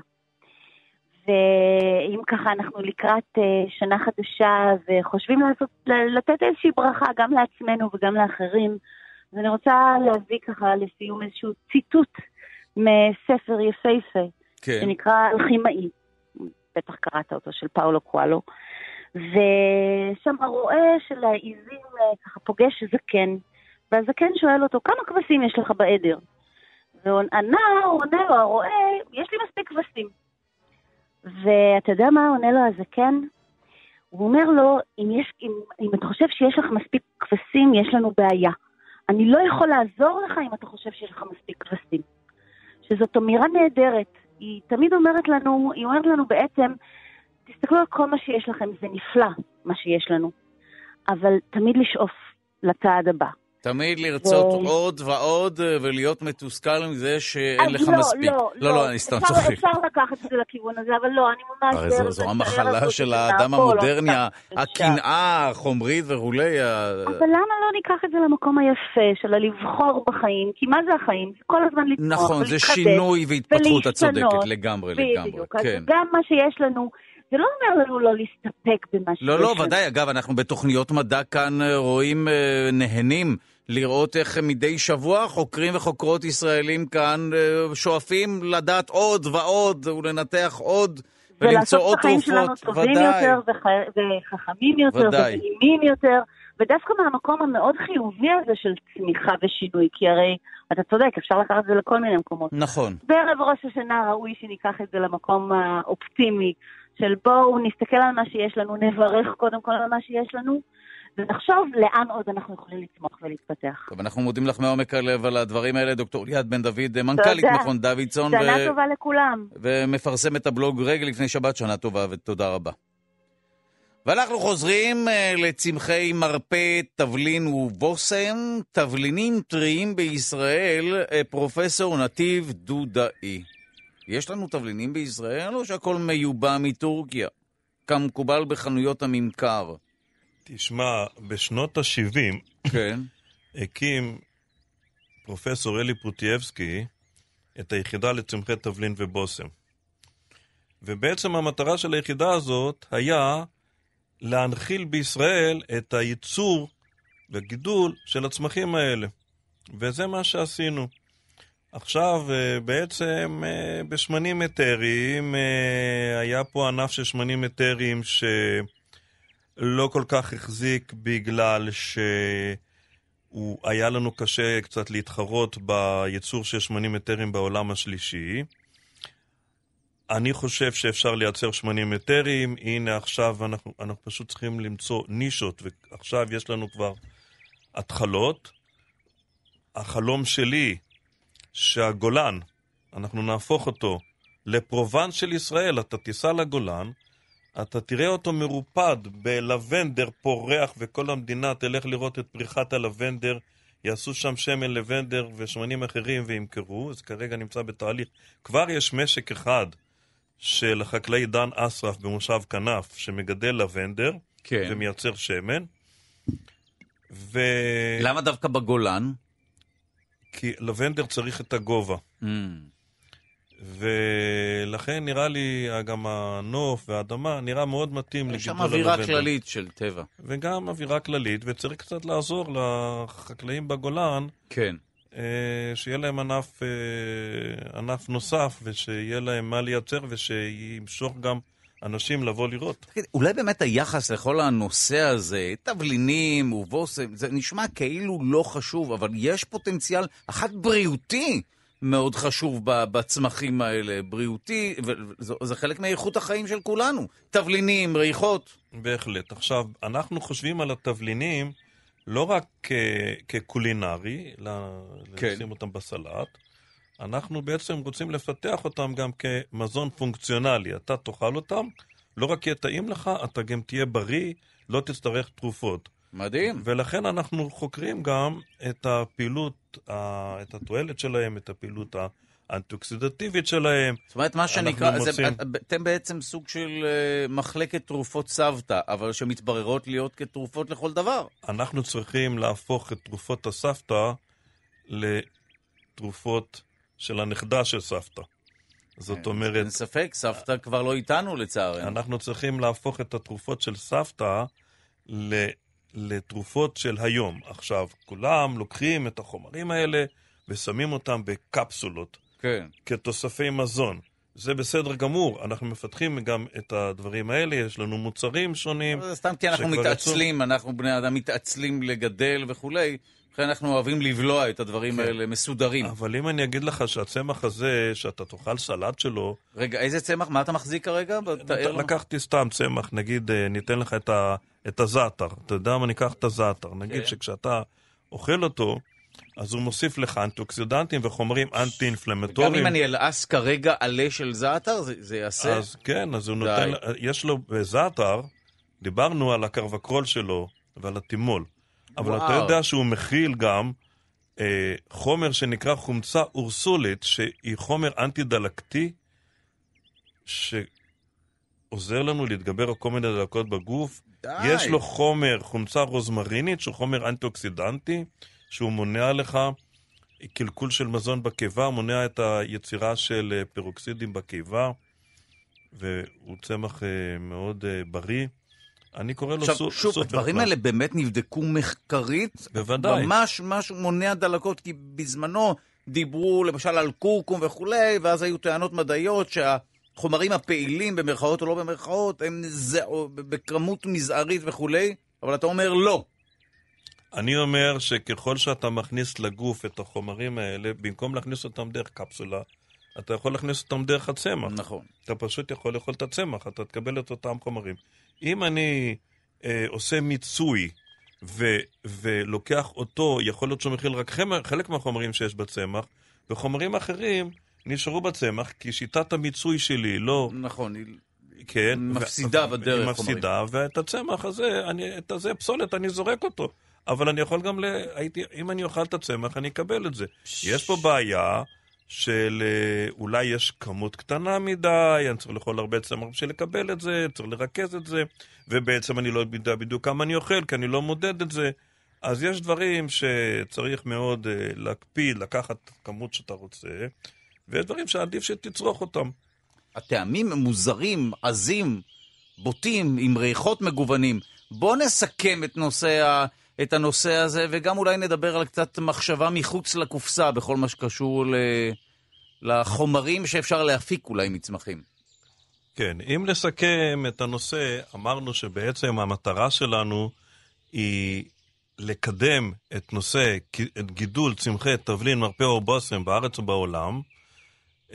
[1.27, 8.15] ואם ככה אנחנו לקראת אה, שנה חדשה וחושבים לעשות, לתת איזושהי ברכה גם לעצמנו וגם
[8.15, 8.79] לאחרים,
[9.33, 12.13] אז אני רוצה להביא ככה לסיום איזשהו ציטוט
[12.79, 14.29] מספר יפהפה,
[14.63, 14.79] כן.
[14.81, 15.89] שנקרא אלכימאי,
[16.77, 18.43] בטח קראת אותו, של פאולו קואלו,
[19.15, 23.37] ושם הרועה של העיזים אה, ככה פוגש זקן,
[23.93, 26.19] והזקן שואל אותו, כמה כבשים יש לך בעדר?
[27.05, 28.71] והנער עונה לו, הרועה,
[29.13, 30.09] יש לי מספיק כבשים.
[31.25, 33.21] ואתה יודע מה עונה לו הזקן?
[34.09, 38.13] הוא אומר לו, אם, יש, אם, אם אתה חושב שיש לך מספיק כבשים, יש לנו
[38.17, 38.51] בעיה.
[39.09, 42.18] אני לא יכול לעזור לך אם אתה חושב שיש לך מספיק כבשים.
[42.89, 44.13] שזאת אמירה נהדרת.
[44.41, 46.73] היא תמיד אומרת לנו, היא אומרת לנו בעצם,
[47.45, 49.29] תסתכלו על כל מה שיש לכם, זה נפלא
[49.65, 50.31] מה שיש לנו,
[51.09, 52.11] אבל תמיד לשאוף
[52.63, 53.29] לצעד הבא.
[53.61, 54.69] תמיד לרצות ו...
[54.69, 58.31] עוד ועוד אה, ולהיות מתוסכל מזה שאין לך לא, מספיק.
[58.31, 59.53] לא, לא, לא, אני סתם צוחק.
[59.53, 61.75] אפשר לקחת את זה לכיוון הזה, אבל לא, אני ממש...
[61.75, 64.13] הרי זו, זו המחלה של האדם המודרני,
[64.57, 66.65] הקנאה החומרית וכולי.
[67.07, 70.53] אבל למה לא ניקח את זה למקום היפה של הלבחור בחיים?
[70.55, 71.33] כי מה זה החיים?
[71.39, 75.31] זה כל הזמן לצמוח נכון, זה שינוי והתפתחות, את צודקת לגמרי, לגמרי.
[75.31, 75.83] בדיוק, אז כן.
[75.87, 76.91] גם מה שיש לנו...
[77.31, 79.29] זה לא אומר לנו לא להסתפק במה שיש.
[79.29, 79.87] לא, לא, ודאי.
[79.87, 83.37] אגב, אנחנו בתוכניות מדע כאן אה, רואים, אה, נהנים
[83.69, 91.01] לראות איך מדי שבוע חוקרים וחוקרות ישראלים כאן אה, שואפים לדעת עוד ועוד ולנתח עוד.
[91.41, 92.39] ולמצוא עוד תרופות, ודאי.
[92.39, 93.41] ולעשות את החיים שלנו טובים יותר
[94.33, 96.21] וחכמים יותר ונעימים יותר,
[96.61, 100.37] ודווקא מהמקום המאוד חיובי הזה של צמיחה ושינוי, כי הרי,
[100.73, 102.51] אתה צודק, אפשר לקחת את זה לכל מיני מקומות.
[102.53, 102.93] נכון.
[103.07, 106.53] בערב ראש השנה ראוי שניקח את זה למקום האופטימי,
[106.99, 110.61] של בואו נסתכל על מה שיש לנו, נברך קודם כל על מה שיש לנו,
[111.19, 113.89] ונחשוב לאן עוד אנחנו יכולים לצמוח ולהתפתח.
[113.89, 117.79] טוב, אנחנו מודים לך מעומק הלב על הדברים האלה, דוקטור ליאת בן דוד, מנכ"לית מכון
[117.79, 118.31] דוידסון.
[118.31, 118.67] שנה ו...
[118.69, 119.47] טובה לכולם.
[119.57, 122.71] ומפרסם את הבלוג רגע לפני שבת, שנה טובה ותודה רבה.
[124.07, 128.37] ואנחנו חוזרים אה, לצמחי מרפא, תבלין ובושם,
[128.73, 133.43] תבלינים טריים בישראל, אה, פרופסור נתיב דודאי.
[134.09, 137.29] יש לנו תבלינים בישראל או שהכל מיובא מטורקיה?
[137.87, 139.75] כמקובל בחנויות הממכר.
[140.45, 143.01] תשמע, בשנות ה-70 כן.
[143.55, 144.19] הקים
[145.25, 146.85] פרופסור אלי פוטייבסקי
[147.61, 149.47] את היחידה לצמחי תבלין ובושם.
[150.83, 153.45] ובעצם המטרה של היחידה הזאת היה
[154.21, 156.69] להנחיל בישראל את הייצור
[157.31, 159.07] וגידול של הצמחים האלה.
[159.79, 160.89] וזה מה שעשינו.
[161.73, 170.05] עכשיו, אה, בעצם אה, בשמנים אתריים, אה, היה פה ענף של שמנים אתריים שלא כל
[170.09, 178.45] כך החזיק בגלל שהוא היה לנו קשה קצת להתחרות בייצור של שמנים אתריים בעולם השלישי.
[180.11, 186.35] אני חושב שאפשר לייצר שמנים אתריים, הנה עכשיו אנחנו, אנחנו פשוט צריכים למצוא נישות, ועכשיו
[186.35, 186.93] יש לנו כבר
[187.75, 188.51] התחלות.
[189.77, 190.77] החלום שלי
[191.59, 192.39] שהגולן,
[192.97, 193.99] אנחנו נהפוך אותו
[194.47, 196.91] לפרובנס של ישראל, אתה תיסע לגולן,
[197.63, 203.39] אתה תראה אותו מרופד בלבנדר פורח וכל המדינה תלך לראות את פריחת הלבנדר,
[203.85, 208.09] יעשו שם שמן לבנדר ושמנים אחרים וימכרו, זה כרגע נמצא בתהליך.
[208.45, 209.67] כבר יש משק אחד
[210.39, 214.13] של החקלאי דן אסרף במושב כנף שמגדל לבנדר
[214.45, 214.69] כן.
[214.71, 215.65] ומייצר שמן.
[217.11, 217.41] ו...
[218.01, 219.13] למה דווקא בגולן?
[220.33, 221.97] כי לבנדר צריך את הגובה.
[222.23, 222.27] Mm.
[223.63, 229.13] ולכן נראה לי גם הנוף והאדמה נראה מאוד מתאים יש שם לגידול אווירה הלבנדר.
[229.13, 230.03] כללית של טבע.
[230.21, 234.77] וגם אווירה כללית, וצריך קצת לעזור לחקלאים בגולן, כן.
[235.17, 235.23] אה,
[235.75, 241.39] שיהיה להם ענף, אה, ענף נוסף, ושיהיה להם מה לייצר, ושימשוך גם
[241.83, 242.87] אנשים לבוא לראות.
[242.93, 249.09] תגיד, אולי באמת היחס לכל הנושא הזה, תבלינים ובושם, זה נשמע כאילו לא חשוב, אבל
[249.15, 251.43] יש פוטנציאל, אחת בריאותי
[251.83, 254.75] מאוד חשוב בצמחים האלה, בריאותי,
[255.41, 257.09] וזה חלק מאיכות החיים של כולנו.
[257.31, 258.51] תבלינים, ריחות.
[258.73, 259.33] בהחלט.
[259.33, 261.53] עכשיו, אנחנו חושבים על התבלינים
[262.07, 262.73] לא רק כ-
[263.29, 264.31] כקולינרי,
[265.17, 265.33] כן.
[265.35, 266.29] לשים אותם בסלט,
[267.01, 270.77] אנחנו בעצם רוצים לפתח אותם גם כמזון פונקציונלי.
[270.77, 271.67] אתה תאכל אותם,
[272.17, 274.35] לא רק יהיה טעים לך, אתה גם תהיה בריא,
[274.69, 275.89] לא תצטרך תרופות.
[276.13, 276.61] מדהים.
[276.65, 281.97] ולכן אנחנו חוקרים גם את הפעילות, ה- את התועלת שלהם, את הפעילות
[282.51, 283.95] האנטי-אוקסידטיבית שלהם.
[284.07, 288.81] זאת אומרת, מה שנקרא, אנחנו זה, מוצאים- אתם בעצם סוג של אה, מחלקת תרופות סבתא,
[288.89, 291.27] אבל שמתבררות להיות כתרופות לכל דבר.
[291.49, 294.13] אנחנו צריכים להפוך את תרופות הסבתא
[294.87, 296.63] לתרופות
[296.99, 298.23] של הנכדה של סבתא.
[298.99, 301.89] זאת אומרת, אין ספק, סבתא כבר לא איתנו לצערנו.
[301.89, 304.45] אנחנו צריכים להפוך את התרופות של סבתא
[305.07, 305.47] ל...
[305.95, 307.41] לתרופות של היום.
[307.47, 310.05] עכשיו, כולם לוקחים את החומרים האלה
[310.49, 312.67] ושמים אותם בקפסולות, כן.
[312.87, 314.01] כתוספי מזון.
[314.35, 319.01] זה בסדר גמור, אנחנו מפתחים גם את הדברים האלה, יש לנו מוצרים שונים.
[319.15, 322.99] סתם כי אנחנו מתעצלים, אנחנו בני אדם מתעצלים לגדל וכולי,
[323.39, 325.01] לכן אנחנו אוהבים לבלוע את הדברים כן.
[325.01, 325.87] האלה מסודרים.
[325.87, 330.29] אבל אם אני אגיד לך שהצמח הזה, שאתה תאכל סלט שלו, רגע, איזה צמח?
[330.29, 331.19] מה אתה מחזיק כרגע?
[331.47, 331.73] תאר.
[331.73, 334.37] לקחתי סתם צמח, נגיד, אה, ניתן לך את, ה,
[334.69, 335.27] את הזעתר.
[335.47, 336.75] אתה יודע מה ניקח את הזעתר?
[336.75, 337.07] נגיד כן.
[337.07, 337.63] שכשאתה
[338.13, 338.79] אוכל אותו,
[339.37, 342.55] אז הוא מוסיף לך אנטי-אוקסידנטים וחומרים גם אנטי-אינפלמטוריים.
[342.55, 345.57] אם אני אלעס כרגע עלה של זעתר, זה זה יעשה?
[345.57, 346.45] אז כן, אז הוא די.
[346.45, 348.21] נותן, יש לו בזעתר,
[348.83, 351.45] דיברנו על הקרבקרול שלו ועל הטימול.
[351.99, 352.43] אבל אתה וואו.
[352.43, 353.73] יודע שהוא מכיל גם
[354.41, 358.93] אה, חומר שנקרא חומצה אורסולית, שהיא חומר אנטי-דלקתי,
[360.27, 364.03] שעוזר לנו להתגבר על כל מיני דלקות בגוף.
[364.23, 364.49] די.
[364.49, 368.05] יש לו חומר, חומצה רוזמרינית, שהוא חומר אנטי-אוקסידנטי,
[368.51, 369.39] שהוא מונע לך
[370.35, 374.71] קלקול של מזון בקיבה, מונע את היצירה של אה, פרוקסידים בקיבה,
[375.73, 378.27] והוא צמח אה, מאוד אה, בריא.
[378.97, 380.39] אני קורא לו עכשיו, סו- שוב, הדברים.
[380.39, 382.49] האלה באמת נבדקו מחקרית?
[382.53, 383.07] בוודאי.
[383.07, 385.55] ממש משהו מונע דלקות, כי בזמנו
[385.89, 392.23] דיברו למשל על קורקום וכולי, ואז היו טענות מדעיות שהחומרים הפעילים, במרכאות או לא במרכאות,
[392.23, 392.81] הם זה,
[393.15, 396.05] בכמות מזערית וכולי, אבל אתה אומר לא.
[397.15, 402.43] אני אומר שככל שאתה מכניס לגוף את החומרים האלה, במקום להכניס אותם דרך קפסולה,
[402.99, 404.53] אתה יכול להכניס אותם דרך הצמח.
[404.53, 404.85] נכון.
[405.05, 407.75] אתה פשוט יכול לאכול את הצמח, אתה תקבל את אותם חומרים.
[408.23, 408.97] אם אני
[409.45, 410.71] אה, עושה מיצוי
[411.23, 415.85] ו, ולוקח אותו, יכול להיות שהוא מכיל רק חמר, חלק מהחומרים שיש בצמח,
[416.31, 417.31] וחומרים אחרים
[417.67, 420.31] נשארו בצמח, כי שיטת המיצוי שלי לא...
[420.33, 420.85] נכון, היא
[421.47, 421.79] כן.
[421.81, 426.53] מפסידה ו- בדרך היא מפסידה, ואת הצמח הזה, אני, את הזה פסולת, אני זורק אותו.
[426.89, 427.65] אבל אני יכול גם ל...
[427.95, 430.07] הייתי, אם אני אוכל את הצמח, אני אקבל את זה.
[430.43, 431.43] יש פה בעיה
[431.89, 436.81] של אה, אולי יש כמות קטנה מדי, אני צריך לאכול הרבה צמח בשביל לקבל את
[436.81, 438.03] זה, צריך לרכז את זה,
[438.49, 441.51] ובעצם אני לא יודע בדיוק כמה אני אוכל, כי אני לא מודד את זה.
[442.03, 446.69] אז יש דברים שצריך מאוד uh, להקפיד, לקחת כמות שאתה רוצה,
[447.49, 449.11] ויש דברים שעדיף שתצרוך אותם.
[449.77, 451.81] הטעמים מוזרים, עזים,
[452.39, 454.21] בוטים, עם ריחות מגוונים.
[454.51, 456.27] בואו נסכם את, נושא ה...
[456.63, 461.35] את הנושא הזה, וגם אולי נדבר על קצת מחשבה מחוץ לקופסה בכל מה שקשור ל...
[462.43, 464.83] לחומרים שאפשר להפיק אולי מצמחים.
[465.77, 470.11] כן, אם נסכם את הנושא, אמרנו שבעצם המטרה שלנו
[470.73, 471.25] היא
[471.79, 473.37] לקדם את נושא
[473.79, 477.01] את גידול צמחי תבלין, מרפא או בושם בארץ ובעולם.
[477.91, 477.95] Uh,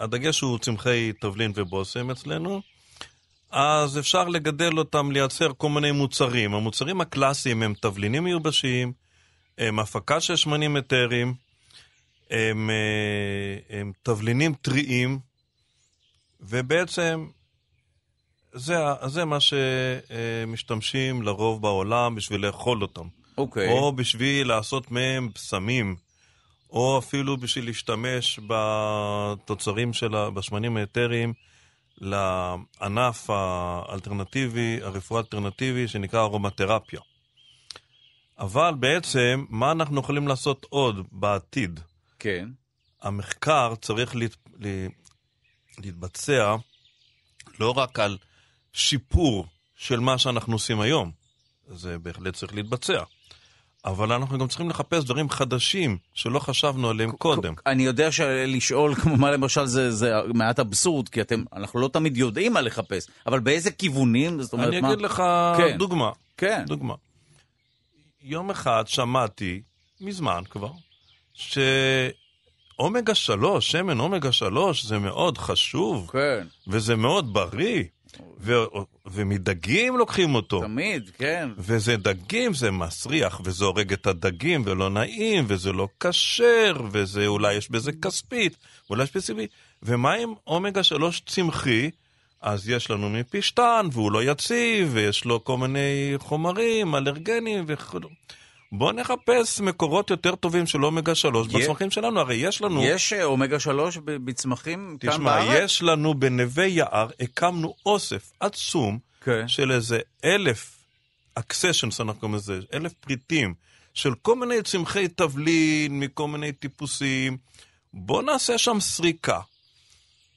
[0.00, 2.62] הדגש הוא צמחי תבלין ובושם אצלנו.
[3.58, 6.54] אז אפשר לגדל אותם, לייצר כל מיני מוצרים.
[6.54, 8.92] המוצרים הקלאסיים הם תבלינים מיובשים,
[9.58, 11.34] הם הפקה של שמנים אתרים,
[12.30, 15.18] הם, אה, הם תבלינים טריים,
[16.40, 17.26] ובעצם
[18.52, 18.76] זה,
[19.06, 23.06] זה מה שמשתמשים לרוב בעולם בשביל לאכול אותם.
[23.38, 23.68] אוקיי.
[23.68, 23.70] Okay.
[23.70, 25.96] או בשביל לעשות מהם בשמים,
[26.70, 31.32] או אפילו בשביל להשתמש בתוצרים של בשמנים האתריים
[32.00, 37.00] לענף האלטרנטיבי, הרפואה האלטרנטיבי, שנקרא ארומתרפיה.
[38.38, 41.80] אבל בעצם, מה אנחנו יכולים לעשות עוד בעתיד?
[42.18, 42.48] כן.
[43.02, 44.36] המחקר צריך להת...
[45.78, 46.56] להתבצע
[47.60, 48.18] לא רק על
[48.72, 49.46] שיפור
[49.76, 51.12] של מה שאנחנו עושים היום,
[51.66, 53.02] זה בהחלט צריך להתבצע.
[53.86, 57.54] אבל אנחנו גם צריכים לחפש דברים חדשים שלא חשבנו עליהם קודם.
[57.66, 62.16] אני יודע שלשאול, כמו מה למשל, זה, זה מעט אבסורד, כי אתם, אנחנו לא תמיד
[62.16, 64.42] יודעים מה לחפש, אבל באיזה כיוונים?
[64.42, 64.88] זאת אומרת, אני מה...
[64.88, 65.22] אגיד לך
[65.56, 65.78] כן.
[65.78, 66.10] דוגמה.
[66.36, 66.64] כן.
[66.66, 66.94] דוגמה.
[68.22, 69.62] יום אחד שמעתי,
[70.00, 70.70] מזמן כבר,
[71.34, 76.10] שאומגה 3, שמן אומגה 3, זה מאוד חשוב.
[76.12, 76.46] כן.
[76.68, 77.82] וזה מאוד בריא.
[78.40, 78.64] ו-
[79.06, 80.60] ומדגים לוקחים אותו.
[80.60, 81.48] תמיד, כן.
[81.58, 87.54] וזה דגים, זה מסריח, וזה הורג את הדגים, ולא נעים, וזה לא כשר, וזה אולי
[87.54, 88.56] יש בזה כספית,
[88.90, 89.46] ואולי יש פסיבי.
[89.82, 91.90] ומה עם אומגה 3 צמחי?
[92.42, 97.98] אז יש לנו מפשטן, והוא לא יציב, ויש לו כל מיני חומרים, אלרגנים וכו'.
[98.78, 102.84] בואו נחפש מקורות יותר טובים של אומגה 3 יש- בצמחים שלנו, הרי יש לנו...
[102.84, 105.60] יש אה, אומגה 3 ב- בצמחים כאן תשמע, בארץ?
[105.64, 109.48] יש לנו בנווה יער, הקמנו אוסף עצום כן.
[109.48, 110.76] של איזה אלף
[111.34, 113.54] אקסשנס, אנחנו קוראים לזה, אלף פריטים,
[113.94, 117.36] של כל מיני צמחי תבלין, מכל מיני טיפוסים.
[117.94, 119.40] בוא נעשה שם סריקה,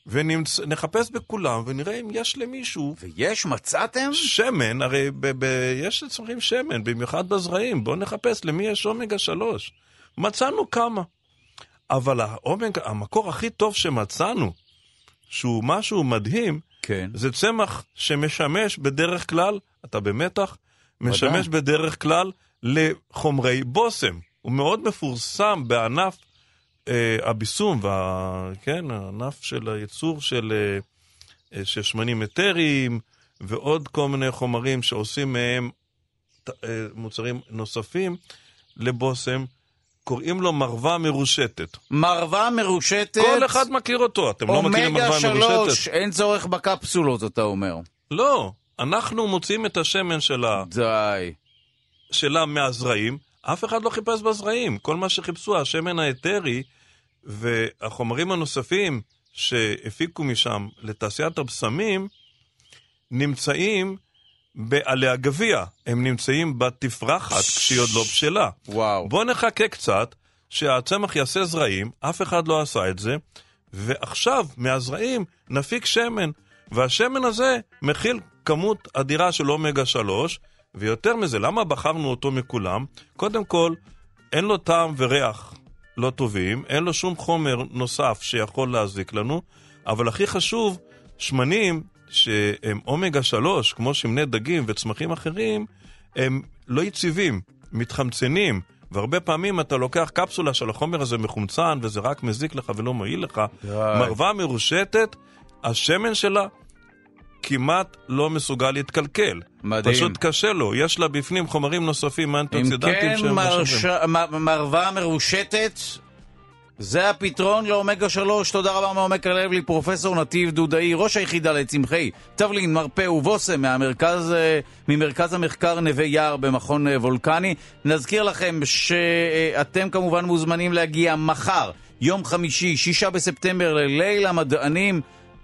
[0.08, 4.10] ונחפש בכולם, ונראה אם יש למישהו ויש, מצאתם?
[4.14, 9.72] שמן, הרי ב- ב- יש לצמחים שמן, במיוחד בזרעים, בואו נחפש למי יש אומגה 3.
[10.18, 11.02] מצאנו כמה.
[11.90, 14.54] אבל האומגה, המקור הכי טוב שמצאנו,
[15.30, 17.12] שהוא משהו מדהים, כן.
[17.14, 20.58] זה צמח שמשמש בדרך כלל, אתה במתח,
[21.02, 22.32] משמש בדרך כלל
[22.64, 24.20] לחומרי בושם.
[24.42, 26.18] הוא מאוד מפורסם בענף
[27.24, 30.80] הביסום, וה, כן, הענף של הייצור של, אה,
[31.60, 33.00] אה, של שמנים אתריים,
[33.42, 35.70] ועוד כל מיני חומרים שעושים מהם
[36.50, 36.54] אה,
[36.94, 38.16] מוצרים נוספים
[38.78, 39.46] לבושם.
[40.04, 41.78] קוראים לו מרווה מרושטת.
[41.92, 43.22] מרווה מרושטת.
[43.22, 45.94] כל אחד מכיר אותו, אתם לא מכירים אומגה מרווה 3, מרושטת?
[45.94, 47.76] אין צורך בקפסולות, אתה אומר.
[48.12, 51.34] לא, אנחנו מוציאים את השמן שלה, די.
[52.12, 54.78] שלה מהזרעים, אף אחד לא חיפש בזרעים.
[54.78, 56.64] כל מה שחיפשו, השמן האתרי
[57.24, 59.02] והחומרים הנוספים
[59.34, 62.08] שהפיקו משם לתעשיית הבשמים,
[63.12, 63.98] נמצאים
[64.56, 65.64] בעלי הגביע.
[65.88, 68.50] הם נמצאים בתפרחת כשהיא עוד לא בשלה.
[68.68, 69.10] וואו.
[69.10, 70.16] בוא נחכה קצת
[70.50, 73.16] שהצמח יעשה זרעים, אף אחד לא עשה את זה,
[73.74, 76.30] ועכשיו מהזרעים נפיק שמן,
[76.72, 80.40] והשמן הזה מכיל כמות אדירה של אומגה 3,
[80.76, 82.86] ויותר מזה, למה בחרנו אותו מכולם?
[83.18, 83.74] קודם כל,
[84.34, 85.54] אין לו טעם וריח
[86.00, 89.42] לא טובים, אין לו שום חומר נוסף שיכול להזיק לנו,
[89.88, 90.80] אבל הכי חשוב,
[91.18, 95.66] שמנים שהם אומגה 3, כמו שמני דגים וצמחים אחרים,
[96.16, 98.62] הם לא יציבים, מתחמצנים,
[98.92, 103.24] והרבה פעמים אתה לוקח קפסולה של החומר הזה מחומצן, וזה רק מזיק לך ולא מועיל
[103.24, 103.42] לך.
[103.64, 103.70] די.
[104.00, 105.16] מרווה מרושטת,
[105.64, 106.48] השמן שלה
[107.44, 109.40] כמעט לא מסוגל להתקלקל.
[109.64, 109.96] מדהים.
[109.96, 113.70] פשוט קשה לו, יש לה בפנים חומרים נוספים אם אנטי-אוקסידנטים כן, שהם לא מרש...
[113.74, 114.16] שווים.
[114.32, 115.80] מ- מרווה מרושטת,
[116.80, 118.52] זה הפתרון לאומגה 3.
[118.52, 124.32] תודה רבה מעומק הלב לי, פרופסור נתיב דודאי, ראש היחידה לצמחי תבלין, מרפא ובושם מהמרכז,
[124.34, 127.56] אה, ממרכז המחקר נווה יער במכון אה, וולקני.
[127.86, 131.72] נזכיר לכם שאתם כמובן מוזמנים להגיע מחר,
[132.02, 135.02] יום חמישי, שישה בספטמבר, לליל המדענים.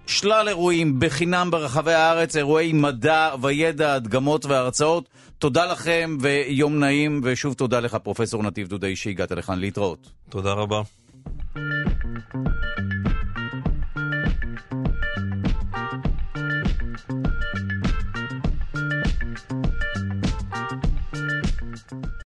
[0.07, 5.09] שלל אירועים בחינם ברחבי הארץ, אירועי מדע וידע, הדגמות והרצאות.
[5.39, 10.09] תודה לכם ויום נעים, ושוב תודה לך, פרופסור נתיב דודאי, שהגעת לכאן להתראות.
[10.29, 10.81] תודה רבה.